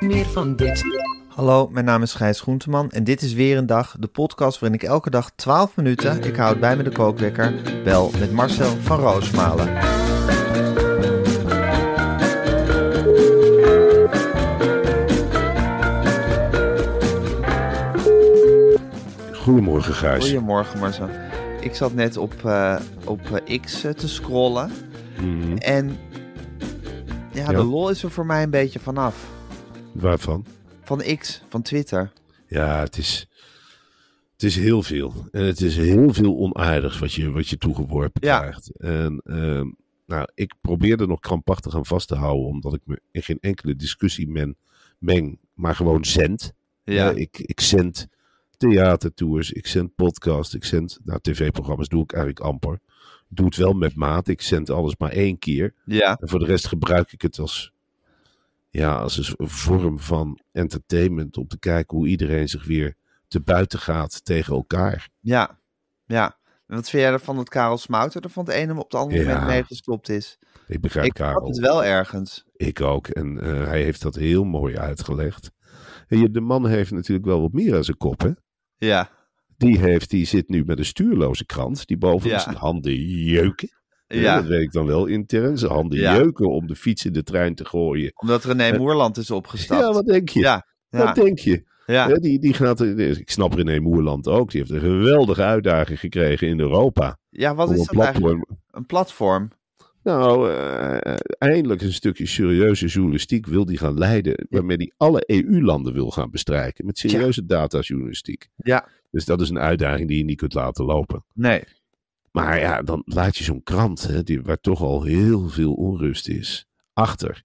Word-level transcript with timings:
Meer 0.00 0.24
van 0.26 0.56
dit. 0.56 0.84
Hallo, 1.28 1.68
mijn 1.68 1.84
naam 1.84 2.02
is 2.02 2.14
Gijs 2.14 2.40
Groenteman 2.40 2.90
en 2.90 3.04
dit 3.04 3.22
is 3.22 3.32
weer 3.32 3.56
een 3.56 3.66
dag, 3.66 3.96
de 3.98 4.06
podcast 4.06 4.58
waarin 4.58 4.78
ik 4.80 4.86
elke 4.88 5.10
dag 5.10 5.30
12 5.34 5.76
minuten, 5.76 6.22
ik 6.24 6.36
houd 6.36 6.60
bij 6.60 6.76
me 6.76 6.82
de 6.82 6.90
kookwekker, 6.90 7.54
bel 7.84 8.10
met 8.18 8.32
Marcel 8.32 8.76
van 8.82 8.98
Roosmalen. 9.00 9.76
Goedemorgen, 19.32 19.94
Gijs. 19.94 20.24
Goedemorgen 20.24 20.78
Marcel. 20.78 21.08
Ik 21.60 21.74
zat 21.74 21.94
net 21.94 22.16
op, 22.16 22.34
eh, 22.44 22.76
op 23.04 23.20
eh, 23.44 23.60
X 23.60 23.84
eh, 23.84 23.92
te 23.92 24.08
scrollen 24.08 24.70
Mhm. 25.20 25.56
en 25.56 25.96
ja, 27.32 27.50
Ja. 27.50 27.56
de 27.56 27.64
lol 27.64 27.90
is 27.90 28.02
er 28.02 28.10
voor 28.10 28.26
mij 28.26 28.42
een 28.42 28.50
beetje 28.50 28.78
vanaf. 28.80 29.14
Waarvan? 30.00 30.44
Van 30.82 31.02
X, 31.18 31.42
van 31.48 31.62
Twitter. 31.62 32.12
Ja, 32.46 32.80
het 32.80 32.96
is, 32.98 33.26
het 34.32 34.42
is 34.42 34.56
heel 34.56 34.82
veel. 34.82 35.14
En 35.30 35.42
het 35.44 35.60
is 35.60 35.76
heel 35.76 36.12
veel 36.12 36.36
onaardigs 36.36 36.98
wat 36.98 37.12
je, 37.12 37.30
wat 37.30 37.48
je 37.48 37.56
toegeworpen 37.58 38.26
Ja. 38.26 38.38
krijgt. 38.40 38.70
En 38.76 39.20
ehm, 39.24 39.66
nou, 40.06 40.28
ik 40.34 40.54
probeer 40.60 41.00
er 41.00 41.08
nog 41.08 41.20
krampachtig 41.20 41.74
aan 41.74 41.86
vast 41.86 42.08
te 42.08 42.14
houden, 42.14 42.46
omdat 42.46 42.74
ik 42.74 42.80
me 42.84 43.00
in 43.10 43.22
geen 43.22 43.38
enkele 43.40 43.76
discussie 43.76 44.28
men, 44.28 44.56
meng, 44.98 45.38
maar 45.54 45.74
gewoon 45.74 46.04
zend. 46.04 46.52
Ja. 46.84 47.10
Ik, 47.10 47.38
ik 47.38 47.60
zend 47.60 48.06
theatertours, 48.56 49.52
ik 49.52 49.66
zend 49.66 49.94
podcast, 49.94 50.54
ik 50.54 50.64
zend, 50.64 50.98
nou, 51.04 51.18
tv-programma's 51.22 51.88
doe 51.88 52.02
ik 52.02 52.12
eigenlijk 52.12 52.44
amper. 52.44 52.80
Ik 53.30 53.36
doe 53.36 53.46
het 53.46 53.56
wel 53.56 53.72
met 53.72 53.94
maat, 53.94 54.28
ik 54.28 54.42
zend 54.42 54.70
alles 54.70 54.94
maar 54.98 55.10
één 55.10 55.38
keer. 55.38 55.74
Ja, 55.84 56.16
En 56.20 56.28
voor 56.28 56.38
de 56.38 56.44
rest 56.44 56.66
gebruik 56.66 57.12
ik 57.12 57.22
het 57.22 57.38
als, 57.38 57.72
ja, 58.70 58.96
als 58.98 59.34
een 59.36 59.48
vorm 59.48 59.98
van 59.98 60.38
entertainment. 60.52 61.36
Om 61.36 61.46
te 61.48 61.58
kijken 61.58 61.96
hoe 61.96 62.06
iedereen 62.08 62.48
zich 62.48 62.64
weer 62.66 62.94
te 63.28 63.40
buiten 63.40 63.78
gaat 63.78 64.24
tegen 64.24 64.54
elkaar. 64.54 65.08
ja, 65.20 65.58
ja. 66.06 66.36
En 66.66 66.74
wat 66.76 66.90
vind 66.90 67.02
jij 67.02 67.12
ervan 67.12 67.36
dat 67.36 67.48
Karel 67.48 67.78
Smouter 67.78 68.22
er 68.24 68.30
van 68.30 68.44
het 68.44 68.54
ene 68.54 68.72
op 68.72 68.90
het 68.90 68.94
andere 68.94 69.20
Ja. 69.22 69.26
moment 69.28 69.46
mee 69.46 69.64
gestopt 69.64 70.08
is? 70.08 70.38
Ik 70.66 70.80
begrijp 70.80 71.06
ik 71.06 71.12
Karel. 71.12 71.46
het 71.46 71.58
wel 71.58 71.84
ergens. 71.84 72.44
Ik 72.52 72.80
ook. 72.80 73.06
En 73.08 73.40
eh, 73.40 73.64
hij 73.66 73.82
heeft 73.82 74.02
dat 74.02 74.14
heel 74.14 74.44
mooi 74.44 74.76
uitgelegd. 74.78 75.50
En 76.08 76.18
je, 76.18 76.30
de 76.30 76.40
man 76.40 76.66
heeft 76.66 76.90
natuurlijk 76.90 77.26
wel 77.26 77.40
wat 77.40 77.52
meer 77.52 77.76
aan 77.76 77.84
zijn 77.84 77.96
kop, 77.96 78.20
hè? 78.20 78.30
Ja, 78.76 79.10
Die, 79.56 79.78
heeft, 79.78 80.10
die 80.10 80.24
zit 80.26 80.48
nu 80.48 80.64
met 80.64 80.78
een 80.78 80.84
stuurloze 80.84 81.46
krant. 81.46 81.86
Die 81.86 81.98
boven 81.98 82.30
Ja. 82.30 82.38
zijn 82.38 82.56
handen 82.56 82.94
jeuken. 83.24 83.68
Ja. 84.08 84.20
ja. 84.20 84.34
Dat 84.36 84.46
weet 84.46 84.62
ik 84.62 84.72
dan 84.72 84.86
wel 84.86 85.06
intern. 85.06 85.58
Zijn 85.58 85.72
handen 85.72 85.98
Ja. 85.98 86.14
jeuken 86.16 86.50
om 86.50 86.66
de 86.66 86.76
fiets 86.76 87.04
in 87.04 87.12
de 87.12 87.22
trein 87.22 87.54
te 87.54 87.64
gooien. 87.64 88.10
omdat 88.14 88.44
René 88.44 88.78
Moerland 88.78 89.16
is 89.16 89.30
opgestapt. 89.30 89.80
Ja, 89.80 89.92
wat 89.92 90.06
denk 90.06 90.28
je? 90.28 90.40
ja, 90.40 90.66
ja, 90.88 91.04
Wat 91.04 91.14
denk 91.14 91.38
je? 91.38 91.62
ja. 91.86 92.06
Die, 92.08 92.38
die 92.38 92.54
gaat, 92.54 92.80
ik 92.80 93.30
snap 93.30 93.52
René 93.52 93.78
Moerland 93.80 94.28
ook. 94.28 94.50
Die 94.50 94.60
heeft 94.60 94.72
een 94.72 94.80
geweldige 94.80 95.42
uitdaging 95.42 96.00
gekregen 96.00 96.48
in 96.48 96.60
Europa. 96.60 97.18
Ja, 97.30 97.54
wat 97.54 97.70
is 97.70 97.78
een 97.78 97.84
dat 97.96 98.04
eigenlijk? 98.04 98.34
platform. 98.34 98.58
Een 98.70 98.86
platform. 98.86 99.48
Nou, 100.02 100.52
eh, 100.52 101.14
eindelijk 101.38 101.82
een 101.82 101.92
stukje 101.92 102.26
serieuze 102.26 102.86
journalistiek 102.86 103.46
wil 103.46 103.64
die 103.64 103.78
gaan 103.78 103.98
leiden. 103.98 104.46
Waarmee 104.50 104.76
hij 104.76 104.92
alle 104.96 105.22
EU-landen 105.26 105.92
wil 105.92 106.10
gaan 106.10 106.30
bestrijken. 106.30 106.86
Met 106.86 106.98
serieuze 106.98 107.44
datajournalistiek. 107.46 108.48
Ja, 108.56 108.88
Dus 109.10 109.24
dat 109.24 109.40
is 109.40 109.48
een 109.50 109.58
uitdaging 109.58 110.08
die 110.08 110.18
je 110.18 110.24
niet 110.24 110.36
kunt 110.36 110.54
laten 110.54 110.84
lopen. 110.84 111.24
nee. 111.34 111.62
Maar 112.44 112.58
ja, 112.60 112.82
dan 112.82 113.02
laat 113.04 113.36
je 113.36 113.44
zo'n 113.44 113.62
krant, 113.62 114.02
hè, 114.02 114.22
die, 114.22 114.42
waar 114.42 114.60
toch 114.60 114.80
al 114.82 115.02
heel 115.02 115.48
veel 115.48 115.72
onrust 115.74 116.28
is, 116.28 116.66
achter. 116.92 117.42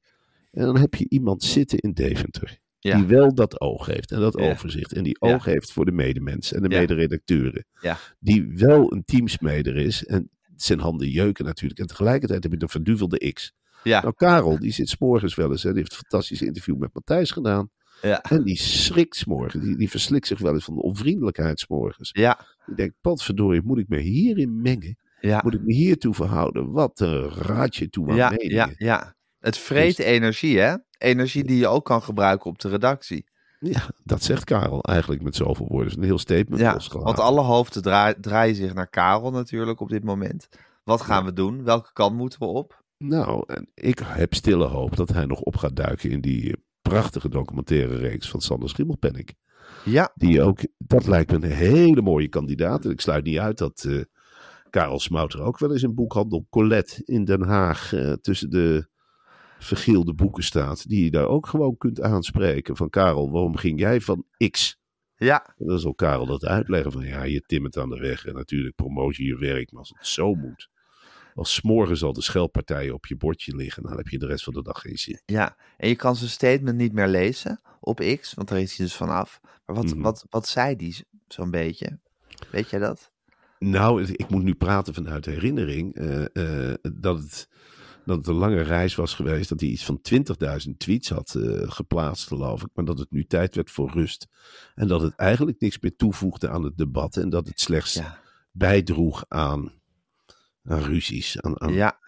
En 0.51 0.65
dan 0.65 0.77
heb 0.77 0.95
je 0.95 1.05
iemand 1.09 1.43
zitten 1.43 1.77
in 1.79 1.93
Deventer. 1.93 2.57
Ja. 2.79 2.95
Die 2.97 3.05
wel 3.05 3.33
dat 3.35 3.61
oog 3.61 3.85
heeft 3.85 4.11
en 4.11 4.19
dat 4.19 4.39
Ja. 4.39 4.49
overzicht. 4.51 4.93
En 4.93 5.03
die 5.03 5.17
Ja. 5.19 5.33
oog 5.33 5.45
heeft 5.45 5.71
voor 5.71 5.85
de 5.85 5.91
medemens 5.91 6.53
en 6.53 6.61
de 6.61 6.69
mederedacteuren. 6.69 7.65
Ja. 7.81 7.97
Die 8.19 8.51
wel 8.55 8.93
een 8.93 9.03
teamsmeder 9.05 9.75
is. 9.75 10.05
En 10.05 10.29
zijn 10.55 10.79
handen 10.79 11.09
jeuken 11.09 11.45
natuurlijk. 11.45 11.79
En 11.79 11.87
tegelijkertijd 11.87 12.43
heb 12.43 12.51
je 12.51 12.57
de 12.57 12.67
verduvelde 12.67 13.31
X. 13.33 13.53
Ja, 13.83 14.01
Nou, 14.01 14.13
Karel, 14.13 14.59
die 14.59 14.71
zit 14.71 14.89
s'morgens 14.89 15.35
wel 15.35 15.51
eens. 15.51 15.63
Hè, 15.63 15.69
die 15.69 15.79
heeft 15.79 15.91
een 15.91 15.97
fantastisch 15.97 16.41
interview 16.41 16.77
met 16.77 16.93
Matthijs 16.93 17.31
gedaan. 17.31 17.69
Ja, 18.07 18.21
En 18.21 18.43
die 18.43 18.57
schrikt 18.57 19.15
s'morgens. 19.15 19.63
Die, 19.63 19.77
die 19.77 19.89
verslikt 19.89 20.27
zich 20.27 20.39
wel 20.39 20.53
eens 20.53 20.63
van 20.63 20.75
de 20.75 20.81
onvriendelijkheid 20.81 21.59
s'morgens. 21.59 22.09
ja, 22.13 22.39
Die 22.65 22.75
denkt, 22.75 22.95
potverdorie, 23.01 23.61
moet 23.63 23.77
ik 23.77 23.87
me 23.87 23.97
hierin 23.99 24.61
mengen? 24.61 24.97
ja. 25.19 25.41
Moet 25.43 25.53
ik 25.53 25.61
me 25.61 25.73
hiertoe 25.73 26.13
verhouden? 26.13 26.71
Wat 26.71 26.99
een 26.99 27.29
raadje 27.29 27.89
toe 27.89 28.09
aan 28.09 28.15
Ja, 28.15 28.29
meningen. 28.29 28.55
ja, 28.55 28.69
ja. 28.77 29.15
Het 29.39 29.57
vreet 29.57 29.95
Dus- 29.97 30.05
energie, 30.05 30.59
hè? 30.59 30.75
Energie 30.97 31.43
die 31.43 31.57
je 31.57 31.67
ook 31.67 31.85
kan 31.85 32.01
gebruiken 32.01 32.49
op 32.49 32.59
de 32.59 32.69
redactie. 32.69 33.25
Ja, 33.59 33.81
dat 34.03 34.23
zegt 34.23 34.43
Karel 34.43 34.81
eigenlijk 34.83 35.21
met 35.21 35.35
zoveel 35.35 35.65
woorden. 35.67 35.83
Het 35.87 35.91
is 35.91 35.97
een 35.97 36.03
heel 36.09 36.17
statement 36.19 36.61
Ja, 36.61 36.79
want 36.89 37.19
alle 37.19 37.41
hoofden 37.41 37.81
draai- 37.81 38.15
draaien 38.21 38.55
zich 38.55 38.73
naar 38.73 38.87
Karel 38.89 39.31
natuurlijk 39.31 39.79
op 39.79 39.89
dit 39.89 40.03
moment. 40.03 40.47
Wat 40.83 41.01
gaan 41.01 41.25
we 41.25 41.33
doen? 41.33 41.63
Welke 41.63 41.93
kant 41.93 42.15
moeten 42.15 42.39
we 42.39 42.45
op? 42.45 42.83
Nou, 42.97 43.43
en 43.47 43.69
ik 43.73 43.99
heb 44.03 44.33
stille 44.33 44.65
hoop 44.65 44.95
dat 44.95 45.09
hij 45.09 45.25
nog 45.25 45.39
op 45.41 45.55
gaat 45.55 45.75
duiken 45.75 46.09
in 46.09 46.21
die 46.21 46.51
eh, 46.51 46.53
prachtige 46.89 47.29
documentaire 47.29 47.95
reeks 47.95 48.29
van 48.29 48.41
Sander 48.41 48.69
Schimmelpenninck. 48.69 49.33
Ja, 49.85 50.11
Die 50.15 50.41
ook, 50.41 50.59
dat 50.77 51.07
lijkt 51.07 51.31
me 51.31 51.35
een 51.35 51.51
hele 51.51 52.01
mooie 52.01 52.27
kandidaat. 52.27 52.85
En 52.85 52.91
ik 52.91 53.01
sluit 53.01 53.23
niet 53.23 53.37
uit 53.37 53.57
dat 53.57 53.83
eh, 53.83 54.01
Karel 54.69 54.99
Smouter 54.99 55.41
ook 55.41 55.59
wel 55.59 55.71
eens 55.71 55.83
in 55.83 55.93
boekhandel 55.93 56.47
Colette 56.49 57.01
in 57.05 57.25
Den 57.25 57.41
Haag 57.41 57.93
eh, 57.93 58.11
tussen 58.11 58.49
de 58.49 58.87
vergeelde 59.59 60.13
boeken 60.13 60.43
staat. 60.43 60.87
Die 60.87 61.03
je 61.03 61.11
daar 61.11 61.27
ook 61.27 61.47
gewoon 61.47 61.77
kunt 61.77 62.01
aanspreken. 62.01 62.75
Van 62.75 62.89
Karel, 62.89 63.31
waarom 63.31 63.55
ging 63.55 63.79
jij 63.79 64.01
van 64.01 64.25
X? 64.49 64.81
ja, 65.15 65.55
En 65.57 65.67
dan 65.67 65.79
zal 65.79 65.93
Karel 65.93 66.25
dat 66.25 66.45
uitleggen 66.45 66.91
van 66.91 67.05
ja, 67.05 67.23
je 67.23 67.41
timmert 67.41 67.77
aan 67.77 67.89
de 67.89 67.99
weg. 67.99 68.25
En 68.25 68.33
natuurlijk 68.33 68.75
promoot 68.75 69.15
je 69.15 69.23
je 69.23 69.37
werk, 69.37 69.71
maar 69.71 69.79
als 69.79 69.93
het 69.97 70.07
zo 70.07 70.33
moet. 70.33 70.69
Als 71.33 71.53
's 71.53 71.61
morgens 71.61 72.03
al 72.03 72.13
de 72.13 72.21
scheldpartijen 72.21 72.93
op 72.93 73.05
je 73.05 73.15
bordje 73.15 73.55
liggen, 73.55 73.83
dan 73.83 73.97
heb 73.97 74.07
je 74.07 74.17
de 74.19 74.25
rest 74.25 74.43
van 74.43 74.53
de 74.53 74.61
dag 74.63 74.79
geen 74.81 74.97
zin. 74.97 75.21
ja. 75.25 75.55
En 75.77 75.89
je 75.89 75.95
kan 75.95 76.15
zijn 76.15 76.29
statement 76.29 76.77
niet 76.77 76.93
meer 76.93 77.07
lezen 77.07 77.61
op 77.79 77.99
X, 78.21 78.33
want 78.33 78.47
daar 78.47 78.59
is 78.59 78.77
hij 78.77 78.85
dus 78.85 78.95
vanaf. 78.95 79.39
Maar 79.65 79.75
wat, 79.75 79.85
Mhm. 79.85 80.01
wat, 80.01 80.25
wat 80.29 80.47
zei 80.47 80.75
die 80.75 81.05
zo'n 81.27 81.51
beetje? 81.51 81.99
Weet 82.51 82.69
jij 82.69 82.79
dat? 82.79 83.11
Nou, 83.59 84.03
ik 84.03 84.29
moet 84.29 84.43
nu 84.43 84.53
praten 84.55 84.93
vanuit 84.93 85.25
herinnering 85.25 85.95
eh, 85.95 86.69
eh, 86.69 86.75
dat, 86.93 87.17
het, 87.19 87.47
dat 88.05 88.17
het 88.17 88.27
een 88.27 88.33
lange 88.33 88.61
reis 88.61 88.95
was 88.95 89.13
geweest. 89.13 89.49
Dat 89.49 89.59
hij 89.59 89.69
iets 89.69 89.85
van 89.85 90.01
20.000 90.01 90.77
tweets 90.77 91.09
had 91.09 91.35
eh, 91.35 91.71
geplaatst, 91.71 92.27
geloof 92.27 92.61
ik. 92.61 92.69
Maar 92.73 92.85
dat 92.85 92.97
het 92.99 93.11
nu 93.11 93.25
tijd 93.25 93.55
werd 93.55 93.71
voor 93.71 93.91
rust. 93.91 94.27
En 94.75 94.87
dat 94.87 95.01
het 95.01 95.15
eigenlijk 95.15 95.59
niks 95.59 95.79
meer 95.79 95.95
toevoegde 95.95 96.49
aan 96.49 96.63
het 96.63 96.77
debat. 96.77 97.17
En 97.17 97.29
dat 97.29 97.47
het 97.47 97.59
slechts 97.59 97.93
Ja, 97.93 98.19
bijdroeg 98.51 99.25
aan, 99.27 99.71
aan 100.63 100.81
ruzies, 100.83 101.41
aan, 101.41 101.61
aan, 101.61 101.73
ja, 101.73 101.99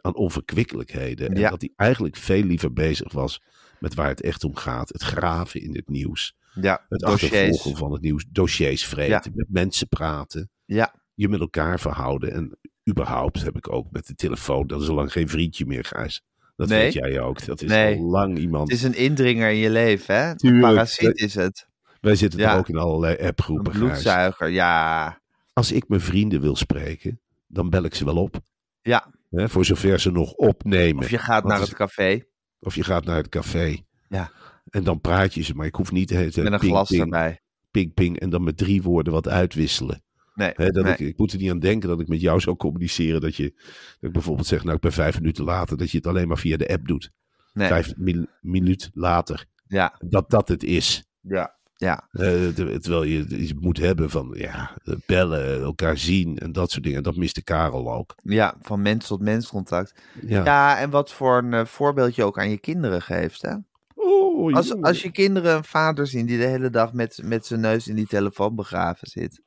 aan 0.00 0.14
onverkwikkelijkheden. 0.16 1.28
En 1.28 1.38
Ja. 1.40 1.50
dat 1.50 1.60
hij 1.60 1.72
eigenlijk 1.76 2.16
veel 2.16 2.42
liever 2.42 2.72
bezig 2.72 3.12
was 3.12 3.40
met 3.78 3.94
waar 3.94 4.08
het 4.08 4.20
echt 4.20 4.44
om 4.44 4.56
gaat. 4.56 4.88
Het 4.88 5.02
graven 5.02 5.60
in 5.62 5.74
het 5.74 5.88
nieuws. 5.88 6.34
ja. 6.54 6.86
Het 6.88 7.00
Dossiers. 7.00 7.32
achtervolgen 7.32 7.76
van 7.76 7.92
het 7.92 8.02
nieuws. 8.02 8.24
Dossiers 8.28 8.84
vreten. 8.86 9.32
Met 9.34 9.46
mensen 9.50 9.88
praten 9.88 10.50
Ja, 10.64 10.94
je 11.14 11.28
met 11.28 11.40
elkaar 11.40 11.80
verhouden. 11.80 12.32
En 12.32 12.58
überhaupt 12.90 13.42
heb 13.42 13.56
ik 13.56 13.72
ook 13.72 13.86
met 13.90 14.06
de 14.06 14.14
telefoon, 14.14 14.66
dat 14.66 14.82
is 14.82 14.88
al 14.88 14.94
lang 14.94 15.12
geen 15.12 15.28
vriendje 15.28 15.66
meer, 15.66 15.84
Gijs. 15.84 16.22
Dat 16.56 16.68
Nee. 16.68 16.82
weet 16.82 16.92
jij 16.92 17.20
ook. 17.20 17.44
Dat 17.46 17.62
is 17.62 17.68
Nee. 17.70 17.96
al 17.98 18.02
lang 18.04 18.38
iemand. 18.38 18.68
Het 18.70 18.78
is 18.78 18.84
een 18.84 18.94
indringer 18.96 19.50
in 19.50 19.56
je 19.56 19.70
leven, 19.70 20.14
hè? 20.14 20.32
Een 20.36 20.60
parasiet 20.60 21.18
is 21.18 21.34
het. 21.34 21.68
Wij 22.00 22.14
zitten 22.14 22.40
Ja. 22.40 22.52
er 22.52 22.58
ook 22.58 22.68
in 22.68 22.76
allerlei 22.76 23.16
Een 23.18 23.26
appgroepen, 23.26 23.72
Gijs. 23.72 23.78
bloedzuiger, 23.84 24.48
ja. 24.48 25.20
Als 25.52 25.72
ik 25.72 25.88
mijn 25.88 26.00
vrienden 26.00 26.40
wil 26.40 26.56
spreken, 26.56 27.20
dan 27.50 27.70
bel 27.70 27.84
ik 27.84 27.94
ze 27.94 28.04
wel 28.04 28.16
op. 28.16 28.40
Ja, 28.80 29.12
Hè, 29.30 29.48
voor 29.48 29.64
zover 29.64 30.00
ze 30.00 30.10
nog 30.10 30.32
opnemen. 30.32 31.02
of 31.04 31.10
je 31.10 31.18
gaat 31.18 31.42
Want 31.42 31.54
naar 31.54 31.60
het 31.60 31.74
café 31.74 32.22
Of 32.60 32.74
je 32.74 32.84
gaat 32.84 33.04
naar 33.04 33.16
het 33.16 33.28
café. 33.28 33.76
Ja. 34.08 34.30
En 34.70 34.84
dan 34.84 35.00
praat 35.00 35.34
je 35.34 35.42
ze, 35.42 35.54
maar 35.54 35.66
ik 35.66 35.74
hoef 35.74 35.92
niet 35.92 36.08
tijd 36.08 36.36
met 36.36 36.52
een 36.52 36.58
ping, 36.58 36.72
glas 36.72 36.88
ping, 36.88 37.02
erbij. 37.02 37.40
ping, 37.70 37.94
ping. 37.94 38.18
En 38.20 38.30
dan 38.30 38.42
met 38.44 38.56
drie 38.56 38.82
woorden 38.82 39.12
wat 39.12 39.28
uitwisselen. 39.28 40.02
Nee, 40.34 40.52
Hè, 40.54 40.66
dat 40.66 40.84
nee. 40.84 40.92
ik, 40.92 40.98
ik 40.98 41.18
moet 41.18 41.32
er 41.32 41.38
niet 41.38 41.50
aan 41.50 41.58
denken 41.58 41.88
dat 41.88 42.00
ik 42.00 42.08
met 42.08 42.20
jou 42.20 42.40
zou 42.40 42.56
communiceren. 42.56 43.20
Dat, 43.20 43.36
je, 43.36 43.52
dat 43.54 43.96
ik 44.00 44.12
bijvoorbeeld 44.12 44.46
zeg, 44.46 44.62
nou 44.62 44.74
ik 44.76 44.80
ben 44.82 44.92
vijf 44.92 45.18
minuten 45.20 45.44
later. 45.44 45.76
Dat 45.76 45.90
je 45.90 45.96
het 45.96 46.06
alleen 46.06 46.28
maar 46.28 46.38
via 46.38 46.56
de 46.56 46.68
app 46.68 46.86
doet. 46.86 47.10
nee. 47.52 47.68
Vijf 47.68 47.92
minuut 48.40 48.90
later. 48.92 49.46
Ja, 49.66 50.00
Dat 50.08 50.30
dat 50.30 50.48
het 50.48 50.64
is. 50.64 51.04
ja, 51.20 51.58
ja. 51.80 52.08
Eh, 52.10 52.48
ter- 52.48 52.80
terwijl 52.80 53.02
je 53.02 53.26
iets 53.36 53.54
moet 53.54 53.78
hebben 53.78 54.10
van 54.10 54.34
ja, 54.38 54.76
eh, 54.84 54.94
bellen, 55.06 55.62
elkaar 55.62 55.98
zien 55.98 56.38
en 56.38 56.52
dat 56.52 56.70
soort 56.70 56.84
dingen. 56.84 57.02
Dat 57.02 57.16
miste 57.16 57.42
Karel 57.42 57.92
ook. 57.92 58.14
Ja, 58.22 58.54
van 58.62 58.82
mens 58.82 59.06
tot 59.06 59.20
mens 59.20 59.48
contact. 59.48 59.94
Ja. 60.26 60.44
Ja, 60.44 60.78
en 60.78 60.90
wat 60.90 61.12
voor 61.12 61.38
een 61.38 61.54
eh, 61.54 61.64
voorbeeld 61.64 62.14
je 62.14 62.24
ook 62.24 62.38
aan 62.38 62.50
je 62.50 62.58
kinderen 62.58 63.02
geeft, 63.02 63.42
hè? 63.42 63.54
Oh, 63.94 64.54
Als, 64.54 64.80
als 64.82 65.02
je 65.02 65.10
kinderen 65.10 65.56
een 65.56 65.64
vader 65.64 66.06
zien 66.06 66.26
die 66.26 66.38
de 66.38 66.46
hele 66.46 66.70
dag 66.70 66.92
met, 66.92 67.20
met 67.24 67.46
zijn 67.46 67.60
neus 67.60 67.88
in 67.88 67.94
die 67.94 68.06
telefoon 68.06 68.54
begraven 68.54 69.08
zit. 69.08 69.40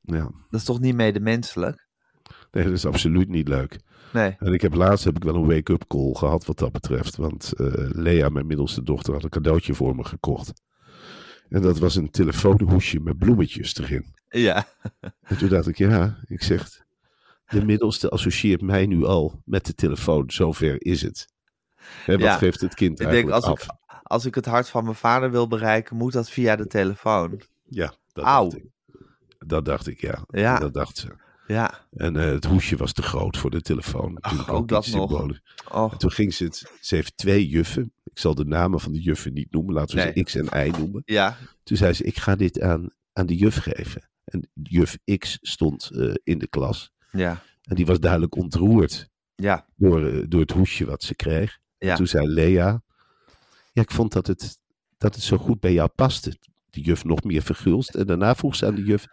ja. 0.00 0.30
Dat 0.50 0.60
is 0.60 0.64
toch 0.64 0.80
niet 0.80 0.94
medemenselijk? 0.94 1.86
Nee, 2.50 2.64
dat 2.64 2.72
is 2.72 2.86
absoluut 2.86 3.28
niet 3.28 3.48
leuk. 3.48 3.78
Nee. 4.12 4.36
En 4.38 4.52
ik 4.52 4.60
heb 4.60 4.74
laatst 4.74 5.04
heb 5.04 5.16
ik 5.16 5.24
wel 5.24 5.34
een 5.34 5.46
wake-up 5.46 5.84
call 5.88 6.12
gehad 6.14 6.44
wat 6.46 6.58
dat 6.58 6.72
betreft. 6.72 7.16
Want 7.16 7.52
eh, 7.52 7.66
Lea, 7.76 8.28
mijn 8.28 8.46
middelste 8.46 8.82
dochter, 8.82 9.12
had 9.12 9.22
een 9.24 9.30
cadeautje 9.30 9.74
voor 9.74 9.96
me 9.96 10.04
gekocht. 10.04 10.52
En 11.48 11.62
dat 11.62 11.78
was 11.78 11.96
een 11.96 12.10
telefoonhoesje 12.10 13.00
met 13.00 13.18
bloemetjes 13.18 13.76
erin. 13.78 14.14
Ja. 14.28 14.66
En 15.22 15.36
toen 15.38 15.48
dacht 15.48 15.66
ik, 15.66 15.78
ja, 15.78 16.16
ik 16.26 16.42
zeg, 16.42 16.82
de 17.48 17.64
middelste 17.64 18.08
associeert 18.08 18.60
mij 18.60 18.86
nu 18.86 19.04
al 19.04 19.42
met 19.44 19.66
de 19.66 19.74
telefoon. 19.74 20.30
Zover 20.30 20.84
is 20.86 21.02
het. 21.02 21.26
Hè, 22.04 22.12
wat 22.12 22.22
Ja. 22.22 22.36
geeft 22.36 22.60
het 22.60 22.74
kind 22.74 23.00
Ik 23.00 23.10
denk, 23.10 23.30
als 23.30 23.44
af? 23.44 23.62
ik, 23.64 23.70
als 24.02 24.24
ik 24.24 24.34
het 24.34 24.44
hart 24.46 24.68
van 24.68 24.84
mijn 24.84 24.96
vader 24.96 25.30
wil 25.30 25.48
bereiken, 25.48 25.96
moet 25.96 26.12
dat 26.12 26.30
via 26.30 26.56
de 26.56 26.66
telefoon. 26.66 27.40
Ja, 27.68 27.94
dat 28.12 28.24
Auw. 28.24 28.42
dacht 28.50 28.56
ik. 28.56 28.70
Dat 29.46 29.64
dacht 29.64 29.86
ik, 29.86 30.00
ja. 30.00 30.24
Ja. 30.26 30.58
Dat 30.58 30.74
dacht 30.74 30.96
ze. 30.96 31.08
Ja. 31.46 31.86
En 31.96 32.16
eh, 32.16 32.24
het 32.24 32.44
hoesje 32.44 32.76
was 32.76 32.92
te 32.92 33.02
groot 33.02 33.36
voor 33.36 33.50
de 33.50 33.60
telefoon. 33.60 34.12
Natuurlijk 34.12 34.52
ook 34.52 34.68
dat 34.68 34.86
nog. 34.86 35.12
Oh, 35.72 35.92
En 35.92 35.98
toen 35.98 36.10
ging 36.10 36.34
ze 36.34 36.44
het. 36.44 36.72
Ze 36.80 36.94
heeft 36.94 37.16
twee 37.16 37.48
juffen. 37.48 37.92
Ik 38.04 38.18
zal 38.18 38.34
de 38.34 38.44
namen 38.44 38.80
van 38.80 38.92
de 38.92 39.00
juffen 39.00 39.32
niet 39.32 39.50
noemen. 39.52 39.74
Laten 39.74 39.96
we 39.96 40.02
Nee. 40.02 40.12
ze 40.14 40.22
X 40.22 40.34
en 40.34 40.66
Y 40.66 40.70
noemen. 40.78 41.02
ja. 41.04 41.36
Toen 41.62 41.76
zei 41.76 41.92
ze: 41.92 42.04
Ik 42.04 42.16
ga 42.18 42.36
dit 42.36 42.60
aan, 42.60 42.90
aan 43.12 43.26
de 43.26 43.36
juf 43.36 43.56
geven. 43.56 44.08
En 44.24 44.48
juf 44.62 44.98
X 45.18 45.38
stond 45.40 45.90
eh, 45.90 46.14
in 46.22 46.38
de 46.38 46.46
klas. 46.46 46.92
Ja. 47.10 47.42
En 47.62 47.74
die 47.76 47.86
was 47.86 48.00
duidelijk 48.00 48.36
ontroerd 48.36 49.08
Ja. 49.34 49.66
door, 49.76 50.06
eh, 50.06 50.24
door 50.28 50.40
het 50.40 50.50
hoesje 50.50 50.84
wat 50.84 51.02
ze 51.02 51.14
kreeg. 51.14 51.58
Ja. 51.78 51.90
En 51.90 51.96
toen 51.96 52.06
zei 52.06 52.26
Lea: 52.28 52.82
Ja, 53.72 53.82
ik 53.82 53.90
vond 53.90 54.12
dat 54.12 54.26
het, 54.26 54.58
dat 54.98 55.14
het 55.14 55.24
zo 55.24 55.36
goed 55.38 55.60
bij 55.60 55.72
jou 55.72 55.88
paste. 55.94 56.36
De 56.70 56.80
juf 56.80 57.04
nog 57.04 57.22
meer 57.22 57.42
vergulst. 57.42 57.94
En 57.94 58.06
daarna 58.06 58.34
vroeg 58.34 58.56
ze 58.56 58.66
aan 58.66 58.74
de 58.74 58.84
juf: 58.84 59.06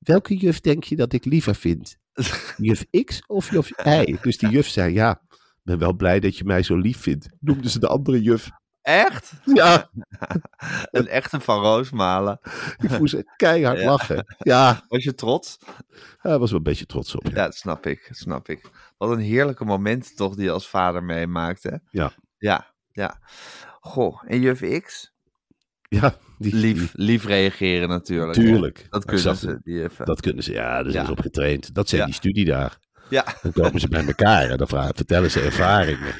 Welke 0.00 0.36
juf 0.36 0.60
denk 0.60 0.84
je 0.84 0.96
dat 0.96 1.12
ik 1.12 1.24
liever 1.24 1.54
vind? 1.54 1.96
Juf 2.56 2.84
X 3.04 3.22
of 3.26 3.50
juf 3.50 3.70
Y? 3.84 4.16
Dus 4.22 4.38
die 4.38 4.48
juf 4.48 4.66
zei: 4.68 4.92
Ja, 4.92 5.20
ik 5.30 5.60
ben 5.62 5.78
wel 5.78 5.92
blij 5.92 6.20
dat 6.20 6.36
je 6.38 6.44
mij 6.44 6.62
zo 6.62 6.76
lief 6.76 6.98
vindt. 7.00 7.28
Noemde 7.40 7.70
ze 7.70 7.78
de 7.78 7.86
andere 7.88 8.22
juf. 8.22 8.50
Echt? 8.82 9.32
Ja, 9.44 9.90
Een 10.90 11.08
echte 11.08 11.40
Van 11.40 11.60
Roosmalen. 11.60 12.40
ik 12.82 12.98
moest 12.98 13.16
keihard 13.36 13.78
Ja. 13.78 13.86
lachen. 13.86 14.36
Ja, 14.38 14.84
Was 14.88 15.04
je 15.04 15.14
trots? 15.14 15.58
hij 16.18 16.38
was 16.38 16.50
wel 16.50 16.58
een 16.58 16.64
beetje 16.64 16.86
trots 16.86 17.14
op 17.14 17.26
je. 17.26 17.34
Ja, 17.34 17.44
dat 17.44 17.54
snap 17.54 17.86
ik. 17.86 18.04
dat 18.08 18.16
snap 18.16 18.48
ik. 18.48 18.70
Wat 18.98 19.10
een 19.10 19.18
heerlijke 19.18 19.64
moment 19.64 20.16
toch 20.16 20.34
die 20.34 20.44
je 20.44 20.50
als 20.50 20.68
vader 20.68 21.04
meemaakt, 21.04 21.62
hè? 21.62 21.76
Ja, 21.90 22.12
Ja, 22.38 22.74
ja. 22.92 23.20
Goh, 23.80 24.22
en 24.26 24.40
juf 24.40 24.82
X? 24.82 25.12
ja 26.00 26.14
die, 26.38 26.54
Lief, 26.54 26.90
lief 26.94 27.24
reageren 27.24 27.88
natuurlijk. 27.88 28.32
Tuurlijk. 28.38 28.86
Dat 28.90 29.02
ik 29.02 29.08
kunnen 29.08 29.36
ze, 29.36 29.60
die 29.62 29.74
juffen. 29.74 30.06
Dat 30.06 30.20
kunnen 30.20 30.44
ze, 30.44 30.52
ja, 30.52 30.82
daar 30.82 30.90
zijn 30.92 30.94
Ja. 31.02 31.04
ze 31.04 31.10
op 31.10 31.20
getraind. 31.20 31.74
Dat 31.74 31.88
zijn 31.88 32.00
Ja. 32.00 32.06
die 32.06 32.16
studiedagen. 32.16 32.80
Ja, 33.08 33.24
Dan 33.42 33.52
komen 33.52 33.80
ze 33.80 33.88
bij 33.88 34.06
elkaar 34.06 34.50
en 34.50 34.56
dan 34.58 34.68
vragen, 34.68 34.94
vertellen 34.96 35.30
ze 35.30 35.40
ervaringen. 35.40 36.14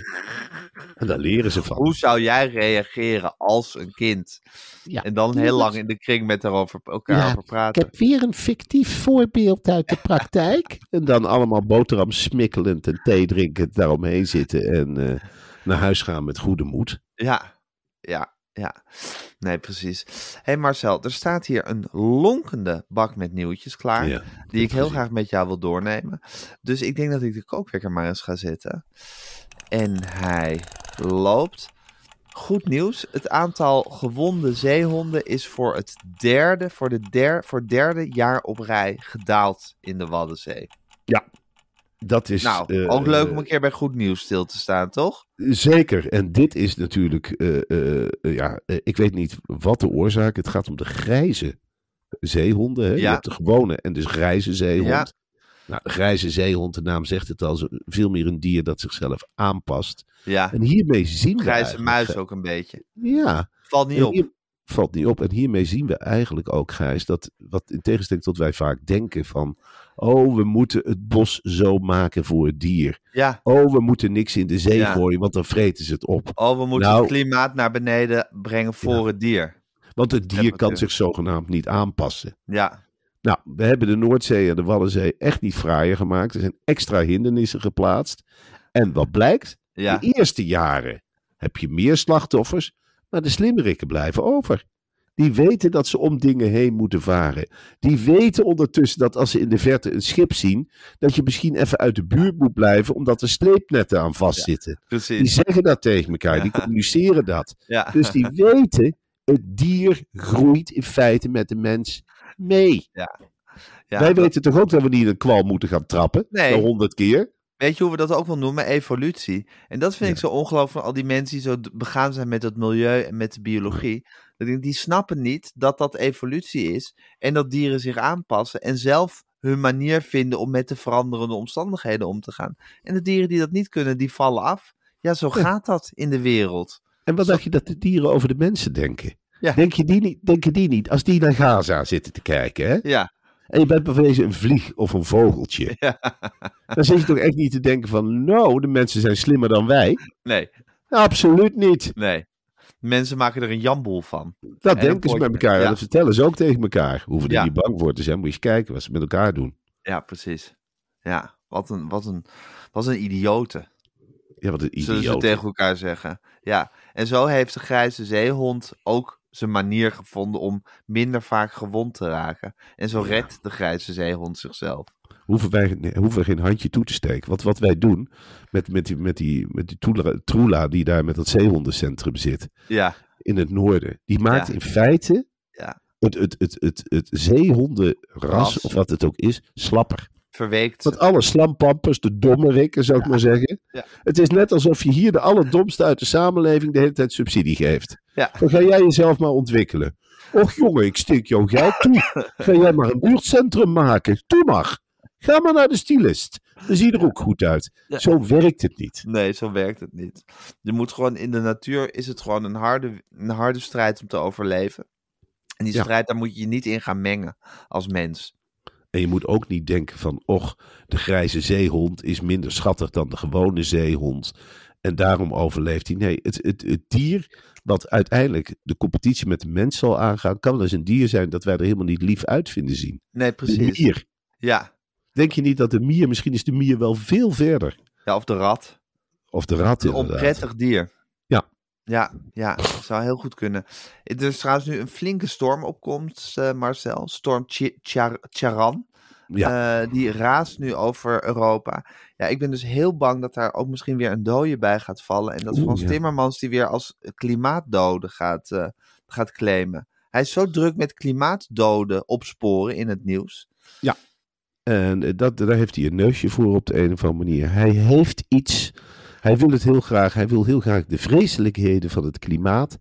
En 0.95 1.07
daar 1.07 1.19
leren 1.19 1.53
ze 1.53 1.63
van. 1.63 1.77
hoe 1.77 1.95
zou 1.95 2.21
jij 2.21 2.49
reageren 2.49 3.35
als 3.37 3.79
een 3.79 3.91
kind? 3.93 4.41
Ja. 4.85 5.03
En 5.03 5.15
dan 5.15 5.39
heel 5.39 5.57
lang 5.57 5.75
in 5.75 5.87
de 5.87 5.99
kring 5.99 6.27
met 6.27 6.41
daarover, 6.41 6.81
elkaar 6.85 7.17
Ja, 7.19 7.27
over 7.27 7.39
Ik 7.39 7.45
praten. 7.45 7.83
heb 7.83 7.97
weer 7.97 8.23
een 8.23 8.35
fictief 8.35 9.03
voorbeeld 9.03 9.69
uit 9.69 9.89
de 9.89 9.97
praktijk. 10.03 10.79
en 10.91 11.05
dan 11.05 11.25
allemaal 11.25 11.63
boterham 11.67 12.11
smikkelend 12.11 12.87
en 12.87 13.01
thee 13.03 13.27
drinkend 13.27 13.75
daaromheen 13.75 14.27
zitten 14.27 14.63
en 14.73 15.09
eh, 15.09 15.21
naar 15.65 15.79
huis 15.79 16.03
gaan 16.03 16.25
met 16.25 16.39
goede 16.39 16.65
moed. 16.65 17.01
Ja, 17.15 17.61
ja, 18.01 18.35
ja. 18.61 18.83
Nee, 19.39 19.59
precies. 19.59 20.05
Hé 20.35 20.41
hey 20.43 20.57
Marcel, 20.57 21.03
er 21.03 21.13
staat 21.13 21.47
hier 21.47 21.69
een 21.69 21.89
lonkende 21.93 22.85
bak 22.89 23.17
met 23.17 23.33
nieuwtjes 23.33 23.77
klaar. 23.77 24.09
Ja, 24.09 24.23
die 24.49 24.63
ik 24.63 24.73
heel 24.73 24.89
graag 24.89 25.11
met 25.11 25.31
jou 25.31 25.47
wil 25.47 25.59
doornemen. 25.59 26.21
Dus 26.61 26.83
ik 26.83 26.97
denk 26.97 27.11
dat 27.11 27.23
ik 27.23 27.35
de 27.35 27.45
kookwekker 27.45 27.93
maar 27.93 28.07
eens 28.07 28.21
ga 28.21 28.37
zetten. 28.37 28.85
En 29.69 30.05
hij 30.05 30.65
loopt. 30.97 31.69
Goed 32.33 32.69
nieuws. 32.69 33.07
Het 33.11 33.29
aantal 33.29 33.83
gewonde 33.83 34.55
zeehonden 34.55 35.25
is 35.25 35.47
voor 35.47 35.75
het 35.75 35.97
derde, 36.19 36.71
voor 36.71 36.89
de 36.89 37.01
der, 37.11 37.45
voor 37.45 37.67
derde 37.67 38.13
jaar 38.13 38.41
op 38.41 38.59
rij 38.59 38.97
gedaald 38.99 39.77
in 39.81 39.99
de 39.99 40.07
Waddenzee. 40.07 40.69
Dat 42.07 42.29
is 42.29 42.43
nou, 42.43 42.75
eh, 42.75 42.91
ook 42.91 43.07
leuk 43.07 43.31
om 43.31 43.39
een 43.39 43.45
keer 43.45 43.61
bij 43.61 43.71
goed 43.71 43.95
nieuws 43.95 44.21
stil 44.21 44.45
te 44.45 44.59
staan, 44.59 44.91
toch? 44.91 45.27
Zeker, 45.37 46.09
en 46.09 46.33
dit 46.33 46.55
is 46.55 46.77
natuurlijk, 46.77 47.27
eh, 47.31 47.57
eh, 47.71 48.05
eh, 48.21 48.35
ja, 48.35 48.61
eh, 48.67 48.77
ik 48.83 48.97
weet 48.97 49.15
niet 49.15 49.37
wat 49.41 49.81
de 49.81 49.89
oorzaak. 49.89 50.37
Het 50.37 50.49
gaat 50.49 50.69
om 50.69 50.77
de 50.77 50.85
grijze 50.85 51.59
zeehonden. 52.21 52.85
Hè? 52.85 52.95
Je 52.95 53.07
hebt 53.07 53.25
de 53.25 53.31
gewone 53.31 53.77
en 53.77 53.93
de 53.93 54.03
grijze 54.09 54.55
zeehond. 54.55 54.89
Ja. 54.89 55.07
Nou, 55.65 55.81
de 55.85 55.91
grijze 55.91 56.31
zeehond, 56.31 56.75
de 56.75 56.83
naam 56.83 57.05
zegt 57.05 57.29
het 57.29 57.43
al, 57.43 57.69
veel 57.85 58.09
meer 58.11 58.27
een 58.27 58.41
dier 58.41 58.63
dat 58.63 58.81
zichzelf 58.81 59.23
aanpast. 59.35 60.05
Ja, 60.25 60.53
En 60.53 60.63
hiermee 60.63 61.05
zien 61.05 61.37
we 61.37 61.43
grijze 61.43 61.83
muis 61.83 62.17
ook 62.17 62.31
een 62.31 62.43
beetje. 62.43 62.85
Ja, 62.93 63.51
Valt 63.63 63.89
niet 63.89 63.99
en 63.99 64.05
op. 64.05 64.13
hier- 64.13 64.33
valt 64.71 64.95
niet 64.95 65.07
op. 65.07 65.21
En 65.21 65.33
hiermee 65.33 65.65
zien 65.65 65.87
we 65.87 65.97
eigenlijk 65.99 66.53
ook, 66.55 66.73
Gijs, 66.73 67.05
dat 67.05 67.31
wat 67.37 67.63
in 67.71 67.81
tegenstelling 67.81 68.25
tot 68.25 68.39
wij 68.39 68.53
vaak 68.53 68.87
denken 68.87 69.25
van, 69.25 69.57
oh, 69.95 70.35
we 70.37 70.45
moeten 70.45 70.81
het 70.85 71.09
bos 71.09 71.39
zo 71.43 71.79
maken 71.79 72.25
voor 72.25 72.47
het 72.47 72.61
dier. 72.61 72.99
Ja, 73.13 73.41
Oh, 73.43 73.73
we 73.73 73.81
moeten 73.81 74.13
niks 74.13 74.37
in 74.37 74.47
de 74.47 74.59
zee 74.59 74.79
Ja. 74.79 74.93
gooien, 74.93 75.21
want 75.21 75.33
dan 75.33 75.45
vreten 75.45 75.85
ze 75.85 75.93
het 75.93 76.07
op. 76.07 76.31
oh, 76.35 76.59
we 76.59 76.67
moeten 76.67 76.89
Nou- 76.89 77.01
het 77.01 77.11
klimaat 77.11 77.55
naar 77.55 77.71
beneden 77.71 78.29
brengen 78.43 78.75
voor 78.75 79.07
het 79.07 79.21
dier. 79.21 79.63
Want 79.95 80.13
het 80.13 80.29
dier 80.29 80.57
kan 80.57 80.77
zich 80.77 80.91
zogenaamd 80.91 81.49
niet 81.49 81.69
aanpassen. 81.69 82.37
Ja, 82.45 82.89
Nou, 83.23 83.39
we 83.45 83.65
hebben 83.65 83.89
de 83.89 83.97
Noordzee 83.97 84.51
en 84.51 84.57
de 84.57 84.63
Waddenzee 84.63 85.15
echt 85.19 85.41
niet 85.41 85.55
fraaier 85.55 85.97
gemaakt. 85.97 86.35
Er 86.35 86.41
zijn 86.41 86.57
extra 86.65 87.01
hindernissen 87.03 87.61
geplaatst. 87.61 88.23
En 88.73 88.93
wat 88.93 89.11
blijkt? 89.11 89.59
ja, 89.73 89.99
De 89.99 90.07
eerste 90.13 90.47
jaren 90.47 91.03
heb 91.37 91.57
je 91.57 91.69
meer 91.69 91.97
slachtoffers, 91.97 92.73
maar 93.11 93.23
de 93.23 93.29
slimmerikken 93.29 93.87
blijven 93.87 94.25
over. 94.25 94.65
Die 95.15 95.33
weten 95.33 95.71
dat 95.71 95.87
ze 95.87 95.99
om 95.99 96.19
dingen 96.19 96.51
heen 96.51 96.75
moeten 96.75 97.01
varen. 97.03 97.49
Die 97.79 97.99
weten 97.99 98.45
ondertussen 98.45 98.99
dat 98.99 99.17
als 99.17 99.31
ze 99.31 99.41
in 99.41 99.49
de 99.49 99.59
verte 99.59 99.93
een 99.93 100.03
schip 100.03 100.33
zien, 100.33 100.71
dat 100.99 101.15
je 101.15 101.23
misschien 101.23 101.55
even 101.57 101.79
uit 101.79 101.95
de 101.95 102.05
buurt 102.05 102.39
moet 102.39 102.53
blijven, 102.53 102.95
omdat 102.95 103.23
er 103.23 103.29
sleepnetten 103.29 104.01
aan 104.01 104.15
vastzitten. 104.15 104.81
Die 104.89 105.29
zeggen 105.29 105.63
dat 105.63 105.83
tegen 105.83 106.11
elkaar, 106.11 106.43
die 106.43 106.51
communiceren 106.51 107.25
dat. 107.25 107.55
Ja. 107.67 107.91
Dus 107.93 108.11
die 108.11 108.27
weten, 108.33 108.97
het 109.25 109.41
dier 109.43 110.03
groeit 110.13 110.71
in 110.71 110.83
feite 110.83 111.29
met 111.29 111.49
de 111.49 111.57
mens 111.57 112.03
mee. 112.37 112.89
Ja, 112.93 113.19
Wij 113.89 113.99
dat- 113.99 114.17
weten 114.17 114.43
toch 114.43 114.59
ook 114.61 114.71
dat 114.71 114.83
we 114.83 114.89
niet 114.89 115.03
in 115.03 115.09
een 115.09 115.17
kwal 115.17 115.43
moeten 115.43 115.69
gaan 115.69 115.87
trappen? 115.87 116.27
Nee. 116.31 116.51
Wel 116.53 116.61
honderd 116.63 116.95
keer. 116.95 117.31
Weet 117.61 117.77
je 117.77 117.83
hoe 117.83 117.93
we 117.93 117.99
dat 117.99 118.13
ook 118.13 118.27
wel 118.27 118.39
noemen? 118.39 118.67
Evolutie. 118.67 119.49
En 119.69 119.79
dat 119.79 119.97
vind 119.97 120.11
ik 120.11 120.19
zo 120.19 120.27
ongelooflijk 120.27 120.73
van 120.73 120.83
al 120.83 120.93
die 120.93 121.05
mensen 121.05 121.37
die 121.37 121.47
zo 121.47 121.57
begaan 121.73 122.13
zijn 122.13 122.29
met 122.29 122.43
het 122.43 122.57
milieu 122.57 123.03
en 123.03 123.17
met 123.17 123.35
de 123.35 123.41
biologie. 123.41 124.01
Dat 124.37 124.47
ik 124.47 124.47
denk, 124.47 124.63
die 124.63 124.73
snappen 124.73 125.23
niet 125.23 125.53
dat 125.55 125.79
dat 125.79 125.97
evolutie 125.97 126.73
is 126.73 126.95
en 127.19 127.35
dat 127.35 127.51
dieren 127.51 127.81
zich 127.81 127.97
aanpassen 127.97 128.61
en 128.61 128.79
zelf 128.79 129.23
hun 129.41 129.61
manier 129.61 130.03
vinden 130.03 130.39
om 130.39 130.51
met 130.51 130.69
de 130.69 130.77
veranderende 130.77 131.35
omstandigheden 131.35 132.09
om 132.09 132.21
te 132.21 132.33
gaan. 132.33 132.55
En 132.83 132.95
de 132.95 133.03
dieren 133.03 133.29
die 133.29 133.39
dat 133.39 133.51
niet 133.51 133.69
kunnen, 133.69 133.99
die 133.99 134.13
vallen 134.13 134.43
af. 134.43 134.73
Ja, 135.01 135.15
zo 135.15 135.31
gaat 135.31 135.67
dat 135.67 135.91
in 135.95 136.11
de 136.11 136.21
wereld. 136.21 136.81
En 137.05 137.15
wat 137.15 137.27
dacht 137.27 137.43
je 137.43 137.51
dat 137.51 137.67
de 137.67 137.79
dieren 137.79 138.13
over 138.13 138.29
de 138.29 138.35
mensen 138.35 138.73
denken? 138.73 139.19
Ja. 139.41 139.53
Denk 139.53 139.73
je 139.73 139.85
die 139.85 140.01
niet, 140.01 140.19
denken 140.23 140.53
die 140.53 140.69
niet, 140.69 140.91
als 140.91 141.03
die 141.03 141.21
naar 141.21 141.35
Gaza 141.35 141.85
zitten 141.85 142.13
te 142.13 142.23
kijken, 142.23 142.69
hè? 142.69 142.79
Ja, 142.83 143.13
En 143.51 143.61
je 143.61 143.67
bent 143.67 143.83
bewezen 143.83 144.25
een 144.25 144.33
vlieg 144.33 144.73
of 144.75 144.93
een 144.93 145.05
vogeltje. 145.05 145.77
Dan 146.75 146.85
zit 146.85 146.99
je 147.01 147.05
toch 147.05 147.17
echt 147.19 147.35
niet 147.35 147.53
te 147.53 147.61
denken 147.61 147.89
van, 147.89 148.25
nou, 148.25 148.61
de 148.61 148.67
mensen 148.67 149.01
zijn 149.01 149.17
slimmer 149.17 149.49
dan 149.49 149.67
wij. 149.67 149.99
Nee, 150.23 150.49
Absoluut 150.89 151.57
niet. 151.57 151.91
nee. 151.95 152.29
Mensen 152.79 153.17
maken 153.17 153.43
er 153.43 153.51
een 153.51 153.61
jamboel 153.61 154.01
van. 154.01 154.35
Dat 154.41 154.77
En 154.77 154.81
denken 154.85 155.11
ze 155.11 155.17
met 155.17 155.33
elkaar. 155.33 155.61
En 155.61 155.69
dat 155.69 155.79
vertellen 155.79 156.15
ze 156.15 156.23
ook 156.25 156.37
tegen 156.37 156.63
elkaar. 156.63 157.03
Hoeven 157.07 157.29
er 157.29 157.35
Ja. 157.35 157.45
niet 157.45 157.53
bang 157.53 157.81
voor 157.81 157.93
te 157.93 158.03
zijn. 158.03 158.17
Moet 158.17 158.27
je 158.27 158.33
eens 158.33 158.41
kijken 158.41 158.73
wat 158.75 158.83
ze 158.83 158.91
met 158.93 159.01
elkaar 159.01 159.33
doen. 159.35 159.57
Ja, 159.83 160.01
precies. 160.01 160.55
Ja, 161.01 161.35
wat 161.49 161.71
een, 161.71 161.89
wat 161.89 162.05
een, 162.07 162.25
wat 162.73 162.87
een 162.87 163.03
idiote. 163.03 163.69
Ja, 164.39 164.51
wat 164.51 164.63
een 164.63 164.71
Zullen 164.73 165.03
ze 165.03 165.17
tegen 165.17 165.45
elkaar 165.45 165.77
zeggen. 165.77 166.21
Ja, 166.41 166.73
en 166.93 167.07
zo 167.07 167.27
heeft 167.27 167.55
de 167.55 167.61
grijze 167.61 168.05
zeehond 168.05 168.73
ook 168.83 169.20
zijn 169.31 169.51
manier 169.51 169.93
gevonden 169.93 170.41
om 170.41 170.63
minder 170.87 171.23
vaak 171.23 171.53
gewond 171.53 171.95
te 171.95 172.09
raken. 172.09 172.55
En 172.77 172.89
zo 172.89 173.01
redt 173.01 173.39
de 173.43 173.51
grijze 173.51 173.93
zeehond 173.93 174.39
zichzelf. 174.39 174.87
Hoeven 175.25 175.51
wij 175.51 175.75
nee, 175.79 175.93
hoeven 175.97 176.19
we 176.19 176.25
geen 176.25 176.39
handje 176.39 176.71
toe 176.71 176.85
te 176.85 176.93
steken. 176.93 177.29
Want 177.29 177.43
wat 177.43 177.59
wij 177.59 177.79
doen 177.79 178.11
met, 178.51 178.69
met 178.69 178.87
die, 178.87 178.97
met 178.97 179.17
die, 179.17 179.47
met 179.49 179.69
die 179.69 179.79
Troela, 179.79 180.15
Troela 180.25 180.69
die 180.69 180.85
daar 180.85 181.05
met 181.05 181.15
dat 181.15 181.29
zeehondencentrum 181.29 182.17
zit. 182.17 182.49
Ja, 182.69 182.95
in 183.19 183.37
het 183.37 183.51
noorden. 183.51 184.01
Die 184.05 184.19
maakt 184.19 184.47
Ja. 184.47 184.53
in 184.55 184.61
feite 184.61 185.27
Ja. 185.51 185.81
het, 185.99 186.15
het, 186.15 186.35
het, 186.39 186.57
het, 186.59 186.83
het 186.85 187.09
zeehondenras, 187.11 187.95
Ras. 188.55 188.61
of 188.61 188.73
wat 188.73 188.91
het 188.91 189.05
ook 189.05 189.17
is, 189.17 189.43
slapper. 189.55 190.09
Verweekt. 190.41 190.85
Want 190.85 190.99
alle 190.99 191.23
slampampers, 191.23 192.01
de 192.01 192.19
dommerikken 192.19 192.85
zou 192.85 192.99
ik 192.99 193.07
maar 193.07 193.19
zeggen. 193.21 193.61
Ja. 193.67 193.85
Het 194.03 194.19
is 194.19 194.29
net 194.29 194.53
alsof 194.53 194.83
je 194.83 194.93
hier 194.93 195.13
de 195.13 195.21
allerdomste 195.21 195.85
uit 195.85 195.99
de 195.99 196.05
samenleving 196.05 196.73
de 196.73 196.79
hele 196.79 196.93
tijd 196.93 197.13
subsidie 197.13 197.57
geeft. 197.57 198.01
Ja. 198.15 198.31
Dan 198.39 198.49
ga 198.51 198.61
jij 198.63 198.79
jezelf 198.81 199.19
maar 199.19 199.31
ontwikkelen. 199.31 199.97
Och 200.33 200.53
jongen, 200.53 200.85
ik 200.85 200.97
steek 200.97 201.27
jouw 201.27 201.47
geld 201.47 201.75
toe. 201.81 202.01
Ga 202.37 202.53
jij 202.53 202.73
maar 202.73 202.91
een 202.91 203.01
buurtcentrum 203.01 203.73
maken. 203.73 204.23
Doe 204.27 204.45
maar. 204.45 204.79
Ga 205.19 205.41
maar 205.41 205.53
naar 205.53 205.69
de 205.69 205.77
stylist. 205.77 206.41
Dan 206.67 206.77
zie 206.77 206.87
je 206.93 206.99
er 206.99 207.05
ook 207.05 207.19
goed 207.19 207.43
uit. 207.43 207.71
Ja. 207.87 207.99
Zo 207.99 208.27
werkt 208.27 208.63
het 208.63 208.79
niet. 208.79 209.03
Nee, 209.07 209.33
zo 209.33 209.53
werkt 209.53 209.81
het 209.81 209.93
niet. 209.93 210.25
Je 210.61 210.73
moet 210.73 210.93
gewoon 210.93 211.17
in 211.17 211.31
de 211.31 211.41
natuur 211.41 211.95
is 211.95 212.07
het 212.07 212.21
gewoon 212.21 212.45
een 212.45 212.55
harde, 212.55 213.03
een 213.11 213.29
harde 213.31 213.61
strijd 213.61 214.01
om 214.01 214.07
te 214.07 214.17
overleven. 214.17 214.87
En 215.57 215.65
die 215.65 215.75
Ja. 215.75 215.83
strijd, 215.83 216.07
daar 216.07 216.17
moet 216.17 216.35
je 216.35 216.41
je 216.41 216.47
niet 216.47 216.67
in 216.67 216.81
gaan 216.81 217.01
mengen 217.01 217.37
als 217.69 217.87
mens. 217.87 218.35
En 218.91 219.01
je 219.01 219.07
moet 219.07 219.27
ook 219.27 219.49
niet 219.49 219.67
denken 219.67 219.99
van, 219.99 220.23
och, 220.25 220.55
de 220.87 220.97
grijze 220.97 221.41
zeehond 221.41 222.05
is 222.05 222.21
minder 222.21 222.53
schattig 222.53 222.91
dan 222.91 223.09
de 223.09 223.17
gewone 223.17 223.63
zeehond. 223.63 224.33
En 224.81 224.95
daarom 224.95 225.33
overleeft 225.35 225.87
hij. 225.89 225.97
Nee, 225.97 226.19
het, 226.23 226.39
het, 226.43 226.63
het 226.63 226.81
dier 226.89 227.39
wat 227.65 227.89
uiteindelijk 227.89 228.55
de 228.63 228.77
competitie 228.77 229.27
met 229.27 229.41
de 229.41 229.49
mens 229.49 229.79
zal 229.79 229.99
aangaan, 229.99 230.41
kan 230.41 230.53
wel 230.53 230.63
eens 230.63 230.73
een 230.73 230.85
dier 230.85 231.09
zijn 231.09 231.31
dat 231.31 231.45
wij 231.45 231.55
er 231.57 231.63
helemaal 231.63 231.85
niet 231.85 232.03
lief 232.03 232.25
uit 232.25 232.49
vinden 232.51 232.77
zien. 232.77 233.01
Nee, 233.11 233.29
De 233.29 233.35
precies. 233.35 233.79
mier. 233.79 234.05
Ja. 234.39 234.79
Denk 235.13 235.33
je 235.33 235.41
niet 235.41 235.57
dat 235.57 235.71
de 235.71 235.81
mier, 235.81 236.09
misschien 236.09 236.33
is 236.33 236.45
de 236.45 236.53
mier 236.53 236.79
wel 236.79 236.95
veel 236.95 237.31
verder. 237.31 237.79
ja, 238.05 238.17
of 238.17 238.25
de 238.25 238.37
rat. 238.37 238.81
Of 239.31 239.45
de 239.45 239.55
rat 239.57 239.85
Een 239.85 239.93
onprettig 239.93 240.55
dier. 240.55 240.93
Ja. 241.91 242.13
Ja, 242.33 242.57
ja, 242.57 242.83
zou 242.83 243.03
heel 243.03 243.17
goed 243.17 243.35
kunnen. 243.35 243.65
Er 244.05 244.23
is 244.23 244.39
trouwens 244.39 244.67
nu 244.67 244.79
een 244.79 244.89
flinke 244.89 245.27
stormopkomst, 245.27 246.39
eh 246.39 246.53
Marcel. 246.53 247.09
Storm 247.09 247.45
Char- 247.83 248.19
Charan. 248.21 248.87
Ja. 249.27 249.83
Eh, 249.83 249.93
die 249.93 250.13
raast 250.13 250.59
nu 250.59 250.75
over 250.75 251.25
Europa. 251.25 251.87
Ja, 252.17 252.27
ik 252.27 252.39
ben 252.39 252.51
dus 252.51 252.63
heel 252.63 252.97
bang 252.97 253.21
dat 253.21 253.35
daar 253.35 253.55
ook 253.55 253.69
misschien 253.69 253.97
weer 253.97 254.11
een 254.11 254.23
dode 254.23 254.59
bij 254.59 254.81
gaat 254.81 255.03
vallen. 255.03 255.35
En 255.35 255.45
dat 255.45 255.55
Oeh, 255.55 255.63
Frans 255.63 255.81
ja. 255.81 255.87
Timmermans 255.87 256.39
die 256.39 256.49
weer 256.51 256.67
als 256.67 256.97
klimaatdode 257.15 258.09
gaat, 258.09 258.51
eh, 258.51 258.69
gaat 259.07 259.33
claimen. 259.33 259.89
Hij 260.11 260.21
is 260.21 260.33
zo 260.33 260.51
druk 260.51 260.77
met 260.77 260.93
klimaatdoden 260.93 262.09
opsporen 262.09 262.77
in 262.77 262.89
het 262.89 263.05
nieuws. 263.05 263.49
En 264.63 265.03
eh, 265.03 265.13
dat, 265.17 265.37
daar 265.37 265.57
heeft 265.57 265.77
hij 265.77 265.87
een 265.87 265.95
neusje 265.95 266.29
voor 266.29 266.55
op 266.55 266.67
de 266.67 266.79
een 266.79 266.93
of 266.93 267.05
andere 267.05 267.25
manier. 267.25 267.53
Hij 267.53 267.71
heeft 267.71 268.25
iets. 268.29 268.73
Hij 269.21 269.37
wil 269.37 269.51
het 269.51 269.63
heel 269.63 269.81
graag. 269.81 270.15
Hij 270.15 270.29
wil 270.29 270.45
heel 270.45 270.61
graag 270.61 270.87
de 270.87 270.99
vreselijkheden 270.99 271.91
van 271.91 272.05
het 272.05 272.19
klimaat 272.19 272.79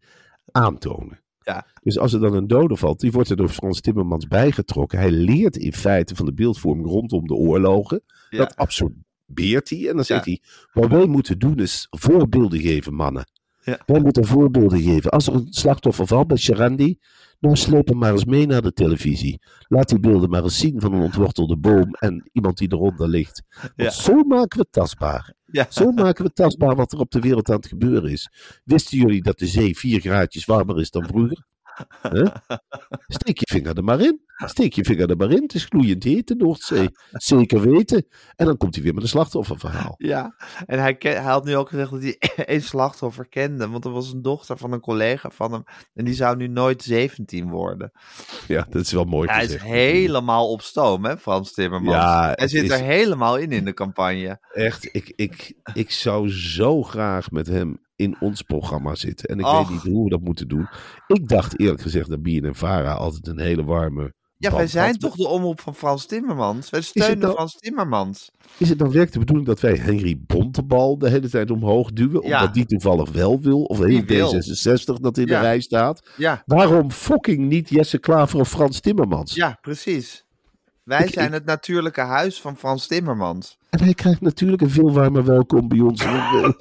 aantonen. 0.52 1.22
Ja. 1.42 1.66
Dus 1.82 1.98
als 2.00 2.14
er 2.14 2.20
dan 2.20 2.34
een 2.34 2.48
dode 2.48 2.76
valt, 2.76 3.00
die 3.00 3.12
wordt 3.12 3.30
er 3.30 3.36
door 3.38 3.50
Frans 3.50 3.82
Timmermans 3.82 4.28
bijgetrokken. 4.28 5.00
Hij 5.00 5.12
leert 5.12 5.58
in 5.58 5.74
feite 5.74 6.16
van 6.16 6.26
de 6.26 6.34
beeldvorming 6.34 6.88
rondom 6.88 7.28
de 7.28 7.34
oorlogen. 7.34 8.04
Ja. 8.30 8.38
Dat 8.38 8.56
absorbeert 8.56 9.70
hij. 9.70 9.90
En 9.90 9.96
dan 9.96 10.06
zegt 10.06 10.26
Ja. 10.26 10.32
hij: 10.32 10.42
Wat 10.82 10.92
wij 10.92 11.06
moeten 11.06 11.40
doen 11.40 11.60
is 11.60 11.88
voorbeelden 11.90 12.60
geven, 12.60 12.94
mannen. 12.94 13.30
Ja. 13.62 13.80
Wij 13.86 14.00
moeten 14.02 14.26
voorbeelden 14.26 14.82
geven. 14.82 15.12
Als 15.12 15.28
er 15.28 15.34
een 15.34 15.48
slachtoffer 15.50 16.08
valt 16.08 16.28
bij 16.28 16.38
Charandi, 16.38 17.00
nou 17.40 17.56
sleep 17.56 17.88
hem 17.88 17.98
maar 17.98 18.12
eens 18.12 18.26
mee 18.26 18.46
naar 18.48 18.62
de 18.62 18.74
televisie. 18.74 19.42
Laat 19.68 19.90
die 19.90 20.00
beelden 20.00 20.30
maar 20.30 20.44
eens 20.44 20.60
zien 20.60 20.82
van 20.82 20.94
een 20.94 21.02
ontwortelde 21.02 21.58
boom 21.58 21.94
en 21.94 22.30
iemand 22.32 22.58
die 22.58 22.74
eronder 22.74 23.08
ligt. 23.08 23.44
Want 23.62 23.72
Ja. 23.76 23.90
zo 23.90 24.14
maken 24.24 24.58
we 24.58 24.64
het 24.64 24.72
tastbaar. 24.72 25.34
Ja. 25.46 25.66
Zo 25.70 25.92
maken 25.92 26.26
we 26.26 26.32
tastbaar 26.34 26.76
wat 26.76 26.92
er 26.92 27.00
op 27.00 27.12
de 27.12 27.20
wereld 27.20 27.50
aan 27.50 27.56
het 27.56 27.68
gebeuren 27.68 28.12
is. 28.12 28.30
Wisten 28.64 28.98
jullie 28.98 29.22
dat 29.22 29.40
de 29.40 29.48
zee 29.48 29.78
vier 29.78 30.00
graadjes 30.00 30.46
warmer 30.46 30.80
is 30.80 30.90
dan 30.92 31.06
vroeger? 31.06 31.48
Huh? 32.12 32.28
Steek 33.08 33.38
je 33.40 33.46
vinger 33.50 33.78
er 33.78 33.84
maar 33.84 34.00
in. 34.02 34.22
Steek 34.46 34.74
je 34.74 34.84
vinger 34.84 35.10
er 35.10 35.18
maar 35.18 35.32
in. 35.32 35.42
Het 35.42 35.54
is 35.54 35.66
gloeiend 35.66 36.04
heet, 36.04 36.28
de 36.28 36.36
Noordzee. 36.36 36.90
Zeker 37.12 37.62
weten. 37.62 38.06
En 38.36 38.46
dan 38.46 38.58
komt 38.58 38.76
hij 38.76 38.84
weer 38.84 38.94
met 38.94 39.04
een 39.04 39.10
slachtofferverhaal. 39.10 39.94
Ja, 39.98 40.36
en 40.66 40.80
hij, 40.80 40.96
hij 41.00 41.16
had 41.16 41.46
nu 41.46 41.56
ook 41.56 41.70
gezegd 41.70 41.92
dat 41.92 42.02
hij 42.02 42.18
één 42.46 42.62
slachtoffer 42.62 43.28
kende. 43.28 43.68
Want 43.70 43.86
er 43.86 43.92
was 43.92 44.14
een 44.14 44.22
dochter 44.22 44.58
van 44.58 44.72
een 44.72 44.80
collega 44.80 45.30
van 45.30 45.52
hem. 45.52 45.64
En 45.94 46.06
die 46.06 46.14
zou 46.14 46.36
nu 46.38 46.48
nooit 46.48 46.84
17 46.84 47.50
worden. 47.50 47.92
Ja, 48.48 48.66
dat 48.70 48.82
is 48.82 48.92
wel 48.92 49.04
mooi 49.06 49.30
Hij 49.30 49.44
is 49.44 49.56
helemaal 49.62 50.52
op 50.52 50.62
stoom, 50.62 51.06
hè, 51.06 51.18
Frans 51.18 51.54
Timmermans. 51.54 51.96
Ja, 51.98 52.34
hij 52.36 52.48
zit 52.48 52.64
is- 52.64 52.72
er 52.72 52.80
helemaal 52.84 53.38
in 53.38 53.52
in 53.52 53.66
de 53.66 53.74
campagne. 53.74 54.38
Echt, 54.54 54.90
ik, 54.92 55.14
ik, 55.16 55.54
ik 55.74 55.92
zou 55.92 56.30
zo 56.32 56.84
graag 56.84 57.32
met 57.32 57.48
hem 57.48 57.88
in 58.00 58.16
ons 58.20 58.42
programma 58.42 58.96
zitten. 58.96 59.30
En 59.30 59.40
ik 59.40 59.46
Och. 59.46 59.58
weet 59.58 59.70
niet 59.84 59.94
hoe 59.94 60.04
we 60.04 60.10
dat 60.10 60.22
moeten 60.22 60.48
doen. 60.48 60.68
Ik 61.08 61.28
dacht 61.28 61.60
eerlijk 61.60 61.82
gezegd 61.82 62.10
dat 62.10 62.22
Bien 62.22 62.46
en 62.46 62.56
Vara 62.56 62.94
altijd 62.94 63.28
een 63.28 63.40
hele 63.40 63.64
warme. 63.64 64.14
Ja, 64.38 64.52
wij 64.56 64.68
zijn 64.68 64.98
toch 64.98 65.16
de 65.16 65.28
omroep 65.28 65.62
van 65.62 65.76
Frans 65.76 66.06
Timmermans? 66.06 66.70
Wij 66.70 66.82
steunen 66.82 67.20
nou- 67.20 67.34
Frans 67.34 67.54
Timmermans. 67.56 68.32
Is 68.58 68.70
het 68.70 68.78
dan 68.80 68.88
werkelijk 68.88 69.14
de 69.14 69.20
bedoeling 69.20 69.48
dat 69.48 69.60
wij 69.60 69.76
Henry 69.76 70.18
Bontebal 70.26 70.98
de 70.98 71.10
hele 71.10 71.30
tijd 71.30 71.52
omhoog 71.52 71.92
duwen? 71.92 72.28
Ja. 72.28 72.40
Omdat 72.40 72.54
die 72.54 72.66
toevallig 72.66 73.12
wel 73.12 73.42
wil? 73.42 73.62
Of 73.64 73.80
heeft 73.80 74.06
wil. 74.10 74.34
D66 74.34 75.00
dat 75.02 75.18
in 75.18 75.26
Ja. 75.28 75.40
de 75.40 75.46
rij 75.46 75.60
staat? 75.60 76.10
Ja, 76.18 76.44
Waarom 76.46 76.92
fucking 76.92 77.48
niet 77.48 77.70
Jesse 77.70 77.98
Klaver 78.00 78.40
of 78.40 78.50
Frans 78.50 78.80
Timmermans? 78.80 79.36
ja, 79.36 79.58
precies. 79.62 80.26
Wij 80.90 81.04
Ik- 81.04 81.14
zijn 81.14 81.32
het 81.34 81.46
natuurlijke 81.46 82.02
huis 82.02 82.42
van 82.42 82.58
Frans 82.58 82.88
Timmermans. 82.88 83.58
En 83.70 83.84
hij 83.84 83.94
krijgt 83.94 84.22
natuurlijk 84.22 84.62
een 84.62 84.70
veel 84.70 84.92
warmer 84.94 85.26
welkom 85.26 85.68
bij 85.68 85.80
ons. 85.80 86.04
We, 86.04 86.56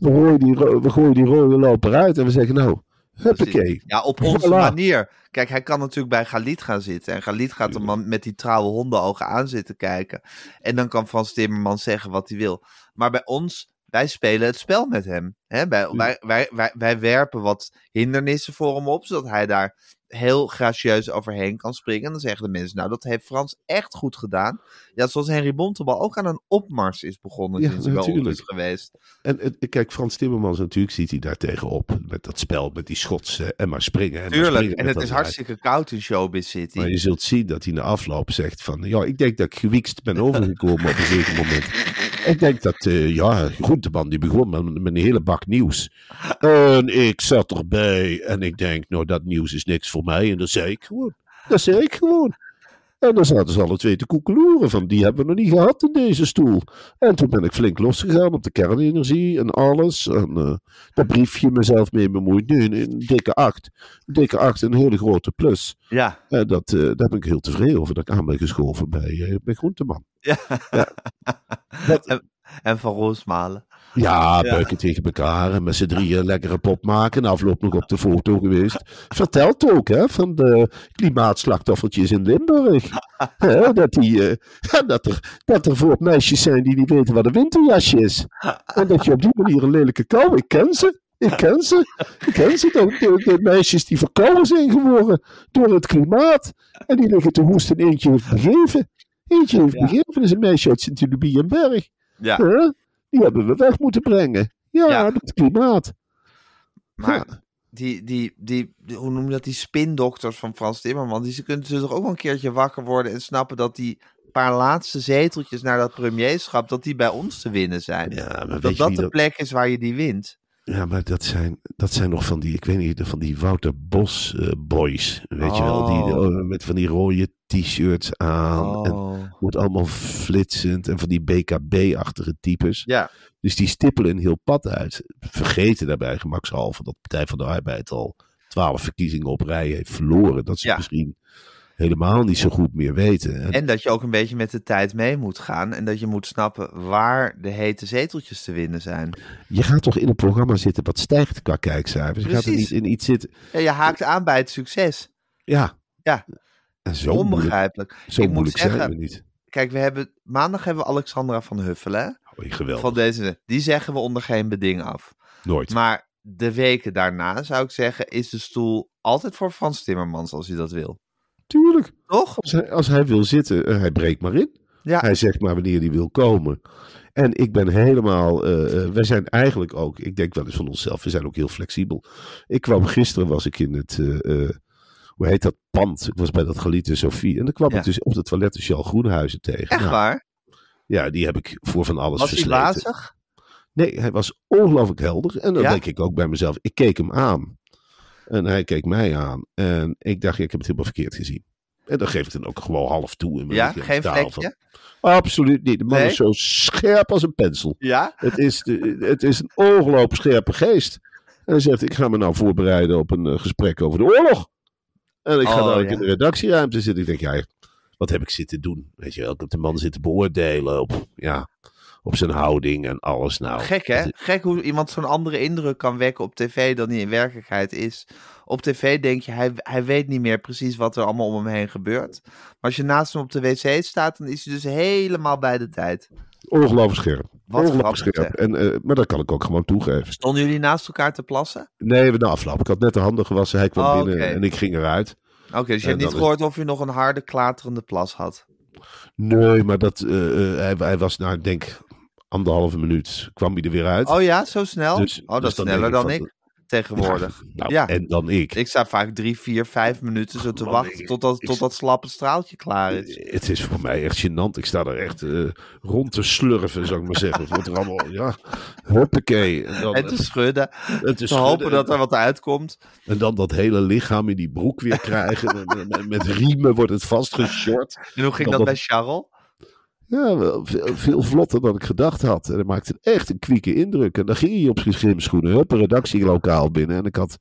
we, 0.00 0.10
gooien 0.10 0.38
die, 0.38 0.54
we 0.54 0.90
gooien 0.90 1.14
die 1.14 1.24
rode 1.24 1.58
loper 1.58 1.94
uit 1.94 2.18
en 2.18 2.24
we 2.24 2.30
zeggen 2.30 2.54
nou, 2.54 2.80
huppakee. 3.14 3.82
Ja, 3.86 4.00
op 4.02 4.20
onze 4.22 4.46
Voilà. 4.46 4.50
manier. 4.50 5.10
Kijk, 5.30 5.48
hij 5.48 5.62
kan 5.62 5.78
natuurlijk 5.78 6.08
bij 6.14 6.24
Galit 6.24 6.62
gaan 6.62 6.82
zitten. 6.82 7.14
En 7.14 7.22
Galit 7.22 7.52
gaat 7.52 7.74
hem 7.74 8.08
met 8.08 8.22
die 8.22 8.34
trouwe 8.34 8.68
hondenogen 8.68 9.26
aan 9.26 9.48
zitten 9.48 9.76
kijken. 9.76 10.20
En 10.60 10.76
dan 10.76 10.88
kan 10.88 11.08
Frans 11.08 11.32
Timmermans 11.32 11.82
zeggen 11.82 12.10
wat 12.10 12.28
hij 12.28 12.38
wil. 12.38 12.64
Maar 12.94 13.10
bij 13.10 13.24
ons, 13.24 13.70
wij 13.84 14.06
spelen 14.06 14.46
het 14.46 14.56
spel 14.58 14.86
met 14.86 15.04
hem. 15.04 15.36
Hè? 15.46 15.68
Wij, 15.68 16.16
wij, 16.20 16.48
wij 16.74 16.98
werpen 17.00 17.40
wat 17.40 17.72
hindernissen 17.90 18.52
voor 18.52 18.76
hem 18.76 18.88
op, 18.88 19.04
zodat 19.06 19.28
hij 19.30 19.46
daar 19.46 19.76
heel 20.16 20.46
gracieus 20.46 21.10
overheen 21.10 21.56
kan 21.56 21.74
springen. 21.74 22.04
En 22.04 22.10
dan 22.10 22.20
zeggen 22.20 22.44
de 22.44 22.58
mensen, 22.58 22.76
nou, 22.76 22.88
dat 22.88 23.04
heeft 23.04 23.26
Frans 23.26 23.56
echt 23.66 23.94
goed 23.94 24.16
gedaan. 24.16 24.60
Ja, 24.94 25.06
zoals 25.06 25.28
Henry 25.28 25.54
Bontebal 25.54 26.00
ook 26.00 26.16
aan 26.16 26.26
een 26.26 26.40
opmars 26.48 27.02
is 27.02 27.20
begonnen 27.20 27.60
Ja, 27.60 27.70
sinds 27.70 27.86
natuurlijk. 27.86 28.28
is 28.28 28.42
geweest. 28.44 28.90
En 29.22 29.58
kijk, 29.68 29.92
Frans 29.92 30.16
Timmermans 30.16 30.58
natuurlijk 30.58 30.94
ziet 30.94 31.10
hij 31.10 31.18
daar 31.18 31.36
tegenop. 31.36 31.98
Met 32.08 32.24
dat 32.24 32.38
spel, 32.38 32.70
met 32.74 32.86
die 32.86 32.96
schotsen 32.96 33.56
en 33.56 33.68
maar 33.68 33.82
springen. 33.82 34.22
En 34.22 34.30
maar 34.30 34.38
Tuurlijk, 34.38 34.54
springen 34.54 34.76
en 34.76 34.86
het 34.86 35.02
is 35.02 35.10
hartstikke 35.10 35.58
koud 35.58 35.90
in 35.90 36.00
Showbiz 36.00 36.48
City. 36.48 36.78
Maar 36.78 36.88
je 36.88 36.98
zult 36.98 37.22
zien 37.22 37.46
dat 37.46 37.64
hij 37.64 37.72
na 37.72 37.80
afloop 37.82 38.30
zegt 38.30 38.62
van... 38.62 38.82
Ja, 38.82 39.04
ik 39.04 39.18
denk 39.18 39.36
dat 39.36 39.46
ik 39.46 39.58
gewiekst 39.58 40.02
ben 40.02 40.16
overgekomen 40.16 40.90
op 40.90 40.96
een 40.96 41.04
zeker 41.04 41.36
moment. 41.36 41.64
Ik 42.26 42.38
denk 42.38 42.62
dat, 42.62 42.86
eh 42.86 43.14
ja, 43.14 43.48
Groenteman 43.60 44.08
die 44.08 44.18
begon 44.18 44.48
met, 44.48 44.62
met 44.62 44.96
een 44.96 45.02
hele 45.02 45.20
bak 45.20 45.46
nieuws. 45.46 45.90
En 46.38 46.88
ik 46.88 47.20
zat 47.20 47.52
erbij 47.52 48.20
en 48.20 48.42
ik 48.42 48.56
denk, 48.56 48.84
nou 48.88 49.04
dat 49.04 49.24
nieuws 49.24 49.52
is 49.52 49.64
niks 49.64 49.90
voor 49.90 50.01
mij. 50.04 50.30
En 50.30 50.38
dat 50.38 50.48
zei 50.48 50.70
ik 50.70 50.84
gewoon. 50.84 51.14
Dat 51.48 51.60
zei 51.60 51.78
ik 51.78 51.94
gewoon. 51.94 52.34
En 52.98 53.14
dan 53.14 53.24
zaten 53.24 53.52
ze 53.52 53.62
alle 53.62 53.76
twee 53.76 53.96
te 53.96 54.06
koekeloeren 54.06 54.70
van, 54.70 54.86
die 54.86 55.02
hebben 55.04 55.26
we 55.26 55.32
nog 55.32 55.40
niet 55.44 55.52
gehad 55.52 55.82
in 55.82 55.92
deze 55.92 56.26
stoel. 56.26 56.60
En 56.98 57.14
toen 57.14 57.28
ben 57.30 57.42
ik 57.44 57.52
flink 57.52 57.78
losgegaan 57.78 58.32
op 58.32 58.42
de 58.42 58.50
kernenergie 58.50 59.38
en 59.38 59.50
alles. 59.50 60.06
En 60.08 60.36
eh, 60.36 60.56
dat 60.94 61.06
briefje 61.06 61.50
mezelf 61.50 61.92
mee 61.92 62.10
bemoeid. 62.10 62.48
Nu 62.48 62.62
een, 62.64 62.72
een 62.72 62.98
dikke 62.98 63.32
acht. 63.32 63.70
Een 64.06 64.14
dikke 64.14 64.38
acht, 64.38 64.62
een 64.62 64.74
hele 64.74 64.96
grote 64.96 65.30
plus. 65.32 65.76
Ja, 65.88 66.18
Ja, 66.28 66.44
dat, 66.44 66.72
eh, 66.72 66.80
daar 66.80 67.08
ben 67.08 67.16
ik 67.18 67.24
heel 67.24 67.40
tevreden 67.40 67.80
over 67.80 67.94
dat 67.94 68.08
ik 68.08 68.14
aan 68.16 68.24
ben 68.26 68.38
geschoven 68.38 68.90
bij, 68.90 69.20
eh, 69.20 69.36
bij 69.44 69.54
Groenteman. 69.54 70.04
Ja. 70.20 70.36
Dat- 71.86 72.22
en, 72.62 72.78
van 72.78 72.94
Roosmalen. 72.94 73.64
Ja, 73.94 74.42
buiken 74.42 74.76
tegen 74.76 75.02
elkaar 75.02 75.52
en 75.52 75.62
met 75.62 75.74
z'n 75.74 75.86
drieën 75.86 76.24
lekkere 76.24 76.58
pop 76.58 76.84
maken. 76.84 77.22
En 77.22 77.30
afloop 77.30 77.62
nog 77.62 77.74
op 77.74 77.88
de 77.88 77.98
foto 77.98 78.38
geweest. 78.38 78.82
Vertelt 79.08 79.70
ook 79.70 79.88
hè, 79.88 80.08
van 80.08 80.34
de 80.34 80.70
klimaatslachtoffertjes 80.92 82.10
in 82.10 82.22
Limburg. 82.22 82.84
Hè, 83.36 83.72
dat, 83.72 83.92
die, 83.92 84.28
eh, 84.28 84.80
dat, 84.86 85.06
er, 85.06 85.40
dat 85.44 85.66
er 85.66 85.76
voor 85.76 85.96
meisjes 85.98 86.42
zijn 86.42 86.62
die 86.62 86.76
niet 86.76 86.90
weten 86.90 87.14
wat 87.14 87.26
een 87.26 87.32
winterjasje 87.32 88.00
is. 88.00 88.26
En 88.74 88.86
dat 88.86 89.04
je 89.04 89.12
op 89.12 89.22
die 89.22 89.30
manier 89.32 89.62
een 89.62 89.70
lelijke 89.70 90.04
kou. 90.04 90.36
Ik 90.36 90.48
ken 90.48 90.74
ze. 90.74 91.00
Ik 91.18 91.36
ken 91.36 91.62
ze. 91.62 91.86
Ik 92.26 92.32
ken 92.32 92.58
ze. 92.58 92.68
De, 92.72 92.96
de, 92.98 93.22
de 93.24 93.38
meisjes 93.42 93.84
die 93.84 93.98
verkouden 93.98 94.46
zijn 94.46 94.70
geworden 94.70 95.22
door 95.50 95.74
het 95.74 95.86
klimaat. 95.86 96.52
En 96.86 96.96
die 96.96 97.08
liggen 97.08 97.32
te 97.32 97.40
hoesten. 97.40 97.76
Eentje 97.76 98.10
heeft 98.10 98.30
begeven. 98.30 98.88
Eentje 99.26 99.60
heeft 99.60 99.80
begeven. 99.80 100.12
Dat 100.12 100.22
is 100.22 100.30
een 100.30 100.38
meisje 100.38 100.68
uit 100.68 100.80
Sint-Lubienberg. 100.80 101.88
Ja. 102.16 102.36
Die 103.10 103.20
hebben 103.22 103.46
we 103.46 103.54
weg 103.54 103.78
moeten 103.78 104.00
brengen. 104.00 104.52
Ja, 104.70 104.86
Ja. 104.88 105.12
het 105.12 105.32
klimaat. 105.32 105.92
Maar 106.94 107.14
Ja. 107.28 107.42
die, 107.70 108.02
die, 108.04 108.34
die, 108.36 108.74
die- 108.78 108.96
hoe 108.96 109.10
noem 109.10 109.24
je 109.24 109.30
dat, 109.30 109.44
die 109.44 109.54
spindokters 109.54 110.38
van 110.38 110.54
Frans 110.54 110.80
Timmerman, 110.80 111.22
die 111.22 111.32
ze 111.32 111.42
kunnen 111.42 111.66
ze 111.66 111.80
toch 111.80 111.90
ook 111.92 112.00
wel 112.02 112.10
een 112.10 112.16
keertje 112.16 112.52
wakker 112.52 112.84
worden 112.84 113.12
en 113.12 113.20
snappen 113.20 113.56
dat 113.56 113.76
die 113.76 113.98
paar 114.32 114.54
laatste 114.56 115.00
zeteltjes 115.00 115.62
naar 115.62 115.78
dat 115.78 115.94
premierschap, 115.94 116.68
dat 116.68 116.82
die 116.82 116.94
bij 116.94 117.08
ons 117.08 117.40
te 117.42 117.50
winnen 117.50 117.82
zijn. 117.82 118.10
Ja, 118.10 118.28
dat 118.44 118.62
dat 118.62 118.76
de 118.76 118.94
dat- 118.94 119.10
plek 119.10 119.36
is 119.38 119.50
waar 119.50 119.68
je 119.68 119.78
die 119.78 119.94
wint. 119.94 120.38
Ja, 120.64 120.86
maar 120.86 121.02
dat 121.02 121.24
zijn, 121.24 121.60
dat 121.76 121.92
zijn 121.92 122.10
nog 122.10 122.24
van 122.24 122.40
die, 122.40 122.54
ik 122.54 122.64
weet 122.64 122.78
niet, 122.78 123.00
van 123.02 123.18
die 123.18 123.38
Wouter 123.38 123.72
Bos 123.76 124.34
eh, 124.34 124.48
boys. 124.58 125.22
Weet 125.28 125.56
je 125.56 125.62
wel, 125.62 125.86
die 125.86 126.14
Oh. 126.14 126.24
oh, 126.26 126.44
met 126.46 126.64
van 126.64 126.74
die 126.74 126.86
rode 126.86 127.32
t-shirts 127.46 128.16
aan. 128.16 128.84
En 128.84 128.92
Oh. 128.92 129.32
wordt 129.40 129.56
allemaal 129.56 129.84
flitsend 129.86 130.88
en 130.88 130.98
van 130.98 131.08
die 131.08 131.20
BKB-achtige 131.22 132.36
types. 132.40 132.82
Ja, 132.84 133.10
Dus 133.40 133.56
die 133.56 133.66
stippelen 133.66 134.10
een 134.10 134.18
heel 134.18 134.38
pad 134.44 134.66
uit. 134.66 135.02
Vergeten 135.20 135.86
daarbij 135.86 136.18
gemakshalve 136.18 136.82
dat 136.82 136.96
Partij 137.00 137.26
van 137.26 137.38
de 137.38 137.44
Arbeid 137.44 137.90
al 137.90 138.16
twaalf 138.48 138.82
verkiezingen 138.82 139.26
op 139.26 139.40
rij 139.40 139.68
heeft 139.68 139.90
verloren. 139.90 140.44
Dat 140.44 140.58
ze 140.58 140.68
Ja. 140.68 140.76
misschien 140.76 141.16
helemaal 141.82 142.22
niet 142.22 142.38
zo 142.38 142.48
goed 142.48 142.74
meer 142.74 142.94
weten. 142.94 143.52
En, 143.52 143.66
dat 143.66 143.82
je 143.82 143.90
ook 143.90 144.02
een 144.02 144.10
beetje 144.10 144.36
met 144.36 144.50
de 144.50 144.62
tijd 144.62 144.94
mee 144.94 145.16
moet 145.16 145.38
gaan 145.38 145.72
en 145.72 145.84
dat 145.84 146.00
je 146.00 146.06
moet 146.06 146.26
snappen 146.26 146.88
waar 146.88 147.34
de 147.40 147.48
hete 147.48 147.86
zeteltjes 147.86 148.42
te 148.42 148.52
winnen 148.52 148.80
zijn. 148.80 149.18
je 149.48 149.62
gaat 149.62 149.82
toch 149.82 149.98
in 149.98 150.08
een 150.08 150.14
programma 150.14 150.56
zitten 150.56 150.84
wat 150.84 150.98
stijgt 150.98 151.42
qua 151.42 151.56
kijkcijfers. 151.56 152.24
Je 152.24 152.30
gaat 152.30 152.44
er 152.44 152.50
Precies. 152.50 152.70
niet 152.70 152.82
in 152.82 152.90
iets 152.90 153.04
zitten. 153.04 153.30
Ja, 153.52 153.58
je 153.58 153.70
haakt 153.70 154.02
aan 154.02 154.24
bij 154.24 154.36
het 154.36 154.50
succes. 154.50 155.10
Ja. 155.44 155.78
Ja, 156.02 156.26
En 156.82 156.96
zo 156.96 157.12
moeilijk, 157.12 157.32
onbegrijpelijk. 157.34 157.96
zo 158.08 158.20
Ik 158.20 158.26
moet 158.26 158.34
moeilijk 158.34 158.58
zijn 158.58 158.70
zeggen, 158.70 158.90
we 158.90 158.96
niet. 158.96 159.24
Kijk, 159.48 159.70
we 159.70 159.78
hebben, 159.78 160.12
maandag 160.22 160.64
hebben 160.64 160.84
we 160.84 160.90
Alexandra 160.90 161.40
van 161.40 161.60
Huffelen. 161.60 162.20
Oh, 162.36 162.52
geweldig. 162.52 162.80
Van 162.80 162.94
deze, 162.94 163.40
die 163.46 163.60
zeggen 163.60 163.92
we 163.92 163.98
onder 163.98 164.22
geen 164.22 164.48
beding 164.48 164.82
af. 164.82 165.14
Nooit. 165.42 165.70
Maar 165.70 166.10
de 166.20 166.52
weken 166.52 166.92
daarna 166.92 167.42
zou 167.42 167.64
ik 167.64 167.70
zeggen, 167.70 168.06
is 168.06 168.28
de 168.28 168.38
stoel 168.38 168.90
altijd 169.00 169.36
voor 169.36 169.50
Frans 169.50 169.84
Timmermans 169.84 170.32
als 170.32 170.48
hij 170.48 170.56
dat 170.56 170.70
wil. 170.70 171.00
Tuurlijk. 171.52 171.90
Toch? 172.06 172.40
Als 172.40 172.52
hij, 172.52 172.70
als 172.70 172.86
hij 172.86 173.06
wil 173.06 173.24
zitten, 173.24 173.66
eh, 173.66 173.78
hij 173.78 173.90
breekt 173.90 174.20
maar 174.20 174.34
in. 174.34 174.56
Ja. 174.82 174.98
Hij 175.00 175.14
zegt 175.14 175.40
maar 175.40 175.54
wanneer 175.54 175.80
hij 175.80 175.90
wil 175.90 176.10
komen. 176.10 176.60
En 177.12 177.34
ik 177.34 177.52
ben 177.52 177.68
helemaal, 177.68 178.44
eh, 178.46 178.88
wij 178.88 179.04
zijn 179.04 179.26
eigenlijk 179.26 179.74
ook, 179.74 179.98
ik 179.98 180.16
denk 180.16 180.34
wel 180.34 180.44
eens 180.44 180.54
van 180.56 180.68
onszelf, 180.68 181.04
we 181.04 181.10
zijn 181.10 181.26
ook 181.26 181.36
heel 181.36 181.48
flexibel. 181.48 182.04
Ik 182.46 182.60
kwam 182.60 182.84
gisteren, 182.84 183.28
was 183.28 183.46
ik 183.46 183.58
in 183.58 183.74
het, 183.74 183.96
hoe 185.14 185.26
heet 185.26 185.42
dat 185.42 185.54
pand? 185.70 186.06
Ik 186.06 186.12
was 186.16 186.30
bij 186.30 186.44
dat 186.44 186.58
Galiete 186.58 186.94
Sofie. 186.94 187.38
En 187.38 187.44
dan 187.44 187.52
kwam 187.52 187.70
Ja. 187.70 187.78
ik 187.78 187.84
dus 187.84 187.98
op 187.98 188.14
het 188.14 188.24
toilet 188.24 188.52
de 188.52 188.62
Charles 188.62 188.86
Groenhuizen 188.86 189.40
tegen. 189.40 189.66
Echt 189.68 189.80
Nou, 189.80 189.90
waar? 189.92 190.26
Ja, 190.86 191.10
die 191.10 191.24
heb 191.24 191.36
ik 191.36 191.58
voor 191.60 191.84
van 191.84 191.98
alles 191.98 192.20
Was 192.20 192.30
hij? 192.30 192.38
Nee, 193.72 194.00
hij 194.00 194.10
was 194.10 194.38
ongelooflijk 194.46 195.00
helder. 195.00 195.38
En 195.38 195.54
dan 195.54 195.62
Ja? 195.62 195.70
denk 195.70 195.84
ik 195.86 196.00
ook 196.00 196.14
bij 196.14 196.28
mezelf, 196.28 196.56
ik 196.60 196.74
keek 196.74 196.96
hem 196.96 197.12
aan. 197.12 197.58
En 198.26 198.44
hij 198.44 198.64
keek 198.64 198.84
mij 198.84 199.16
aan. 199.16 199.44
En 199.54 199.94
ik 199.98 200.20
dacht, 200.20 200.38
ik 200.38 200.50
heb 200.50 200.60
het 200.60 200.62
helemaal 200.62 200.84
verkeerd 200.84 201.14
gezien. 201.14 201.44
En 201.86 201.98
dan 201.98 202.08
geef 202.08 202.26
ik 202.26 202.32
dan 202.32 202.46
ook 202.46 202.58
gewoon 202.60 202.88
half 202.88 203.14
toe. 203.14 203.40
In 203.40 203.46
mijn 203.46 203.58
Ja, 203.58 203.72
geen 203.72 204.00
taal 204.00 204.30
vlekje? 204.30 204.56
Absoluut 205.00 205.62
niet. 205.62 205.78
De 205.78 205.84
man 205.84 205.98
Nee? 205.98 206.06
is 206.08 206.16
zo 206.16 206.32
scherp 206.32 207.12
als 207.12 207.22
een 207.22 207.34
pensel. 207.34 207.74
Ja? 207.78 208.12
Het 208.16 208.38
is, 208.38 208.60
de, 208.62 208.96
het 209.00 209.22
is 209.22 209.38
een 209.40 209.50
ongelooflijk 209.54 210.14
scherpe 210.14 210.52
geest. 210.52 210.98
En 211.44 211.52
hij 211.52 211.60
zegt, 211.60 211.82
ik 211.82 211.94
ga 211.94 212.08
me 212.08 212.16
nou 212.16 212.34
voorbereiden 212.34 212.98
op 212.98 213.10
een 213.10 213.26
eh, 213.26 213.38
gesprek 213.38 213.82
over 213.82 213.98
de 213.98 214.04
oorlog. 214.04 214.48
En 215.22 215.40
ik 215.40 215.48
ga 215.48 215.74
Oh, 215.76 215.82
ja. 215.82 215.88
in 215.88 215.98
de 215.98 216.04
redactieruimte 216.04 216.80
zitten. 216.80 217.02
Ik 217.02 217.08
denk, 217.08 217.20
ja, 217.20 217.44
wat 217.96 218.10
heb 218.10 218.22
ik 218.22 218.30
zitten 218.30 218.60
doen? 218.60 218.92
Weet 218.96 219.14
je 219.14 219.20
wel, 219.20 219.32
ik 219.32 219.40
heb 219.40 219.48
de 219.50 219.56
man 219.58 219.78
zitten 219.78 220.00
beoordelen 220.00 220.80
op, 220.80 221.06
ja, 221.16 221.48
op 222.02 222.16
zijn 222.16 222.30
houding 222.30 222.86
en 222.86 222.98
alles. 222.98 223.38
Nou, 223.38 223.60
Gek 223.60 223.86
hè? 223.86 224.02
Gek 224.14 224.42
hoe 224.42 224.62
iemand 224.62 224.90
zo'n 224.90 225.04
andere 225.04 225.40
indruk 225.40 225.78
kan 225.78 225.98
wekken 225.98 226.24
op 226.24 226.34
tv 226.34 226.76
dan 226.76 226.88
die 226.88 227.00
in 227.00 227.08
werkelijkheid 227.08 227.72
is. 227.72 228.06
Op 228.44 228.62
tv 228.62 229.00
denk 229.00 229.22
je, 229.22 229.32
hij, 229.32 229.50
hij 229.54 229.84
weet 229.84 230.08
niet 230.08 230.20
meer 230.20 230.38
precies 230.38 230.76
wat 230.76 230.96
er 230.96 231.04
allemaal 231.04 231.26
om 231.26 231.34
hem 231.46 231.54
heen 231.54 231.68
gebeurt. 231.68 232.20
Maar 232.24 232.34
als 232.60 232.76
je 232.76 232.82
naast 232.82 233.12
hem 233.12 233.22
op 233.22 233.32
de 233.32 233.40
wc 233.40 233.84
staat, 233.84 234.18
dan 234.18 234.26
is 234.28 234.44
hij 234.44 234.54
dus 234.54 234.62
helemaal 234.64 235.38
bij 235.38 235.58
de 235.58 235.68
tijd. 235.68 236.10
Ongelooflijk 236.48 236.94
scherp. 236.94 237.26
Wat 237.46 237.60
Ongelooflijk 237.70 238.16
scherp. 238.16 238.34
En, 238.34 238.56
eh, 238.56 238.78
maar 238.82 238.94
dat 238.94 239.06
kan 239.06 239.20
ik 239.20 239.32
ook 239.32 239.44
gewoon 239.44 239.64
toegeven. 239.64 240.12
Stonden 240.12 240.42
jullie 240.42 240.58
naast 240.58 240.86
elkaar 240.86 241.12
te 241.12 241.22
plassen? 241.22 241.70
Nee, 241.78 242.12
na 242.12 242.26
afloop. 242.28 242.60
Ik 242.60 242.66
had 242.66 242.78
net 242.78 242.94
de 242.94 243.00
handen 243.00 243.26
gewassen. 243.26 243.58
Hij 243.58 243.68
kwam 243.68 243.98
Oh, 243.98 244.04
binnen 244.04 244.28
en 244.34 244.42
ik 244.42 244.54
ging 244.54 244.74
eruit. 244.76 245.16
Oké, 245.54 245.66
dus 245.66 245.82
je 245.82 245.82
En 245.82 245.88
hebt 245.88 245.98
niet 246.02 246.12
is- 246.12 246.18
gehoord 246.18 246.40
of 246.40 246.56
je 246.56 246.64
nog 246.64 246.80
een 246.80 246.88
harde, 246.88 247.20
klaterende 247.20 247.82
plas 247.82 248.14
had. 248.14 248.46
Nee, 249.16 249.64
maar 249.64 249.78
dat, 249.78 250.00
eh, 250.00 250.50
eh, 250.52 250.56
hij, 250.58 250.74
hij 250.78 250.98
was 250.98 251.16
na, 251.16 251.32
ik 251.32 251.44
denk, 251.44 251.80
anderhalve 252.32 252.78
minuut 252.78 253.30
kwam 253.34 253.52
hij 253.54 253.62
er 253.62 253.70
weer 253.70 253.86
uit. 253.86 254.08
Oh 254.08 254.22
ja, 254.22 254.44
zo 254.44 254.64
snel? 254.64 254.96
Dus- 254.96 255.20
oh, 255.20 255.26
dat 255.26 255.40
dus 255.40 255.50
is 255.50 255.56
dan 255.56 255.66
sneller 255.66 255.90
dan 255.90 256.10
ik 256.10 256.32
tegenwoordig. 256.66 257.42
Nou, 257.54 257.72
ja. 257.72 257.88
en 257.88 258.06
dan 258.06 258.30
ik. 258.30 258.54
Ik 258.54 258.68
sta 258.68 258.86
vaak 258.86 259.14
drie, 259.14 259.38
vier, 259.38 259.66
vijf 259.66 260.00
minuten 260.00 260.40
zo 260.40 260.52
te 260.52 260.64
Man, 260.64 260.72
wachten 260.72 261.00
ik- 261.00 261.06
tot, 261.06 261.20
dat, 261.20 261.42
ik- 261.42 261.48
tot 261.48 261.58
dat 261.58 261.74
slappe 261.74 262.08
straaltje 262.08 262.56
klaar 262.56 262.92
is. 262.92 263.18
Het 263.30 263.48
is 263.48 263.62
voor 263.64 263.80
mij 263.80 264.04
echt 264.04 264.26
gênant. 264.26 264.56
Ik 264.58 264.64
sta 264.66 264.84
er 264.84 264.96
echt 264.98 265.22
eh, 265.22 265.44
rond 265.80 266.12
te 266.12 266.22
slurven, 266.22 266.86
zou 266.86 267.00
ik 267.00 267.06
maar 267.06 267.16
zeggen. 267.18 267.40
Het 267.40 267.50
wordt 267.50 267.66
er 267.66 267.76
allemaal, 267.76 268.06
ja, 268.10 268.34
huppakee. 268.84 269.64
En 269.64 269.80
dan, 269.80 269.94
En 269.94 270.06
te 270.06 270.22
schudden, 270.22 270.68
het 270.86 271.20
is 271.20 271.28
te 271.28 271.34
hopen 271.34 271.50
schudden. 271.58 271.70
dat 271.70 271.90
er 271.90 271.98
wat 271.98 272.12
uitkomt. 272.14 272.78
En 273.04 273.18
dan 273.18 273.34
dat 273.34 273.50
hele 273.50 273.80
lichaam 273.80 274.28
in 274.28 274.36
die 274.36 274.50
broek 274.50 274.80
weer 274.80 274.98
krijgen. 275.00 275.64
met, 276.08 276.22
riemen 276.26 276.74
wordt 276.74 276.92
het 276.92 277.04
vastgeshort. 277.04 277.98
En 278.14 278.22
hoe 278.24 278.32
ging 278.32 278.48
Dan 278.48 278.56
dat 278.56 278.64
bij 278.66 278.74
dat- 278.74 278.82
Charles? 278.82 279.22
Ja, 280.20 280.60
veel, 280.64 280.86
veel 280.96 281.22
vlotter 281.32 281.60
dan 281.60 281.74
ik 281.74 281.84
gedacht 281.84 282.22
had. 282.22 282.48
En 282.48 282.56
dat 282.56 282.66
maakte 282.66 282.98
echt 283.02 283.30
een 283.30 283.38
kwieke 283.38 283.74
indruk. 283.74 284.18
En 284.18 284.26
dan 284.26 284.36
ging 284.36 284.60
hij 284.60 284.68
op 284.68 284.78
zijn 284.78 284.94
grimschoenen, 284.94 285.52
hup, 285.52 285.70
een 285.72 285.78
redactielokaal 285.78 286.70
binnen. 286.70 286.96
En 286.96 287.04
ik 287.04 287.16
had, 287.16 287.38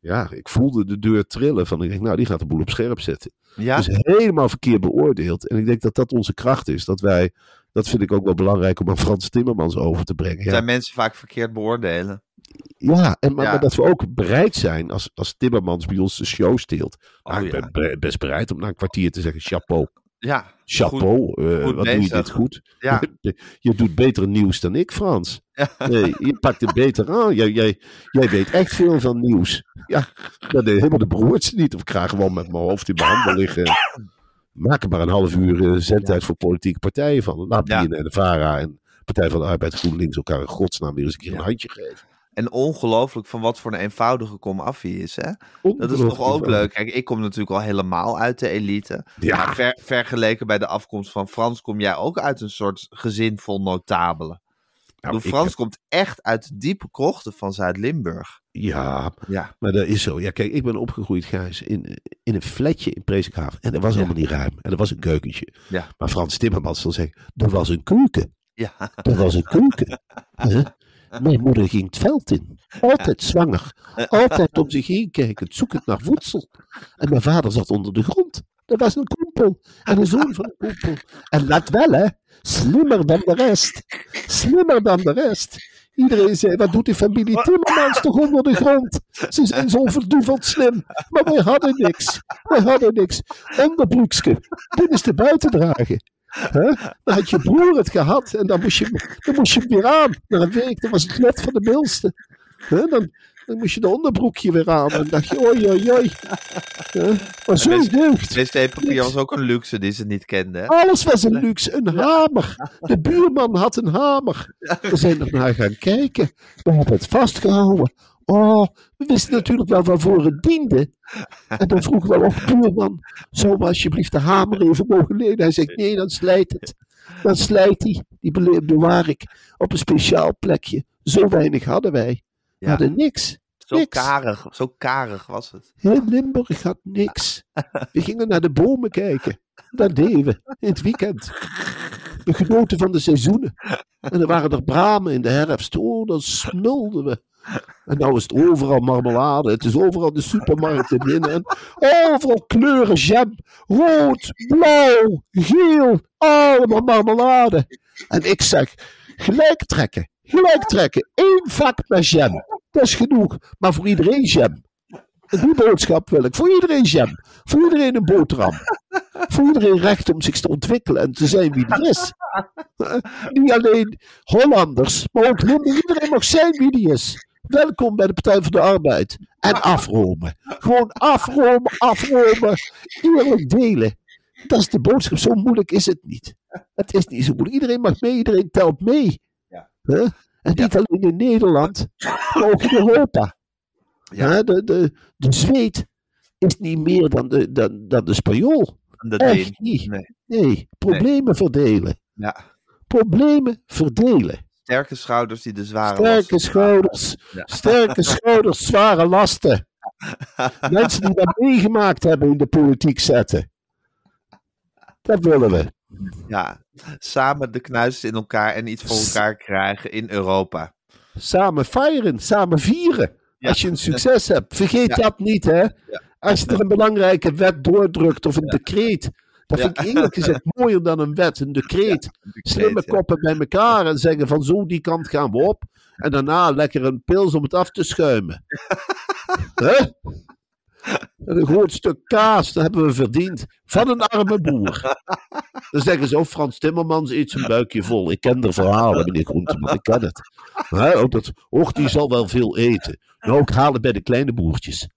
ja, 0.00 0.30
ik 0.30 0.48
voelde 0.48 0.84
de 0.84 0.98
deur 0.98 1.26
trillen. 1.26 1.66
Van, 1.66 1.82
ik 1.82 1.88
denk, 1.90 2.02
nou, 2.02 2.16
die 2.16 2.26
gaat 2.26 2.38
de 2.38 2.46
boel 2.46 2.60
op 2.60 2.70
scherp 2.70 3.00
zetten. 3.00 3.30
Ja, 3.56 3.76
Dus 3.76 3.88
helemaal 3.90 4.48
verkeerd 4.48 4.80
beoordeeld. 4.80 5.48
En 5.48 5.56
ik 5.56 5.66
denk 5.66 5.80
dat 5.80 5.94
dat 5.94 6.12
onze 6.12 6.34
kracht 6.34 6.68
is. 6.68 6.84
Dat 6.84 7.00
wij, 7.00 7.30
dat 7.72 7.88
vind 7.88 8.02
ik 8.02 8.12
ook 8.12 8.24
wel 8.24 8.34
belangrijk 8.34 8.80
om 8.80 8.88
aan 8.88 8.98
Frans 8.98 9.28
Timmermans 9.28 9.76
over 9.76 10.04
te 10.04 10.14
brengen. 10.14 10.44
Ja, 10.44 10.50
zijn 10.50 10.64
mensen 10.64 10.94
vaak 10.94 11.14
verkeerd 11.14 11.52
beoordelen. 11.52 12.22
ja, 12.76 13.16
en, 13.20 13.34
maar, 13.34 13.44
Ja. 13.44 13.50
maar 13.50 13.60
dat 13.60 13.74
we 13.74 13.82
ook 13.82 14.14
bereid 14.14 14.54
zijn 14.54 14.90
als, 14.90 15.10
als 15.14 15.34
Timmermans 15.38 15.86
bij 15.86 15.98
ons 15.98 16.16
de 16.16 16.26
show 16.26 16.58
steelt. 16.58 16.96
Oh, 17.22 17.32
Nou, 17.32 17.46
ik 17.46 17.52
ja. 17.52 17.60
ben 17.60 17.72
be- 17.72 17.96
best 17.98 18.18
bereid 18.18 18.50
om 18.50 18.58
na 18.58 18.68
een 18.68 18.74
kwartier 18.74 19.10
te 19.10 19.20
zeggen, 19.20 19.40
chapeau. 19.40 19.86
Ja, 20.18 20.54
Chapeau, 20.64 21.32
eh, 21.34 21.64
goed 21.64 21.74
wat 21.74 21.84
doe 21.84 22.02
je 22.02 22.08
dit 22.08 22.30
goed. 22.30 22.60
Ja. 22.78 23.02
Je 23.60 23.74
doet 23.74 23.94
beter 23.94 24.28
nieuws 24.28 24.60
dan 24.60 24.74
ik, 24.74 24.92
Frans. 24.92 25.40
Nee, 25.88 26.14
je 26.18 26.36
pakt 26.40 26.60
het 26.60 26.72
beter 26.72 27.10
aan. 27.10 27.34
Jij, 27.34 27.50
jij, 27.50 27.80
jij 28.10 28.28
weet 28.28 28.50
echt 28.50 28.74
veel 28.74 29.00
van 29.00 29.20
nieuws. 29.20 29.62
Ja, 29.86 30.08
dat 30.48 30.64
deed 30.64 30.76
helemaal 30.76 30.98
de 30.98 31.06
broertje 31.06 31.56
niet. 31.56 31.74
Of 31.74 31.80
ik 31.80 31.90
ga 31.90 32.06
gewoon 32.06 32.32
met 32.32 32.52
mijn 32.52 32.64
hoofd 32.64 32.88
in 32.88 32.94
mijn 32.94 33.10
handen 33.10 33.36
liggen. 33.36 33.70
Maak 34.52 34.82
er 34.82 34.88
maar 34.88 35.00
een 35.00 35.08
half 35.08 35.36
uur 35.36 35.72
eh, 35.72 35.80
zendtijd 35.80 36.24
voor 36.24 36.36
politieke 36.36 36.78
partijen 36.78 37.22
van. 37.22 37.46
Laat 37.48 37.68
Ja. 37.68 37.82
BNN 37.82 37.92
en 37.92 38.04
de 38.04 38.10
VARA 38.10 38.58
en 38.58 38.80
Partij 39.04 39.30
van 39.30 39.40
de 39.40 39.46
Arbeid 39.46 39.74
GroenLinks 39.74 40.16
elkaar 40.16 40.40
in 40.40 40.46
godsnaam 40.48 40.94
weer 40.94 41.04
eens 41.04 41.12
een 41.12 41.20
keer 41.20 41.32
een 41.32 41.44
handje 41.44 41.70
geven. 41.70 42.07
En 42.38 42.52
ongelooflijk 42.52 43.26
van 43.26 43.40
wat 43.40 43.60
voor 43.60 43.72
een 43.72 43.78
eenvoudige 43.80 44.36
komafie 44.36 44.98
is, 44.98 45.16
hè? 45.16 45.32
Dat 45.76 45.90
is 45.90 45.98
toch 45.98 46.20
ook 46.20 46.46
leuk. 46.46 46.72
Kijk, 46.72 46.88
ik 46.94 47.04
kom 47.04 47.20
natuurlijk 47.20 47.50
al 47.50 47.60
helemaal 47.60 48.18
uit 48.18 48.38
de 48.38 48.48
elite. 48.48 49.06
Ja. 49.20 49.36
Maar 49.36 49.54
ver- 49.54 49.78
vergeleken 49.82 50.46
bij 50.46 50.58
de 50.58 50.66
afkomst 50.66 51.10
van 51.10 51.28
Frans 51.28 51.60
kom 51.60 51.80
jij 51.80 51.96
ook 51.96 52.18
uit 52.18 52.40
een 52.40 52.50
soort 52.50 52.86
gezin 52.90 53.38
vol 53.38 53.60
notabelen. 53.62 54.42
Nou, 55.00 55.20
Frans 55.20 55.44
heb- 55.46 55.54
komt 55.54 55.78
echt 55.88 56.22
uit 56.22 56.48
de 56.48 56.56
diepe 56.56 56.88
krochten 56.90 57.32
van 57.32 57.52
Zuid-Limburg. 57.52 58.40
Ja, 58.50 59.12
Ja. 59.28 59.54
maar 59.58 59.72
dat 59.72 59.86
is 59.86 60.02
zo. 60.02 60.20
Ja, 60.20 60.30
kijk, 60.30 60.52
ik 60.52 60.62
ben 60.62 60.76
opgegroeid, 60.76 61.24
Gijs, 61.24 61.62
in, 61.62 61.98
in 62.22 62.34
een 62.34 62.42
flatje 62.42 62.90
in 62.90 63.04
Presikhaven. 63.04 63.58
En 63.60 63.72
dat 63.72 63.82
was 63.82 63.92
Ja. 63.94 63.98
helemaal 64.00 64.20
niet 64.22 64.30
ruim. 64.30 64.52
En 64.62 64.70
er 64.70 64.76
was 64.76 64.90
een 64.90 64.98
keukentje. 64.98 65.52
Ja. 65.68 65.86
Maar 65.98 66.08
Frans 66.08 66.36
Timmermans 66.38 66.80
zal 66.80 66.92
zeggen, 66.92 67.22
er 67.36 67.50
was 67.50 67.68
een 67.68 67.82
keuken. 67.82 68.32
Ja. 68.54 68.72
Er 69.02 69.16
was 69.16 69.34
een 69.34 69.42
keuken. 69.42 70.00
Mijn 71.22 71.40
moeder 71.40 71.68
ging 71.68 71.84
het 71.84 71.96
veld 71.96 72.30
in. 72.30 72.58
Altijd 72.80 73.22
zwanger. 73.22 73.72
Altijd 74.08 74.58
om 74.58 74.70
zich 74.70 74.86
heen 74.86 75.10
kijken, 75.10 75.46
zoekend 75.50 75.86
naar 75.86 76.00
voedsel. 76.00 76.48
En 76.96 77.08
mijn 77.08 77.22
vader 77.22 77.52
zat 77.52 77.70
onder 77.70 77.92
de 77.92 78.02
grond. 78.02 78.42
Dat 78.66 78.80
was 78.80 78.96
een 78.96 79.06
koepel. 79.06 79.60
En 79.82 79.98
een 79.98 80.06
zoon 80.06 80.34
van 80.34 80.54
een 80.58 80.78
koepel. 80.80 81.02
En 81.28 81.46
let 81.46 81.70
wel, 81.70 81.90
hè. 81.90 82.06
Slimmer 82.42 83.06
dan 83.06 83.22
de 83.24 83.34
rest. 83.34 83.82
Slimmer 84.26 84.82
dan 84.82 84.96
de 84.96 85.12
rest. 85.12 85.56
Iedereen 85.94 86.36
zei, 86.36 86.56
wat 86.56 86.72
doet 86.72 86.84
die 86.84 86.94
familie 86.94 87.42
Timmermans 87.42 88.00
toch 88.00 88.14
onder 88.18 88.42
de 88.42 88.54
grond? 88.54 89.00
Ze 89.10 89.46
zijn 89.46 89.70
zo 89.70 89.84
verduveld 89.84 90.44
slim. 90.44 90.84
Maar 91.08 91.24
wij 91.24 91.42
hadden 91.42 91.74
niks. 91.76 92.20
Wij 92.42 92.60
hadden 92.60 92.94
niks. 92.94 93.22
Onderbroekske, 93.56 94.36
binnenste 94.76 95.14
buiten 95.14 95.50
dragen. 95.50 96.02
Dan 96.52 96.76
had 97.04 97.30
je 97.30 97.38
broer 97.38 97.76
het 97.76 97.90
gehad 97.90 98.34
en 98.34 98.46
dan 98.46 98.60
moest 98.60 98.78
je, 98.78 99.16
dan 99.24 99.34
moest 99.34 99.52
je 99.52 99.60
hem 99.60 99.68
weer 99.68 99.86
aan. 99.86 100.14
Na 100.28 100.40
een 100.40 100.50
week, 100.50 100.80
dat 100.80 100.90
was 100.90 101.02
het 101.02 101.18
net 101.18 101.40
van 101.40 101.52
de 101.52 101.60
milste. 101.60 102.12
Dan, 102.68 103.10
dan 103.46 103.58
moest 103.58 103.74
je 103.74 103.80
de 103.80 103.88
onderbroekje 103.88 104.52
weer 104.52 104.70
aan. 104.70 104.90
En 104.90 104.96
dan 104.96 105.08
dacht 105.08 105.28
je, 105.28 105.46
oei, 105.46 105.68
oei, 105.68 105.92
oei. 105.92 106.12
Maar 107.46 107.58
zo 107.58 107.88
deugd. 107.88 108.34
wc-papier 108.34 109.02
was 109.02 109.16
ook 109.16 109.32
een 109.32 109.40
luxe 109.40 109.78
die 109.78 109.92
ze 109.92 110.04
niet 110.04 110.24
kenden. 110.24 110.66
Alles 110.66 111.04
was 111.04 111.22
een 111.22 111.40
luxe. 111.40 111.74
Een 111.74 111.98
hamer. 111.98 112.56
De 112.80 112.98
buurman 113.00 113.56
had 113.56 113.76
een 113.76 113.86
hamer. 113.86 114.54
We 114.58 114.96
zijn 114.96 115.20
er 115.20 115.32
naar 115.32 115.54
gaan 115.54 115.76
kijken. 115.78 116.30
We 116.62 116.72
hebben 116.72 116.94
het 116.94 117.06
vastgehouden. 117.06 117.92
Oh, 118.30 118.66
we 118.96 119.04
wisten 119.06 119.32
natuurlijk 119.32 119.68
wel 119.68 119.82
waarvoor 119.82 120.24
het 120.24 120.42
diende. 120.42 120.90
En 121.48 121.68
dan 121.68 121.82
vroegen 121.82 122.10
we 122.20 122.26
of 122.26 122.44
buurman, 122.46 122.98
zou 123.30 123.56
we 123.58 123.64
alsjeblieft 123.66 124.12
de 124.12 124.18
hamer 124.18 124.62
even 124.62 124.84
mogen 124.88 125.16
lenen? 125.16 125.38
Hij 125.40 125.50
zegt, 125.50 125.76
nee, 125.76 125.96
dan 125.96 126.08
slijt 126.08 126.52
het. 126.52 126.74
Dan 127.22 127.36
slijt 127.36 127.82
hij. 127.82 128.02
Die 128.20 128.30
bele- 128.30 128.62
bewaar 128.62 129.08
ik 129.08 129.22
op 129.56 129.72
een 129.72 129.78
speciaal 129.78 130.36
plekje. 130.38 130.84
Zo 131.02 131.28
weinig 131.28 131.64
hadden 131.64 131.92
wij. 131.92 132.22
We 132.58 132.64
Ja. 132.66 132.68
hadden 132.68 132.96
niks. 132.96 133.38
Zo 133.58 133.76
niks. 133.76 133.96
karig, 133.98 134.46
zo 134.50 134.74
karig 134.78 135.26
was 135.26 135.50
het. 135.50 135.72
Heel 135.76 136.02
Limburg 136.06 136.62
had 136.62 136.78
niks. 136.82 137.42
We 137.92 138.00
gingen 138.02 138.28
naar 138.28 138.40
de 138.40 138.50
bomen 138.50 138.90
kijken. 138.90 139.40
Dat 139.70 139.94
deden 139.96 140.24
we 140.24 140.40
in 140.58 140.68
het 140.68 140.80
weekend. 140.82 141.30
We 142.24 142.32
genoten 142.34 142.78
van 142.78 142.92
de 142.92 142.98
seizoenen. 142.98 143.54
En 144.00 144.20
er 144.20 144.26
waren 144.26 144.50
er 144.50 144.62
bramen 144.62 145.12
in 145.12 145.22
de 145.22 145.28
herfst. 145.28 145.76
Oh, 145.76 146.06
dan 146.06 146.20
smulden 146.20 147.04
we. 147.04 147.22
En 147.84 147.98
nou 147.98 148.16
is 148.16 148.22
het 148.22 148.34
overal 148.34 148.78
marmelade. 148.80 149.50
Het 149.50 149.64
is 149.64 149.76
overal 149.76 150.12
de 150.12 150.20
supermarkten 150.20 150.98
binnen. 150.98 151.30
En 151.78 152.12
overal 152.14 152.44
kleuren 152.46 152.94
jam. 152.94 153.34
Rood, 153.66 154.32
blauw, 154.48 155.22
geel. 155.30 156.00
Allemaal 156.18 156.80
marmelade. 156.80 157.66
En 158.08 158.30
ik 158.30 158.42
zeg, 158.42 158.74
gelijk 159.16 159.64
trekken. 159.64 160.08
Gelijk 160.22 160.64
trekken. 160.64 161.08
Eén 161.14 161.40
vak 161.50 161.78
met 161.86 162.08
jam. 162.08 162.44
Dat 162.70 162.82
is 162.82 162.94
genoeg. 162.94 163.38
Maar 163.58 163.74
voor 163.74 163.88
iedereen 163.88 164.22
jam. 164.22 164.62
Die 165.28 165.54
boodschap 165.54 166.10
wil 166.10 166.24
ik. 166.24 166.34
Voor 166.34 166.50
iedereen 166.50 166.82
jam. 166.82 167.08
Voor 167.44 167.62
iedereen 167.62 167.96
een 167.96 168.04
boterham. 168.04 168.52
Voor 169.12 169.44
iedereen 169.46 169.78
recht 169.78 170.12
om 170.12 170.22
zich 170.22 170.40
te 170.40 170.48
ontwikkelen 170.48 171.02
en 171.02 171.12
te 171.12 171.26
zijn 171.26 171.52
wie 171.52 171.64
hij 171.68 171.88
is. 171.88 172.12
Eh, 172.76 172.94
Niet 173.30 173.52
alleen 173.52 173.98
Hollanders, 174.24 175.04
maar 175.12 175.28
ook. 175.28 175.40
Iedereen 175.42 176.08
mag 176.10 176.24
zijn 176.24 176.50
wie 176.50 176.68
hij 176.84 176.92
is. 176.94 177.26
Welkom 177.48 177.96
bij 177.96 178.06
de 178.06 178.12
Partij 178.12 178.42
voor 178.42 178.50
de 178.50 178.60
Arbeid. 178.60 179.18
En 179.40 179.62
afromen. 179.62 180.36
Gewoon 180.38 180.90
afromen, 180.92 181.72
afromen. 181.78 182.56
Eerlijk 183.02 183.48
delen. 183.48 183.98
Dat 184.46 184.58
is 184.58 184.68
de 184.68 184.80
boodschap. 184.80 185.18
Zo 185.18 185.34
moeilijk 185.34 185.70
is 185.70 185.86
het 185.86 185.98
niet. 186.02 186.34
Het 186.74 186.94
is 186.94 187.06
niet 187.06 187.24
zo 187.24 187.32
moeilijk. 187.32 187.54
Iedereen 187.54 187.80
mag 187.80 188.00
mee, 188.00 188.16
iedereen 188.16 188.50
telt 188.50 188.80
mee. 188.80 189.20
Ja. 189.48 189.70
En 190.42 190.52
niet 190.54 190.76
alleen 190.76 191.10
in 191.10 191.16
Nederland, 191.16 191.86
maar 192.34 192.50
ook 192.52 192.62
in 192.62 192.76
Europa. 192.78 193.36
Ja. 194.02 194.42
De, 194.42 194.64
de, 194.64 194.92
de 195.16 195.32
zweet 195.34 195.86
is 196.38 196.58
niet 196.58 196.78
meer 196.78 197.08
dan 197.08 197.28
de, 197.28 197.52
dan, 197.52 197.88
dan 197.88 198.04
de 198.04 198.14
spanjool. 198.14 198.78
Dat 199.08 199.20
Echt 199.20 199.58
niet. 199.58 199.86
Nee. 199.86 200.16
Nee, 200.26 200.68
problemen 200.78 201.36
verdelen. 201.36 202.00
Ja. 202.12 202.56
Problemen 202.86 203.62
verdelen. 203.66 204.47
Sterke 204.68 204.94
schouders 204.94 205.42
die 205.42 205.52
de 205.52 205.64
zware 205.64 205.94
Sterke 205.96 206.14
lasten 206.14 206.38
schouders, 206.40 207.16
Ja. 207.32 207.42
sterke 207.46 208.02
schouders, 208.14 208.66
zware 208.66 209.06
lasten. 209.06 209.66
Mensen 210.70 211.00
die 211.00 211.14
dat 211.14 211.36
meegemaakt 211.38 212.02
hebben 212.02 212.30
in 212.30 212.36
de 212.38 212.46
politiek 212.46 213.00
zetten. 213.00 213.50
Dat 215.02 215.24
willen 215.24 215.50
we. 215.50 215.72
Ja, 216.26 216.62
samen 216.98 217.52
de 217.52 217.60
knuis 217.60 218.04
in 218.04 218.14
elkaar 218.14 218.54
en 218.54 218.66
iets 218.66 218.82
voor 218.82 218.96
elkaar 218.96 219.36
krijgen 219.36 219.90
in 219.92 220.10
Europa. 220.10 220.74
Samen 221.16 221.64
firen, 221.64 222.18
samen 222.18 222.58
vieren. 222.58 223.12
Ja. 223.38 223.48
Als 223.48 223.60
je 223.60 223.68
een 223.68 223.76
succes 223.76 224.28
hebt. 224.28 224.56
Vergeet 224.56 224.88
Ja. 224.88 225.02
dat 225.02 225.18
niet, 225.18 225.44
hè? 225.44 225.66
Als 226.18 226.40
je 226.40 226.46
er 226.46 226.60
een 226.60 226.68
belangrijke 226.68 227.32
wet 227.34 227.64
doordrukt 227.64 228.26
of 228.26 228.36
een 228.36 228.46
decreet. 228.46 229.10
Dat 229.48 229.60
vind 229.60 229.78
ik 229.78 229.84
eerlijk 229.84 230.14
gezegd 230.14 230.40
mooier 230.44 230.82
dan 230.82 230.98
een 230.98 231.14
wet, 231.14 231.40
een 231.40 231.52
decreet. 231.52 232.10
Slimme 232.32 232.84
koppen 232.84 233.20
bij 233.20 233.36
elkaar 233.38 233.86
en 233.86 233.98
zeggen 233.98 234.28
van 234.28 234.42
zo 234.42 234.66
die 234.66 234.80
kant 234.80 235.08
gaan 235.08 235.30
we 235.30 235.38
op. 235.38 235.62
En 235.96 236.10
daarna 236.10 236.50
lekker 236.50 236.84
een 236.84 237.02
pils 237.04 237.34
om 237.34 237.42
het 237.42 237.54
af 237.54 237.70
te 237.70 237.84
schuimen. 237.84 238.44
Hè? 239.64 239.76
En 241.26 241.36
een 241.36 241.46
groot 241.46 241.72
stuk 241.72 241.96
kaas, 242.04 242.52
dat 242.52 242.62
hebben 242.62 242.86
we 242.86 242.92
verdiend. 242.92 243.44
Van 243.64 243.88
een 243.88 244.00
arme 244.00 244.40
boer. 244.40 244.96
Dan 245.70 245.82
zeggen 245.82 246.08
ze, 246.08 246.18
oh 246.18 246.24
Frans 246.24 246.58
Timmermans 246.58 247.10
eet 247.10 247.30
zijn 247.30 247.46
buikje 247.46 247.82
vol. 247.82 248.10
Ik 248.10 248.20
ken 248.20 248.40
de 248.40 248.52
verhalen, 248.52 249.04
meneer 249.04 249.24
Groenteman, 249.24 249.74
ik 249.74 249.82
ken 249.82 250.02
het. 250.02 250.20
Hè, 250.68 250.96
ook 250.96 251.10
dat, 251.10 251.32
och, 251.48 251.72
die 251.72 251.88
zal 251.88 252.08
wel 252.08 252.28
veel 252.28 252.56
eten. 252.56 252.98
Nou, 253.20 253.40
ik 253.40 253.48
haal 253.48 253.72
het 253.72 253.82
bij 253.82 253.92
de 253.92 254.02
kleine 254.02 254.32
broertjes. 254.32 254.88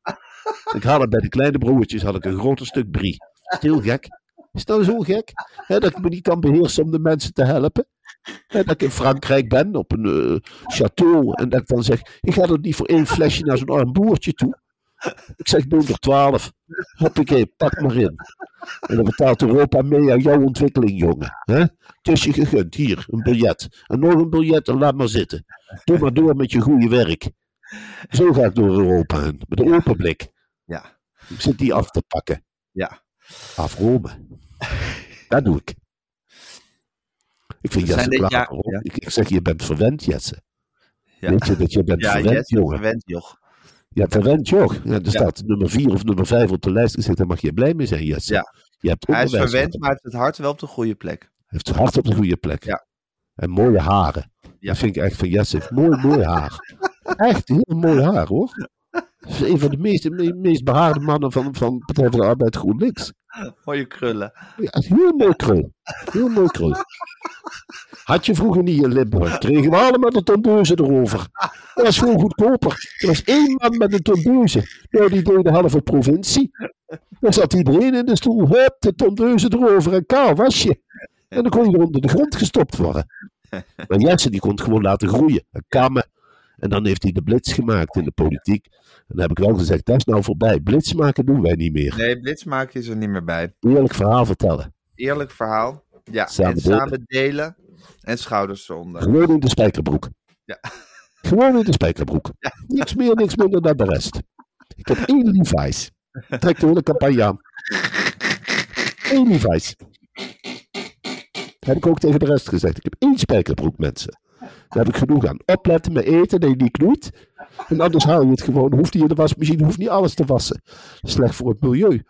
Ik 0.73 0.83
haal 0.83 1.01
het 1.01 1.09
bij 1.09 1.21
de 1.21 1.29
kleine 1.29 1.57
broertjes, 1.57 2.03
had 2.03 2.15
ik 2.15 2.25
een 2.25 2.39
groter 2.39 2.65
stuk 2.65 2.91
brie. 2.91 3.17
Heel 3.59 3.81
gek? 3.81 4.20
Is 4.51 4.65
nou 4.65 4.83
zo 4.83 4.99
gek? 4.99 5.31
Dat 5.67 5.85
ik 5.85 6.01
me 6.01 6.09
niet 6.09 6.21
kan 6.21 6.39
beheersen 6.39 6.83
om 6.83 6.91
de 6.91 6.99
mensen 6.99 7.33
te 7.33 7.43
helpen? 7.43 7.87
Dat 8.47 8.71
ik 8.71 8.81
in 8.81 8.91
Frankrijk 8.91 9.49
ben, 9.49 9.75
op 9.75 9.91
een 9.91 10.05
eh, 10.05 10.51
château, 10.77 11.29
en 11.33 11.49
dat 11.49 11.61
ik 11.61 11.67
dan 11.67 11.83
zeg, 11.83 12.01
ik 12.19 12.33
ga 12.33 12.41
er 12.41 12.59
niet 12.59 12.75
voor 12.75 12.85
één 12.85 13.05
flesje 13.07 13.43
naar 13.43 13.57
zo'n 13.57 13.67
arm 13.69 13.91
boertje 13.93 14.33
toe. 14.33 14.59
Ik 15.35 15.47
zeg, 15.47 15.65
doe 15.67 15.87
er 15.87 15.99
twaalf. 15.99 16.51
Hoppakee, 16.97 17.45
pak 17.45 17.81
maar 17.81 17.95
in. 17.95 18.15
En 18.87 18.95
dan 18.95 19.05
betaalt 19.05 19.41
Europa 19.41 19.81
mee 19.81 20.11
aan 20.11 20.19
jouw 20.19 20.41
ontwikkeling, 20.41 20.99
jongen. 20.99 21.33
Het 21.45 21.71
is 22.01 22.23
je 22.23 22.33
gegund. 22.33 22.75
Hier, 22.75 23.05
een 23.07 23.21
biljet. 23.23 23.83
En 23.87 23.99
nog 23.99 24.13
een 24.13 24.29
biljet 24.29 24.67
en 24.67 24.77
laat 24.77 24.95
maar 24.95 25.07
zitten. 25.09 25.45
Doe 25.83 25.97
maar 25.99 26.13
door 26.13 26.35
met 26.35 26.51
je 26.51 26.59
goede 26.59 26.87
werk. 26.89 27.29
Zo 28.09 28.33
ga 28.33 28.45
ik 28.45 28.55
door 28.55 28.69
Europa 28.69 29.21
heen. 29.21 29.41
Met 29.47 29.59
een 29.59 29.73
open 29.73 29.95
blik. 29.97 30.31
Ja, 30.63 30.99
Ik 31.29 31.41
zit 31.41 31.57
die 31.57 31.73
af 31.73 31.89
te 31.89 32.03
pakken. 32.07 32.45
ja. 32.71 33.01
Afromen. 33.55 34.30
Dat 35.27 35.45
doe 35.45 35.57
ik. 35.57 35.73
Ik 37.61 37.71
vind 37.71 37.87
Jesse 37.87 38.09
klaar. 38.09 38.31
ja. 38.31 38.79
Ik, 38.81 38.97
ik 38.97 39.09
zeg, 39.09 39.29
je 39.29 39.41
bent 39.41 39.63
verwend, 39.65 40.03
Jesse. 40.05 40.41
Ja, 41.19 41.29
Weet 41.29 41.45
je 41.45 41.55
dat 41.55 41.71
je 41.71 41.83
bent 41.83 42.01
ja 42.01 42.11
verwend, 42.11 42.49
jongen? 42.49 42.69
verwend, 42.77 43.01
joh. 43.05 43.33
Ja, 43.89 44.07
verwend, 44.09 44.47
joh. 44.47 44.73
Ja, 44.83 44.93
er 44.93 45.07
staat 45.07 45.41
nummer 45.45 45.69
4 45.69 45.89
of 45.93 46.03
nummer 46.03 46.25
5 46.25 46.51
op 46.51 46.61
de 46.61 46.71
lijst 46.71 46.95
gezet. 46.95 47.17
Daar 47.17 47.27
mag 47.27 47.41
je 47.41 47.53
blij 47.53 47.73
mee 47.73 47.87
zijn, 47.87 48.03
Jesse. 48.05 48.33
Ja. 48.33 48.53
Je 48.79 48.89
hebt 48.89 49.07
Hij 49.07 49.23
is 49.23 49.29
verwend, 49.31 49.51
gehad. 49.53 49.77
maar 49.79 49.89
heeft 49.89 50.03
het 50.03 50.13
hart 50.13 50.37
wel 50.37 50.51
op 50.51 50.59
de 50.59 50.67
goede 50.67 50.95
plek. 50.95 51.31
heeft 51.47 51.67
het 51.67 51.77
hart 51.77 51.97
op 51.97 52.05
de 52.05 52.15
goede 52.15 52.37
plek. 52.37 52.63
Ja. 52.63 52.85
En 53.35 53.49
mooie 53.49 53.79
haren. 53.79 54.31
Ja. 54.41 54.49
Dat 54.59 54.77
vind 54.77 54.95
ik 54.95 55.01
echt 55.03 55.15
van 55.15 55.29
Jesse. 55.29 55.61
Mooi, 55.69 55.97
mooi 56.07 56.23
haar. 56.23 56.77
Echt 57.17 57.47
heel 57.47 57.75
mooi 57.77 58.01
haar, 58.01 58.27
hoor. 58.27 58.69
Is 59.27 59.41
een 59.41 59.59
van 59.59 59.69
de 59.69 59.77
meest, 59.77 60.09
me- 60.09 60.33
meest 60.33 60.63
behaarde 60.63 60.99
mannen 60.99 61.31
van, 61.31 61.55
van 61.55 61.77
Partij 61.85 62.09
voor 62.09 62.19
de 62.21 62.27
Arbeid 62.27 62.55
GroenLinks. 62.55 63.13
Mooie 63.65 63.85
krullen. 63.85 64.31
Ja, 64.57 64.69
heel 64.71 65.13
mooi 65.17 65.35
krul. 65.35 65.73
Heel 66.11 66.27
mooi 66.29 66.47
krul. 66.47 66.75
Had 68.03 68.25
je 68.25 68.35
vroeger 68.35 68.63
niet 68.63 68.83
in 68.83 68.93
Limburg, 68.93 69.37
kregen 69.37 69.69
we 69.71 69.77
allemaal 69.77 70.09
de 70.09 70.23
tondeuzen 70.23 70.79
erover. 70.79 71.27
Dat 71.73 71.85
was 71.85 71.97
gewoon 71.97 72.19
goedkoper. 72.19 72.95
Er 72.97 73.07
was 73.07 73.23
één 73.23 73.55
man 73.61 73.77
met 73.77 73.93
een 73.93 74.01
tondeuze. 74.01 74.85
Nou, 74.89 75.09
die 75.09 75.21
deed 75.21 75.43
de 75.43 75.51
halve 75.51 75.81
provincie. 75.81 76.51
Dan 77.19 77.33
zat 77.33 77.53
iedereen 77.53 77.93
in 77.95 78.05
de 78.05 78.15
stoel. 78.15 78.47
Hup, 78.47 78.75
de 78.79 78.95
tondeuzen 78.95 79.53
erover 79.53 79.93
en 79.93 80.05
kaal 80.05 80.35
was 80.35 80.63
je. 80.63 80.81
En 81.27 81.41
dan 81.41 81.49
kon 81.51 81.69
je 81.69 81.77
er 81.77 81.83
onder 81.83 82.01
de 82.01 82.07
grond 82.07 82.35
gestopt 82.35 82.77
worden. 82.77 83.05
Maar 83.87 83.99
Jesse 83.99 84.29
die 84.29 84.39
kon 84.39 84.51
het 84.51 84.61
gewoon 84.61 84.81
laten 84.81 85.07
groeien. 85.07 85.43
En 85.51 85.65
kammen. 85.67 86.09
En 86.61 86.69
dan 86.69 86.85
heeft 86.85 87.03
hij 87.03 87.11
de 87.11 87.21
blitz 87.21 87.53
gemaakt 87.53 87.95
in 87.95 88.03
de 88.03 88.11
politiek. 88.11 88.65
En 88.71 89.03
dan 89.17 89.19
heb 89.19 89.31
ik 89.31 89.37
wel 89.45 89.57
gezegd, 89.57 89.85
dat 89.85 89.95
is 89.95 90.03
nou 90.05 90.23
voorbij. 90.23 90.59
Blitz 90.59 90.93
maken 90.93 91.25
doen 91.25 91.41
wij 91.41 91.53
niet 91.55 91.73
meer. 91.73 91.95
Nee, 91.97 92.19
blitsmaken 92.19 92.79
is 92.79 92.87
er 92.87 92.95
niet 92.95 93.09
meer 93.09 93.23
bij. 93.23 93.53
Eerlijk 93.59 93.93
verhaal 93.93 94.25
vertellen. 94.25 94.73
Eerlijk 94.95 95.31
verhaal. 95.31 95.83
Ja, 96.03 96.25
Samen 96.27 96.51
en 96.53 96.57
delen. 96.61 96.77
samen 96.79 97.03
delen. 97.05 97.55
En 98.01 98.17
schouders 98.17 98.69
eronder. 98.69 99.01
Gewoon 99.01 99.29
in 99.29 99.39
de 99.39 99.49
spijkerbroek. 99.49 100.09
Ja. 100.45 100.59
Gewoon 101.29 101.57
in 101.57 101.63
de 101.63 101.71
spijkerbroek. 101.73 102.31
Niks 102.67 102.95
meer, 102.95 103.15
niks 103.15 103.35
minder 103.35 103.61
dan 103.61 103.77
de 103.77 103.83
rest. 103.83 104.21
Ik 104.75 104.87
heb 104.87 104.97
één 104.97 105.29
Levi's. 105.31 105.91
Trek 106.39 106.59
de 106.59 106.65
hele 106.65 106.83
campagne 106.83 107.23
aan. 107.23 107.39
Eén 109.11 109.27
Levi's. 109.27 109.75
Dat 111.59 111.69
heb 111.69 111.77
ik 111.77 111.85
ook 111.85 111.99
tegen 111.99 112.19
de 112.19 112.25
rest 112.25 112.49
gezegd. 112.49 112.77
Ik 112.77 112.83
heb 112.83 112.95
één 112.99 113.17
spijkerbroek, 113.17 113.77
mensen. 113.77 114.19
Daar 114.41 114.83
heb 114.83 114.87
ik 114.87 114.95
genoeg 114.95 115.25
aan. 115.25 115.37
Opletten 115.45 115.93
met 115.93 116.03
eten, 116.03 116.39
dat 116.39 116.49
je 116.49 116.85
niet. 116.85 117.29
En 117.67 117.79
anders 117.79 118.03
haal 118.03 118.23
je 118.23 118.29
het 118.29 118.41
gewoon. 118.41 118.73
Hoeft 118.75 118.93
niet 118.93 119.03
in 119.03 119.09
de 119.09 119.15
wasmachine, 119.15 119.63
hoeft 119.63 119.77
niet 119.77 119.89
alles 119.89 120.13
te 120.13 120.25
wassen. 120.25 120.61
Slecht 121.01 121.35
voor 121.35 121.49
het 121.49 121.61
milieu. 121.61 122.03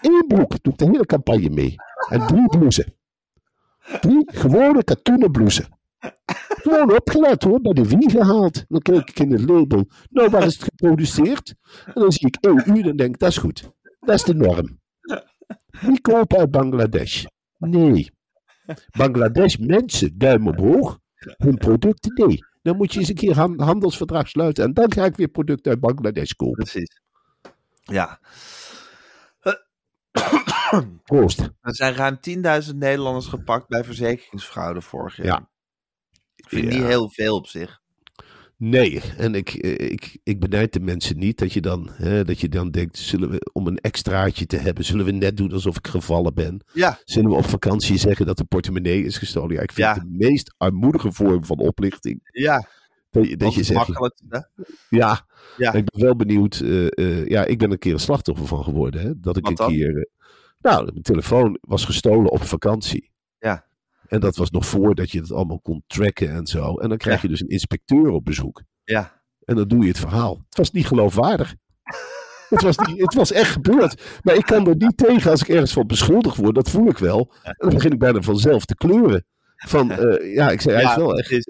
Eén 0.00 0.24
broek, 0.28 0.62
doe 0.62 0.72
ik 0.72 0.78
de 0.78 0.84
hele 0.84 1.06
campagne 1.06 1.50
mee. 1.50 1.74
En 2.08 2.26
drie 2.26 2.46
blouses. 2.46 2.88
Drie 4.00 4.22
gewone 4.26 4.84
katoenen 4.84 5.30
blouses. 5.30 5.68
Gewoon 6.62 6.94
opgelet 6.94 7.42
hoor, 7.42 7.60
bij 7.60 7.72
de 7.72 7.88
wie 7.88 8.10
gehaald. 8.10 8.64
Dan 8.68 8.80
kijk 8.80 9.08
ik 9.08 9.18
in 9.18 9.32
het 9.32 9.40
label. 9.40 9.84
Nou, 10.10 10.30
waar 10.30 10.46
is 10.46 10.54
het 10.54 10.62
geproduceerd? 10.62 11.54
En 11.84 12.00
dan 12.00 12.12
zie 12.12 12.26
ik 12.26 12.36
EU, 12.40 12.82
dan 12.82 12.96
denk 12.96 13.14
ik, 13.14 13.18
dat 13.18 13.28
is 13.28 13.36
goed. 13.36 13.70
Dat 14.00 14.14
is 14.14 14.24
de 14.24 14.34
norm. 14.34 14.80
Wie 15.80 16.00
kopen 16.00 16.38
uit 16.38 16.50
Bangladesh? 16.50 17.24
Nee. 17.58 18.10
Bangladesh 18.96 19.56
mensen, 19.56 20.18
duim 20.18 20.48
omhoog. 20.48 20.98
Hun 21.36 21.56
producten, 21.56 22.26
nee. 22.26 22.38
Dan 22.62 22.76
moet 22.76 22.92
je 22.92 22.98
eens 23.00 23.08
een 23.08 23.14
keer 23.14 23.38
een 23.38 23.60
handelsverdrag 23.60 24.28
sluiten. 24.28 24.64
En 24.64 24.72
dan 24.74 24.92
ga 24.92 25.04
ik 25.04 25.16
weer 25.16 25.28
producten 25.28 25.70
uit 25.70 25.80
Bangladesh 25.80 26.32
kopen. 26.32 26.64
Precies. 26.64 27.00
Ja. 27.80 28.20
Proost. 31.04 31.38
Er 31.40 31.74
zijn 31.76 31.94
ruim 31.94 32.18
10.000 32.70 32.74
Nederlanders 32.76 33.26
gepakt 33.26 33.68
bij 33.68 33.84
verzekeringsfraude 33.84 34.80
vorig 34.80 35.16
jaar. 35.16 35.26
Ja. 35.26 35.50
Ik 36.36 36.48
vind 36.48 36.64
Ja. 36.64 36.78
niet 36.78 36.86
heel 36.86 37.10
veel 37.10 37.34
op 37.36 37.46
zich. 37.46 37.80
Nee, 38.60 39.00
en 39.16 39.34
ik, 39.34 39.48
eh, 39.54 39.90
ik, 39.90 40.18
ik 40.22 40.40
benijd 40.40 40.72
de 40.72 40.80
mensen 40.80 41.18
niet 41.18 41.38
dat 41.38 41.52
je, 41.52 41.60
dan, 41.60 41.90
hè, 41.92 42.24
dat 42.24 42.40
je 42.40 42.48
dan 42.48 42.70
denkt, 42.70 42.98
zullen 42.98 43.30
we 43.30 43.50
om 43.52 43.66
een 43.66 43.78
extraatje 43.78 44.46
te 44.46 44.56
hebben, 44.56 44.84
zullen 44.84 45.04
we 45.04 45.10
net 45.12 45.36
doen 45.36 45.52
alsof 45.52 45.76
ik 45.76 45.86
gevallen 45.86 46.34
ben? 46.34 46.60
Ja. 46.72 46.98
Zullen 47.04 47.30
we 47.30 47.36
op 47.36 47.44
vakantie 47.44 47.98
zeggen 47.98 48.26
dat 48.26 48.36
de 48.36 48.44
portemonnee 48.44 49.04
is 49.04 49.18
gestolen? 49.18 49.54
Ja, 49.56 49.60
ik 49.62 49.72
vind 49.72 49.86
Ja. 49.86 49.94
het 49.94 50.02
de 50.02 50.26
meest 50.28 50.54
armoedige 50.56 51.12
vorm 51.12 51.44
van 51.44 51.58
oplichting. 51.58 52.20
Ja. 52.32 52.68
Dat 53.10 53.24
je, 53.24 53.30
dat 53.30 53.38
Dat 53.38 53.54
je 53.54 53.62
zegt, 53.62 53.88
ja, 54.88 55.26
Ja. 55.56 55.72
ik 55.72 55.84
ben 55.84 56.02
wel 56.04 56.16
benieuwd. 56.16 56.60
eh, 56.60 56.86
eh, 56.98 57.26
ja, 57.26 57.44
ik 57.44 57.58
ben 57.58 57.70
een 57.70 57.78
keer 57.78 57.92
een 57.92 57.98
slachtoffer 58.00 58.46
van 58.46 58.64
geworden. 58.64 59.00
Hè, 59.00 59.20
dat 59.20 59.36
ik 59.36 59.42
Wat 59.42 59.50
een 59.50 59.56
dan? 59.66 59.68
keer, 59.74 60.08
nou, 60.60 60.84
mijn 60.84 61.02
telefoon 61.02 61.58
was 61.60 61.84
gestolen 61.84 62.30
op 62.30 62.42
vakantie. 62.42 63.09
En 64.10 64.20
dat 64.20 64.36
was 64.36 64.50
nog 64.50 64.66
voordat 64.66 65.10
je 65.10 65.20
het 65.20 65.32
allemaal 65.32 65.60
kon 65.60 65.84
tracken 65.86 66.30
en 66.30 66.46
zo. 66.46 66.74
En 66.76 66.88
dan 66.88 66.98
krijg 66.98 67.22
je 67.22 67.28
dus 67.28 67.40
een 67.40 67.48
inspecteur 67.48 68.10
op 68.10 68.24
bezoek. 68.24 68.62
Ja. 68.84 69.22
En 69.44 69.56
dan 69.56 69.68
doe 69.68 69.82
je 69.82 69.88
het 69.88 69.98
verhaal. 69.98 70.44
Het 70.48 70.56
was 70.58 70.70
niet 70.70 70.86
geloofwaardig. 70.86 71.54
het, 72.48 72.62
was 72.62 72.78
niet, 72.78 73.00
het 73.00 73.14
was 73.14 73.32
echt 73.32 73.50
gebeurd. 73.50 74.20
Maar 74.22 74.34
ik 74.34 74.44
kan 74.44 74.66
er 74.68 74.76
niet 74.76 74.96
tegen 74.96 75.30
als 75.30 75.40
ik 75.42 75.48
ergens 75.48 75.72
van 75.72 75.86
beschuldigd 75.86 76.36
word. 76.36 76.54
Dat 76.54 76.70
voel 76.70 76.88
ik 76.88 76.98
wel. 76.98 77.32
En 77.42 77.54
dan 77.58 77.70
begin 77.70 77.92
ik 77.92 77.98
bijna 77.98 78.20
vanzelf 78.22 78.64
te 78.64 78.74
kleuren. 78.74 79.24
Van, 79.56 79.90
eh, 79.90 80.34
ja, 80.34 80.50
ik 80.50 80.60
zei, 80.60 80.74
hij 80.74 80.84
Ja, 80.84 80.90
is 80.90 80.96
wel 80.96 81.18
echt... 81.18 81.30
is- 81.30 81.46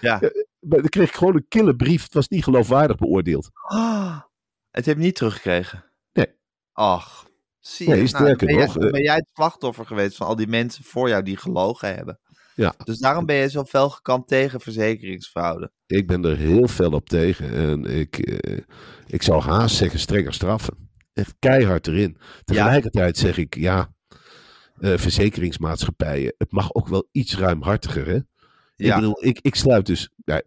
ja. 0.00 0.18
Maar 0.60 0.78
dan 0.80 0.88
kreeg 0.88 1.08
ik 1.08 1.14
gewoon 1.14 1.34
een 1.36 1.48
kille 1.48 1.76
brief. 1.76 2.02
Het 2.02 2.14
was 2.14 2.28
niet 2.28 2.44
geloofwaardig 2.44 2.96
beoordeeld. 2.96 3.50
Ah, 3.52 4.20
het 4.70 4.86
heb 4.86 4.96
je 4.96 5.02
niet 5.02 5.14
teruggekregen? 5.14 5.84
Nee. 6.12 6.26
Ach, 6.72 7.26
zie 7.62 7.88
je. 7.88 7.94
Nee, 7.94 8.08
Nou, 8.12 8.36
ben, 8.36 8.54
jij, 8.54 8.64
nog, 8.66 8.78
ben 8.90 9.02
jij 9.02 9.14
het 9.14 9.30
slachtoffer 9.32 9.86
geweest 9.86 10.16
van 10.16 10.26
al 10.26 10.36
die 10.36 10.46
mensen 10.46 10.84
voor 10.84 11.08
jou 11.08 11.22
die 11.22 11.36
gelogen 11.36 11.94
hebben? 11.94 12.18
Ja. 12.54 12.74
Dus 12.84 12.98
daarom 12.98 13.26
ben 13.26 13.36
je 13.36 13.50
zo 13.50 13.64
fel 13.64 13.90
gekant 13.90 14.28
tegen 14.28 14.60
verzekeringsfraude. 14.60 15.72
Ik 15.86 16.06
ben 16.06 16.24
er 16.24 16.36
heel 16.36 16.68
fel 16.68 16.90
op 16.90 17.08
tegen. 17.08 17.50
En 17.52 17.84
ik, 17.84 18.18
eh, 18.18 18.58
ik 19.06 19.22
zou 19.22 19.42
haast 19.42 19.76
zeggen 19.76 19.98
strenger 19.98 20.34
straffen. 20.34 20.90
Echt 21.12 21.34
keihard 21.38 21.86
erin. 21.86 22.16
Tegelijkertijd 22.44 23.16
zeg 23.18 23.36
ik, 23.36 23.54
ja, 23.56 23.92
eh, 24.80 24.98
verzekeringsmaatschappijen, 24.98 26.34
het 26.38 26.52
mag 26.52 26.74
ook 26.74 26.88
wel 26.88 27.08
iets 27.12 27.36
ruimhartiger, 27.38 28.06
hè? 28.06 28.16
Ik 28.16 28.86
Ja. 28.86 28.94
bedoel, 28.94 29.24
ik, 29.24 29.38
ik 29.42 29.54
sluit 29.54 29.86
dus, 29.86 30.10
ja, 30.24 30.42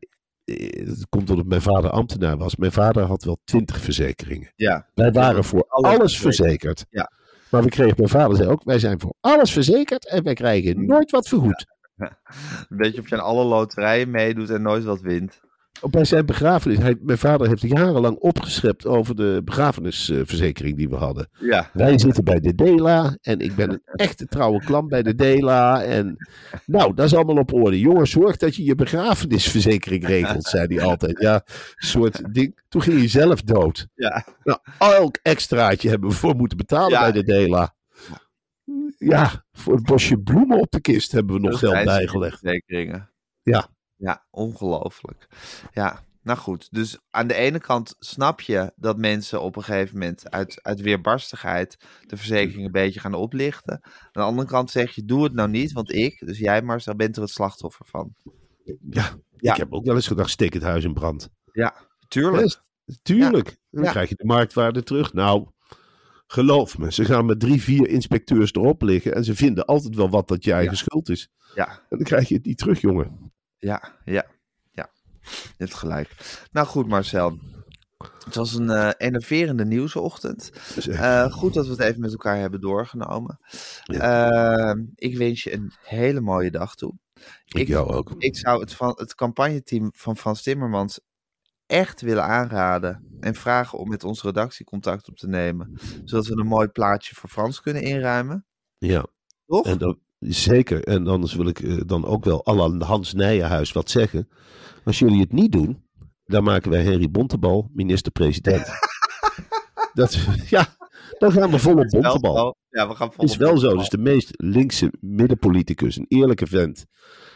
het 0.45 1.09
komt 1.09 1.29
omdat 1.29 1.45
mijn 1.45 1.61
vader 1.61 1.89
ambtenaar 1.89 2.37
was. 2.37 2.55
Mijn 2.55 2.71
vader 2.71 3.03
had 3.03 3.23
wel 3.23 3.37
twintig 3.43 3.79
verzekeringen. 3.79 4.51
Ja. 4.55 4.85
Wij 4.93 5.11
waren 5.11 5.43
voor 5.43 5.65
Alles 5.67 6.19
verzekerd. 6.19 6.85
Ja. 6.89 7.11
Maar 7.49 7.63
we 7.63 7.69
kregen, 7.69 7.93
mijn 7.97 8.09
vader 8.09 8.37
zei 8.37 8.49
ook, 8.49 8.63
wij 8.63 8.79
zijn 8.79 8.99
voor 8.99 9.13
alles 9.21 9.51
verzekerd 9.51 10.07
en 10.09 10.23
wij 10.23 10.33
krijgen 10.33 10.85
nooit 10.85 11.11
wat 11.11 11.27
vergoed. 11.27 11.65
Een 11.95 12.77
beetje 12.77 13.01
of 13.01 13.09
je 13.09 13.15
aan 13.15 13.23
alle 13.23 13.43
loterijen 13.43 14.11
meedoet 14.11 14.49
en 14.49 14.61
nooit 14.61 14.83
wat 14.83 15.01
wint. 15.01 15.39
Bij 15.89 16.05
zijn 16.05 16.25
begrafenis, 16.25 16.77
hij, 16.77 16.95
mijn 17.01 17.17
vader 17.17 17.47
heeft 17.47 17.61
jarenlang 17.61 18.17
opgeschept 18.17 18.85
over 18.85 19.15
de 19.15 19.41
begrafenisverzekering 19.43 20.77
die 20.77 20.89
we 20.89 20.95
hadden. 20.95 21.29
Ja. 21.39 21.69
Wij 21.73 21.99
zitten 21.99 22.23
bij 22.23 22.39
de 22.39 22.55
Dela 22.55 23.17
en 23.21 23.39
ik 23.39 23.55
ben 23.55 23.69
een 23.69 23.81
echte 24.05 24.25
trouwe 24.25 24.59
klant 24.65 24.87
bij 24.89 25.03
de 25.03 25.15
Dela. 25.15 25.83
En 25.83 26.15
nou, 26.65 26.93
dat 26.93 27.05
is 27.05 27.15
allemaal 27.15 27.37
op 27.37 27.53
orde. 27.53 27.79
Jongen, 27.79 28.07
zorg 28.07 28.37
dat 28.37 28.55
je 28.55 28.63
je 28.63 28.75
begrafenisverzekering 28.75 30.07
regelt, 30.07 30.43
zei 30.43 30.75
hij 30.75 30.85
altijd. 30.85 31.21
Ja, 31.21 31.41
soort 31.75 32.33
ding. 32.33 32.59
Toen 32.69 32.81
ging 32.81 32.97
hij 32.97 33.07
zelf 33.09 33.41
dood. 33.41 33.87
Ja. 33.95 34.25
Nou, 34.43 34.59
elk 34.79 35.19
extraatje 35.21 35.89
hebben 35.89 36.09
we 36.09 36.15
voor 36.15 36.35
moeten 36.35 36.57
betalen 36.57 36.89
Ja. 36.89 37.01
bij 37.01 37.11
de 37.11 37.23
Dela. 37.23 37.75
Ja, 38.97 39.45
voor 39.51 39.73
het 39.75 39.85
bosje 39.85 40.17
bloemen 40.19 40.59
op 40.59 40.71
de 40.71 40.81
kist 40.81 41.11
hebben 41.11 41.35
we 41.35 41.41
nog 41.41 41.59
geld 41.59 41.83
bijgelegd. 41.85 42.39
Verzekeringen. 42.39 43.09
Ja. 43.43 43.67
Ja, 44.05 44.25
ongelooflijk. 44.31 45.27
Ja, 45.73 46.03
nou 46.21 46.37
goed. 46.39 46.67
Dus 46.71 46.97
aan 47.09 47.27
de 47.27 47.33
ene 47.33 47.59
kant 47.59 47.95
snap 47.99 48.41
je 48.41 48.71
dat 48.75 48.97
mensen 48.97 49.41
op 49.41 49.55
een 49.55 49.63
gegeven 49.63 49.97
moment 49.97 50.31
uit, 50.31 50.59
uit 50.63 50.81
weerbarstigheid 50.81 51.77
de 52.07 52.17
verzekering 52.17 52.65
een 52.65 52.71
beetje 52.71 52.99
gaan 52.99 53.13
oplichten. 53.13 53.79
Aan 53.83 53.89
de 54.11 54.19
andere 54.19 54.47
kant 54.47 54.71
zeg 54.71 54.95
je, 54.95 55.05
doe 55.05 55.23
het 55.23 55.33
nou 55.33 55.49
niet, 55.49 55.71
want 55.71 55.93
ik, 55.93 56.21
dus 56.25 56.37
jij 56.37 56.61
Marcel, 56.61 56.95
bent 56.95 57.15
er 57.15 57.21
het 57.21 57.31
slachtoffer 57.31 57.85
van. 57.85 58.13
Ja, 58.89 59.09
Ja. 59.37 59.51
ik 59.51 59.57
heb 59.57 59.73
ook 59.73 59.85
wel 59.85 59.95
eens 59.95 60.07
gedacht, 60.07 60.29
steek 60.29 60.53
het 60.53 60.63
huis 60.63 60.83
in 60.83 60.93
brand. 60.93 61.29
Ja, 61.51 61.75
tuurlijk. 62.07 62.61
Tuurlijk. 63.01 63.57
Dan 63.69 63.83
Ja. 63.83 63.91
krijg 63.91 64.09
je 64.09 64.15
de 64.15 64.25
marktwaarde 64.25 64.83
terug. 64.83 65.13
Nou, 65.13 65.47
geloof 66.27 66.77
me, 66.77 66.91
ze 66.91 67.05
gaan 67.05 67.25
met 67.25 67.39
drie, 67.39 67.61
vier 67.61 67.87
inspecteurs 67.87 68.53
erop 68.53 68.81
liggen 68.81 69.13
en 69.15 69.23
ze 69.23 69.35
vinden 69.35 69.65
altijd 69.65 69.95
wel 69.95 70.09
wat 70.09 70.27
dat 70.27 70.43
je 70.43 70.53
eigen 70.53 70.77
schuld 70.77 71.09
is. 71.09 71.29
Ja, 71.55 71.67
En 71.69 71.77
dan 71.97 72.03
krijg 72.03 72.27
je 72.27 72.35
het 72.35 72.45
niet 72.45 72.57
terug, 72.57 72.81
jongen. 72.81 73.33
Ja, 73.57 73.99
ja, 74.05 74.25
ja. 74.71 74.89
Je 75.21 75.53
hebt 75.57 75.73
gelijk. 75.73 76.37
Nou 76.51 76.67
goed, 76.67 76.87
Marcel. 76.87 77.39
Het 78.25 78.35
was 78.35 78.53
een 78.53 78.69
eh 78.69 78.91
enerverende 78.97 79.65
nieuwsochtend. 79.65 80.51
Eh, 80.89 81.31
goed 81.31 81.53
dat 81.53 81.65
we 81.65 81.71
het 81.71 81.81
even 81.81 82.01
met 82.01 82.11
elkaar 82.11 82.37
hebben 82.37 82.61
doorgenomen. 82.61 83.39
Eh, 83.85 84.73
ik 84.95 85.17
wens 85.17 85.43
je 85.43 85.53
een 85.53 85.71
hele 85.81 86.21
mooie 86.21 86.51
dag 86.51 86.75
toe. 86.75 86.93
ik 87.45 87.67
jou 87.67 87.91
ook. 87.91 88.13
Ik 88.17 88.37
zou 88.37 88.61
het, 88.61 88.73
van, 88.73 88.93
het 88.95 89.15
campagneteam 89.15 89.91
van 89.93 90.17
Frans 90.17 90.41
Timmermans 90.41 90.99
echt 91.65 92.01
willen 92.01 92.23
aanraden 92.23 93.17
en 93.19 93.35
vragen 93.35 93.79
om 93.79 93.89
met 93.89 94.03
onze 94.03 94.27
redactie 94.27 94.65
contact 94.65 95.07
op 95.09 95.17
te 95.17 95.27
nemen, 95.27 95.79
zodat 96.03 96.27
we 96.27 96.37
een 96.37 96.47
mooi 96.47 96.67
plaatje 96.67 97.15
voor 97.15 97.29
Frans 97.29 97.61
kunnen 97.61 97.81
inruimen. 97.81 98.45
Ja, 98.77 99.05
Toch? 99.45 99.65
en 99.65 99.77
dan, 99.77 99.99
zeker. 100.19 100.83
En 100.83 101.07
anders 101.07 101.33
wil 101.33 101.47
ik 101.47 101.59
eh, 101.59 101.81
dan 101.85 102.05
ook 102.05 102.25
wel 102.25 102.41
la 102.43 102.85
Hans 102.85 103.13
Nijenhuis 103.13 103.71
wat 103.71 103.89
zeggen. 103.89 104.29
Als 104.83 104.99
jullie 104.99 105.19
het 105.19 105.31
niet 105.31 105.51
doen, 105.51 105.83
dan 106.25 106.43
maken 106.43 106.71
wij 106.71 106.83
Henry 106.83 107.09
Bontebal 107.09 107.69
minister-president. 107.73 108.67
Dat, 109.93 110.17
ja, 110.49 110.67
dan 111.17 111.31
gaan 111.31 111.51
we 111.51 111.59
vol 111.59 111.77
op 111.77 111.87
Bontebal. 111.89 112.55
Ja, 112.69 112.87
we 112.87 112.95
gaan 112.95 113.11
is 113.17 113.37
wel 113.37 113.57
zo. 113.57 113.77
Dus 113.77 113.89
de 113.89 113.97
meest 113.97 114.29
linkse 114.31 114.93
middenpoliticus, 114.99 115.97
een 115.97 116.05
eerlijke 116.07 116.47
vent. 116.47 116.85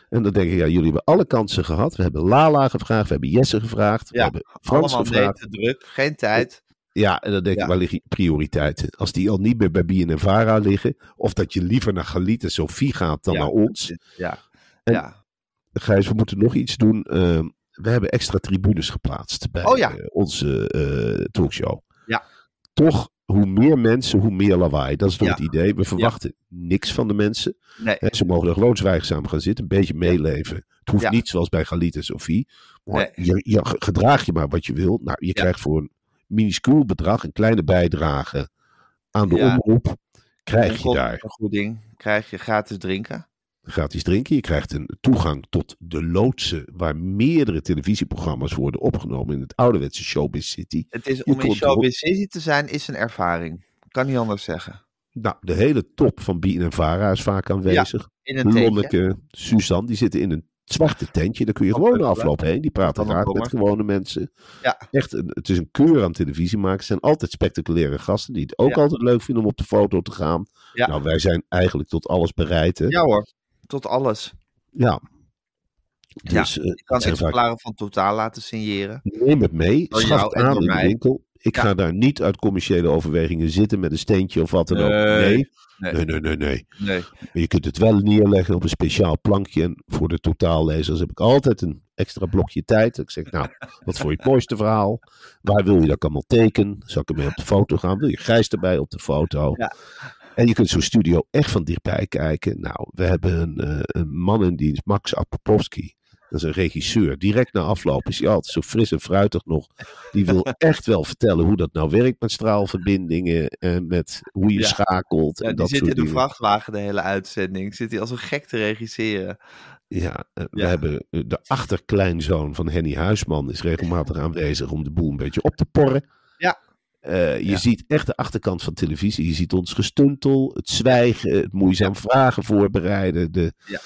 En 0.10 0.24
dan 0.24 0.34
denk 0.34 0.52
ik, 0.52 0.58
ja, 0.58 0.66
jullie 0.66 0.84
hebben 0.84 1.04
alle 1.04 1.26
kansen 1.26 1.66
gehad. 1.66 1.96
We 1.96 2.04
hebben 2.04 2.22
Lala 2.22 2.68
gevraagd, 2.68 3.04
we 3.04 3.12
hebben 3.12 3.30
Jesse 3.30 3.60
gevraagd, 3.60 4.10
we 4.10 4.22
hebben 4.22 4.42
Frans 4.62 4.94
allemaal 4.94 5.12
nee 5.12 5.14
gevraagd. 5.14 5.40
te 5.40 5.48
druk, 5.50 5.84
geen 5.86 6.16
tijd. 6.16 6.64
Ja, 6.92 7.22
en 7.22 7.32
dan 7.32 7.44
denk 7.44 7.60
ik, 7.60 7.66
waar 7.66 7.78
liggen 7.78 8.02
prioriteiten? 8.08 8.90
Als 8.90 9.12
die 9.12 9.30
al 9.30 9.38
niet 9.38 9.58
meer 9.58 9.72
bij 9.72 9.86
Bien 9.86 10.10
en 10.10 10.20
Vara 10.20 10.58
liggen, 10.58 10.96
of 11.16 11.34
dat 11.34 11.54
je 11.54 11.62
liever 11.64 11.94
naar 11.94 12.06
Galit 12.06 12.44
en 12.44 12.52
Sophie 12.52 12.94
gaat 12.94 13.24
dan 13.24 13.34
naar 13.38 13.48
ons. 13.48 13.94
Ja, 14.18 14.38
En- 14.84 14.94
ja. 14.94 15.18
Gijs, 15.74 16.08
we 16.08 16.14
moeten 16.14 16.38
nog 16.38 16.56
iets 16.56 16.78
doen. 16.78 17.04
Ehm, 17.04 17.48
we 17.72 17.90
hebben 17.90 18.10
extra 18.10 18.38
tribunes 18.38 18.90
geplaatst 18.90 19.52
bij 19.52 19.66
Oh 19.66 19.78
ja. 19.78 19.96
eh, 19.96 20.06
onze 20.10 20.68
eh, 20.70 21.26
talkshow. 21.32 21.80
Ja. 22.06 22.24
Toch, 22.74 23.10
hoe 23.26 23.46
meer 23.46 23.80
mensen, 23.80 24.20
hoe 24.20 24.32
meer 24.32 24.58
lawaai. 24.58 24.96
Dat 24.96 25.10
is 25.10 25.16
toch 25.18 25.28
Ja. 25.28 25.34
het 25.34 25.44
idee. 25.44 25.76
We 25.76 25.84
verwachten 25.84 26.36
niks 26.48 26.94
van 26.94 27.08
de 27.08 27.14
mensen. 27.14 27.56
Nee. 27.78 27.98
Ze 28.12 28.26
mogen 28.26 28.48
er 28.48 28.54
gewoon 28.54 28.78
zwijgzaam 28.78 29.28
gaan 29.28 29.42
zitten, 29.42 29.64
een 29.64 29.78
beetje 29.78 29.94
meeleven. 29.94 30.56
Het 30.56 30.90
hoeft 30.90 31.10
niet 31.10 31.28
zoals 31.28 31.50
bij 31.50 31.66
Galit 31.66 31.96
en 31.96 32.04
Sophie. 32.04 32.48
Maar 32.84 33.12
Nee. 33.16 33.26
je, 33.28 33.42
je 33.52 33.60
gedraag 33.64 34.26
je 34.26 34.34
maar 34.34 34.48
wat 34.48 34.66
je 34.66 34.74
wil. 34.74 35.00
Nou, 35.04 35.18
je 35.26 35.34
krijgt 35.34 35.60
voor 35.60 35.78
een 35.78 35.92
minuscuul 36.30 36.86
bedrag, 36.86 37.24
een 37.24 37.32
kleine 37.32 37.64
bijdrage 37.64 38.50
aan 39.12 39.30
de 39.30 39.36
Ja. 39.36 39.58
omroep, 39.58 39.96
krijg 40.44 40.82
je 40.82 40.94
daar 40.94 41.18
Vergoeding 41.18 41.80
krijg 41.98 42.30
je 42.30 42.38
gratis 42.38 42.78
drinken. 42.78 43.28
gratis 43.62 44.04
drinken. 44.04 44.36
Je 44.36 44.42
krijgt 44.42 44.74
een 44.74 44.90
toegang 45.02 45.46
tot 45.50 45.76
de 45.80 46.04
loodsen 46.04 46.66
waar 46.74 46.96
meerdere 46.96 47.62
televisieprogramma's 47.62 48.54
worden 48.54 48.82
opgenomen 48.82 49.36
in 49.36 49.42
het 49.42 49.56
ouderwetse 49.56 50.04
Showbiz 50.04 50.48
City. 50.50 50.86
Het 50.90 51.08
is 51.08 51.18
Je 51.18 51.24
om 51.34 51.40
in. 51.40 51.56
Showbiz 51.56 51.98
City 51.98 52.28
te 52.28 52.40
zijn, 52.40 52.68
is 52.68 52.88
een 52.88 52.96
ervaring. 52.96 53.66
Kan 53.88 54.06
niet 54.08 54.18
anders 54.18 54.44
zeggen. 54.44 54.86
Nou, 55.12 55.36
de 55.42 55.54
hele 55.54 55.94
top 55.94 56.20
van 56.20 56.40
Bien 56.40 56.62
en 56.62 56.72
Vara 56.72 57.12
is 57.12 57.22
vaak 57.22 57.50
aanwezig. 57.50 58.10
In 58.24 58.38
een. 58.38 58.54
Lonneke, 58.54 59.18
Suzanne, 59.28 59.88
die 59.88 59.96
zitten 59.96 60.22
in 60.22 60.32
een 60.32 60.49
zwarte 60.74 61.12
tentje. 61.12 61.46
Daar 61.46 61.54
kun 61.54 61.66
je 61.66 61.74
gewoon 61.74 62.04
afloop 62.04 62.42
heen. 62.42 62.62
Die 62.62 62.72
praten 62.72 63.06
graag 63.06 63.26
met 63.26 63.48
gewone 63.48 63.84
mensen. 63.84 64.32
Ja. 64.62 64.82
Echt, 64.92 65.14
een, 65.14 65.32
het 65.34 65.50
is 65.50 65.58
een 65.58 65.72
keur 65.72 66.04
aan 66.04 66.12
televisie 66.12 66.58
maken. 66.58 66.78
Het 66.78 66.86
zijn 66.86 67.00
altijd 67.00 67.32
spectaculaire 67.32 68.00
gasten 68.00 68.34
die 68.34 68.44
het 68.44 68.58
ook 68.58 68.76
Ja. 68.76 68.82
altijd 68.82 69.02
leuk 69.02 69.22
vinden 69.22 69.44
om 69.44 69.50
op 69.50 69.58
de 69.58 69.64
foto 69.64 70.02
te 70.02 70.12
gaan. 70.12 70.46
Ja. 70.74 70.88
Nou, 70.88 71.04
wij 71.04 71.20
zijn 71.20 71.44
eigenlijk 71.50 71.90
tot 71.90 72.08
alles 72.08 72.34
bereid. 72.34 72.78
Hè? 72.78 72.86
Ja 72.88 73.02
hoor, 73.02 73.26
tot 73.66 73.86
alles. 73.86 74.34
Ja. 74.72 75.02
Ja, 76.08 76.40
Dus, 76.40 76.58
eh, 76.58 76.64
je 76.66 76.84
kan 76.84 77.02
zijn 77.02 77.16
vaak 77.18 77.26
exemplaren 77.28 77.60
van 77.60 77.74
totaal 77.74 78.16
laten 78.16 78.42
signeren. 78.42 79.00
Neem 79.04 79.42
het 79.42 79.52
mee, 79.52 79.88
en 79.88 80.12
aan 80.12 80.62
in 80.62 80.68
de 80.68 80.82
winkel. 80.82 81.24
Ik 81.42 81.56
Ja. 81.56 81.62
ga 81.62 81.74
daar 81.74 81.94
niet 81.94 82.22
uit 82.22 82.38
commerciële 82.38 82.88
overwegingen 82.88 83.50
zitten 83.50 83.80
met 83.80 83.92
een 83.92 83.98
steentje 83.98 84.42
of 84.42 84.52
wat 84.52 84.68
dan 84.68 84.78
ook. 84.78 84.90
Nee. 84.90 85.50
Nee, 85.78 85.94
Nee. 85.94 86.06
nee, 86.06 86.20
nee, 86.20 86.38
nee. 86.38 86.66
Maar 87.20 87.30
je 87.34 87.48
kunt 87.48 87.66
het 87.66 87.78
wel 87.78 87.98
neerleggen 87.98 88.56
op 88.56 88.64
een 88.64 88.70
speciaal 88.70 89.20
plankje. 89.22 89.64
En 89.64 89.84
voor 89.86 90.08
de 90.08 90.18
totaallezers 90.20 91.00
heb 91.00 91.10
ik 91.12 91.20
altijd 91.20 91.62
een 91.62 91.82
extra 91.96 92.26
blokje 92.26 92.66
tijd. 92.66 92.98
Ik 92.98 93.10
zeg, 93.12 93.32
nou, 93.32 93.48
wat 93.86 93.98
voor 93.98 94.12
je 94.12 94.18
het 94.18 94.26
mooiste 94.26 94.56
verhaal? 94.56 95.00
Waar 95.42 95.64
wil 95.64 95.82
je 95.82 95.88
dat 95.88 96.04
allemaal 96.04 96.24
teken? 96.28 96.76
Zal 96.86 97.02
ik 97.02 97.10
ermee 97.10 97.28
op 97.28 97.36
de 97.36 97.42
foto 97.46 97.78
gaan? 97.78 97.98
Wil 97.98 98.10
je 98.10 98.18
Gijs 98.18 98.48
erbij 98.48 98.78
op 98.78 98.90
de 98.90 99.00
foto? 99.00 99.54
Ja. 99.58 99.74
En 100.36 100.48
je 100.48 100.54
kunt 100.54 100.70
zo'n 100.70 100.82
studio 100.82 101.22
echt 101.32 101.52
van 101.52 101.64
dichtbij 101.64 102.06
kijken. 102.08 102.60
Nou, 102.60 102.88
we 102.92 103.04
hebben 103.04 103.42
een, 103.42 103.58
eh, 103.58 103.80
een 103.82 104.18
man 104.18 104.44
in 104.44 104.56
dienst, 104.56 104.82
Max 104.86 105.16
Apopowski. 105.16 105.94
Dat 106.30 106.40
is 106.40 106.46
een 106.46 106.52
regisseur. 106.54 107.18
Direct 107.18 107.54
na 107.54 107.62
afloop 107.62 108.08
is 108.08 108.20
hij 108.20 108.28
altijd 108.28 108.54
zo 108.54 108.62
fris 108.62 108.92
en 108.92 109.00
fruitig 109.02 109.46
nog. 109.46 109.68
Die 110.12 110.26
wil 110.26 110.44
echt 110.58 110.86
wel 110.86 111.04
vertellen 111.04 111.46
hoe 111.46 111.56
dat 111.58 111.74
nou 111.74 111.90
werkt 111.90 112.22
met 112.22 112.32
straalverbindingen. 112.32 113.48
En 113.48 113.88
met 113.88 114.22
hoe 114.32 114.54
je 114.54 114.60
Ja. 114.60 114.68
schakelt. 114.68 115.38
Ja, 115.40 115.44
en 115.44 115.50
die 115.50 115.60
dat 115.60 115.70
zit 115.70 115.78
soort 115.86 115.98
in 115.98 116.04
de 116.04 116.10
vrachtwagen 116.10 116.74
de 116.74 116.80
hele 116.80 117.02
uitzending. 117.02 117.76
Zit 117.76 117.92
hij 117.92 118.00
als 118.00 118.12
een 118.12 118.18
gek 118.18 118.46
te 118.46 118.58
regisseren. 118.58 119.38
Ja, 119.88 120.24
eh, 120.34 120.44
we 120.52 120.60
Ja. 120.62 120.68
hebben 120.68 121.06
eh, 121.10 121.22
de 121.28 121.40
achterkleinzoon 121.48 122.56
van 122.56 122.70
Henny 122.70 122.94
Huisman 122.96 123.52
is 123.52 123.62
regelmatig 123.62 124.18
aanwezig 124.18 124.72
om 124.72 124.84
de 124.84 124.92
boel 124.92 125.10
een 125.12 125.18
beetje 125.18 125.42
op 125.42 125.56
te 125.56 125.66
porren. 125.66 126.10
Ja. 126.38 126.60
Eh, 127.00 127.40
je 127.40 127.50
Ja. 127.50 127.58
ziet 127.58 127.84
echt 127.88 128.06
de 128.06 128.16
achterkant 128.16 128.64
van 128.64 128.74
televisie. 128.74 129.28
Je 129.28 129.34
ziet 129.34 129.54
ons 129.54 129.74
gestuntel, 129.74 130.52
het 130.56 130.70
zwijgen, 130.70 131.32
het 131.36 131.54
moeizaam 131.54 131.96
vragen 131.96 132.44
voorbereiden, 132.44 133.32
de, 133.32 133.54
Ja. 133.66 133.80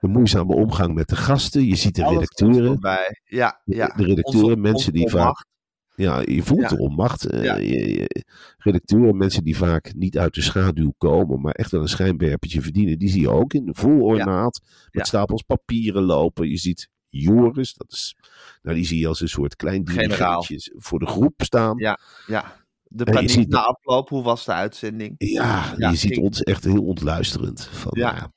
De 0.00 0.08
moeizame 0.08 0.54
omgang 0.54 0.94
met 0.94 1.08
de 1.08 1.16
gasten. 1.16 1.64
Je 1.66 1.76
ziet 1.76 1.94
de 1.94 2.04
Alles 2.04 2.14
redacteuren. 2.18 2.78
Ja, 3.24 3.60
de, 3.64 3.74
ja. 3.74 3.86
de 3.96 4.04
redacteuren, 4.04 4.48
Onze- 4.50 4.60
mensen 4.60 4.92
die 4.92 5.08
vaak 5.08 5.46
ja, 5.94 6.20
je 6.24 6.42
voelt 6.42 6.60
Ja. 6.60 6.68
de 6.68 6.78
onmacht. 6.78 7.24
Eh, 7.26 7.44
Ja. 7.44 7.54
redacteuren, 8.58 9.16
mensen 9.16 9.44
die 9.44 9.56
vaak 9.56 9.94
niet 9.94 10.18
uit 10.18 10.34
de 10.34 10.42
schaduw 10.42 10.92
komen, 10.98 11.40
maar 11.40 11.52
echt 11.52 11.70
wel 11.70 11.80
een 11.80 11.88
schijnwerpertje 11.88 12.60
verdienen. 12.62 12.98
Die 12.98 13.08
zie 13.08 13.20
je 13.20 13.30
ook 13.30 13.52
in 13.52 13.64
de 13.64 13.74
vol 13.74 14.00
ornaat. 14.00 14.60
Met 14.90 15.06
stapels 15.06 15.42
papieren 15.42 16.02
lopen. 16.02 16.48
Je 16.48 16.56
ziet 16.56 16.88
Joris, 17.08 17.74
dat 17.74 17.92
is, 17.92 18.16
nou, 18.62 18.76
die 18.76 18.84
zie 18.86 18.98
je 18.98 19.06
als 19.08 19.20
een 19.20 19.28
soort 19.28 19.56
klein 19.56 19.84
dirigentje 19.84 20.72
voor 20.76 20.98
de 20.98 21.06
groep 21.06 21.34
staan. 21.36 21.76
Ja. 21.78 21.98
Ja. 22.26 22.56
De 22.84 23.04
paniek 23.04 23.30
ziet 23.30 23.48
na 23.48 23.60
afloop. 23.62 24.08
Hoe 24.08 24.22
was 24.22 24.44
de 24.44 24.52
uitzending? 24.52 25.14
Ja, 25.18 25.74
je 25.76 25.96
ziet 25.96 26.18
ons 26.18 26.42
echt 26.42 26.64
heel 26.64 26.84
ontluisterend. 26.84 27.64
Van, 27.64 27.90
Ja. 27.94 28.32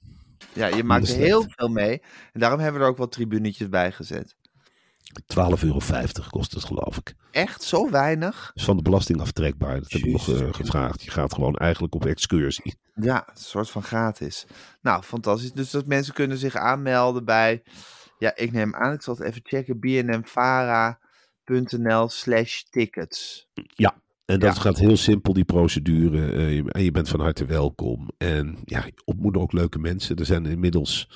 Ja, 0.54 0.68
je 0.68 0.84
maakt 0.84 1.10
er 1.10 1.16
heel 1.16 1.46
veel 1.48 1.68
mee. 1.68 2.02
En 2.34 2.40
daarom 2.40 2.60
hebben 2.60 2.80
we 2.80 2.86
er 2.86 2.92
ook 2.92 2.98
wat 2.98 3.12
tribunetjes 3.12 3.70
bij 3.70 3.92
gezet. 3.92 4.36
12,50 5.12 5.38
euro 5.64 5.80
kost 6.30 6.54
het, 6.54 6.64
geloof 6.64 6.98
ik. 6.98 7.14
Echt 7.32 7.64
zo 7.64 7.90
weinig? 7.90 8.52
is 8.54 8.64
van 8.64 8.78
de 8.78 8.82
belasting 8.82 9.22
aftrekbaar. 9.22 9.80
Dat 9.80 9.92
heb 9.92 10.02
ik 10.02 10.12
nog 10.12 10.30
eh, 10.30 10.48
gevraagd. 10.54 11.04
Je 11.04 11.12
gaat 11.12 11.34
gewoon 11.34 11.56
eigenlijk 11.56 11.96
op 11.96 12.06
excursie. 12.06 12.76
Ja, 12.96 13.28
een 13.30 13.38
soort 13.38 13.70
van 13.70 13.84
gratis. 13.84 14.46
Nou, 14.82 15.04
fantastisch. 15.04 15.52
Dus 15.52 15.72
dat 15.72 15.86
mensen 15.86 16.14
kunnen 16.14 16.38
zich 16.38 16.56
aanmelden 16.56 17.26
bij... 17.26 17.64
Ja, 18.18 18.36
ik 18.36 18.52
neem 18.52 18.76
aan, 18.76 18.94
ik 18.94 19.02
zal 19.02 19.16
het 19.16 19.24
even 19.24 19.42
checken. 19.44 19.80
bnmvara.nl 19.80 21.00
slash 22.10 22.62
tickets. 22.62 23.48
En 24.32 24.40
dat 24.40 24.56
Ja. 24.56 24.62
gaat 24.62 24.78
heel 24.80 24.98
simpel, 24.98 25.34
die 25.34 25.44
procedure. 25.44 26.32
eh, 26.32 26.56
je- 26.56 26.72
en 26.72 26.84
je 26.84 26.92
bent 26.92 27.10
van 27.10 27.20
harte 27.20 27.46
welkom. 27.46 28.10
En 28.18 28.58
ja, 28.66 28.86
ontmoet 29.06 29.38
ook 29.38 29.52
leuke 29.52 29.80
mensen. 29.80 30.16
Er 30.16 30.26
zijn 30.26 30.46
inmiddels 30.46 31.10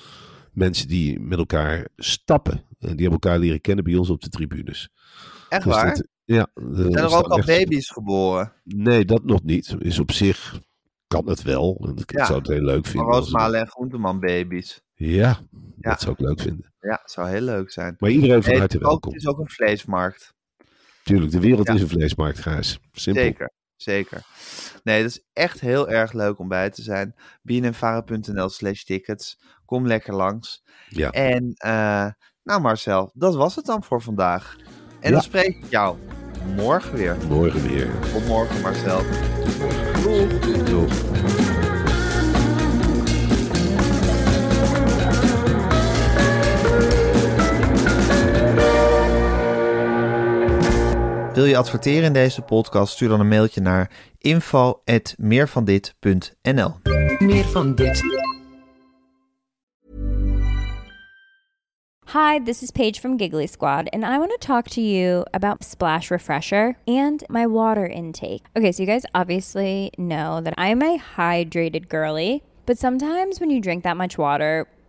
mensen 0.53 0.87
die 0.87 1.19
met 1.19 1.37
elkaar 1.37 1.87
stappen. 1.95 2.53
En 2.53 2.95
die 2.95 3.07
hebben 3.07 3.11
elkaar 3.11 3.39
leren 3.39 3.61
kennen 3.61 3.83
bij 3.83 3.95
ons 3.95 4.09
op 4.09 4.21
de 4.21 4.29
tribunes. 4.29 4.89
Echt 5.49 5.63
Dus 5.63 5.73
waar? 5.73 5.85
dat- 5.85 6.07
ja. 6.25 6.47
Zijn 6.71 6.93
er 6.95 7.15
ook 7.17 7.27
al 7.27 7.43
baby's 7.45 7.89
geboren? 7.89 8.53
Nee, 8.63 9.05
dat 9.05 9.23
nog 9.23 9.43
niet. 9.43 9.75
Is 9.79 9.99
op 9.99 10.11
zich, 10.11 10.59
kan 11.07 11.27
het 11.29 11.41
wel. 11.43 11.85
En 11.87 11.95
ik 11.95 12.11
Ja. 12.11 12.25
zou 12.25 12.37
het 12.39 12.47
heel 12.47 12.61
leuk 12.63 12.85
vinden. 12.85 13.11
Roosmalen 13.11 13.59
en 13.59 13.67
Groenteman 13.67 14.19
baby's. 14.19 14.81
Ja, 14.95 15.17
Ja. 15.17 15.89
dat 15.89 16.01
zou 16.01 16.13
ik 16.13 16.19
leuk 16.19 16.39
vinden. 16.41 16.73
Ja, 16.79 17.01
zou 17.05 17.29
heel 17.29 17.41
leuk 17.41 17.71
zijn. 17.71 17.95
Maar 17.99 18.09
iedereen 18.09 18.43
van 18.43 18.55
harte 18.57 18.77
welkom. 18.79 19.11
het 19.13 19.21
is 19.21 19.27
ook 19.27 19.39
een 19.39 19.49
vleesmarkt. 19.49 20.33
Tuurlijk, 21.05 21.31
de 21.31 21.39
wereld 21.39 21.67
Ja. 21.67 21.73
is 21.73 21.81
een 21.81 21.87
vleesmarkt, 21.87 22.39
Gijs. 22.39 22.79
Simpel. 22.91 23.23
Zeker, 23.23 23.51
zeker. 23.75 24.21
Nee, 24.83 25.01
dat 25.01 25.11
is 25.11 25.23
echt 25.33 25.59
heel 25.59 25.89
erg 25.89 26.13
leuk 26.13 26.39
om 26.39 26.47
bij 26.47 26.69
te 26.69 26.81
zijn. 26.81 27.15
bnnvara.nl 27.41 28.49
slash 28.49 28.83
tickets. 28.83 29.39
Kom 29.65 29.87
lekker 29.87 30.13
langs. 30.15 30.63
Ja. 30.89 31.11
En 31.11 31.53
eh, 31.55 32.07
nou 32.43 32.61
Marcel, 32.61 33.11
dat 33.13 33.35
was 33.35 33.55
het 33.55 33.65
dan 33.65 33.83
voor 33.83 34.01
vandaag. 34.01 34.55
En 34.99 35.09
Ja. 35.09 35.11
dan 35.11 35.21
spreek 35.21 35.45
ik 35.55 35.69
jou 35.69 35.97
morgen 36.55 36.93
weer. 36.97 37.17
Morgen 37.27 37.67
weer. 37.67 37.89
Tot 38.13 38.27
morgen 38.27 38.61
Marcel. 38.61 39.01
Doeg. 40.65 41.44
Wil 51.35 51.45
je 51.45 51.57
adverteren 51.57 52.03
in 52.03 52.13
deze 52.13 52.41
podcast? 52.41 52.93
Stuur 52.93 53.09
dan 53.09 53.19
een 53.19 53.27
mailtje 53.27 53.61
naar 53.61 53.91
info.meervandit.nl 54.17 56.73
Meer 57.19 57.45
van 57.45 57.75
dit. 57.75 58.03
Hi, 62.13 62.39
this 62.43 62.61
is 62.61 62.71
Paige 62.71 62.99
from 62.99 63.17
Giggly 63.17 63.47
Squad, 63.47 63.89
and 63.89 64.03
I 64.03 64.17
want 64.17 64.29
to 64.29 64.37
talk 64.37 64.67
to 64.67 64.81
you 64.81 65.23
about 65.31 65.63
Splash 65.63 66.09
Refresher 66.09 66.75
and 66.85 67.29
my 67.29 67.47
water 67.47 67.89
intake. 67.89 68.41
Okay, 68.53 68.71
so 68.71 68.83
you 68.83 68.91
guys 68.91 69.05
obviously 69.11 69.91
know 69.97 70.41
that 70.41 70.53
I'm 70.57 70.81
a 70.81 70.97
hydrated 71.17 71.89
girly, 71.89 72.43
but 72.65 72.77
sometimes 72.77 73.39
when 73.39 73.49
you 73.49 73.59
drink 73.59 73.83
that 73.83 73.97
much 73.97 74.17
water, 74.17 74.67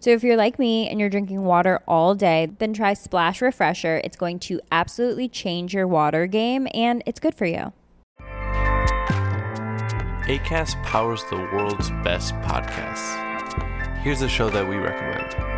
So 0.00 0.10
if 0.10 0.22
you're 0.22 0.36
like 0.36 0.58
me 0.58 0.88
and 0.88 1.00
you're 1.00 1.08
drinking 1.08 1.42
water 1.44 1.80
all 1.88 2.14
day, 2.14 2.50
then 2.58 2.72
try 2.72 2.94
Splash 2.94 3.42
Refresher. 3.42 4.00
It's 4.04 4.16
going 4.16 4.38
to 4.40 4.60
absolutely 4.70 5.28
change 5.28 5.74
your 5.74 5.86
water 5.86 6.26
game 6.26 6.68
and 6.72 7.02
it's 7.04 7.18
good 7.18 7.34
for 7.34 7.46
you. 7.46 7.72
ACAST 10.28 10.82
powers 10.84 11.24
the 11.30 11.36
world's 11.36 11.90
best 12.04 12.34
podcasts. 12.36 13.24
Here's 14.02 14.22
a 14.22 14.28
show 14.28 14.50
that 14.50 14.68
we 14.68 14.76
recommend. 14.76 15.57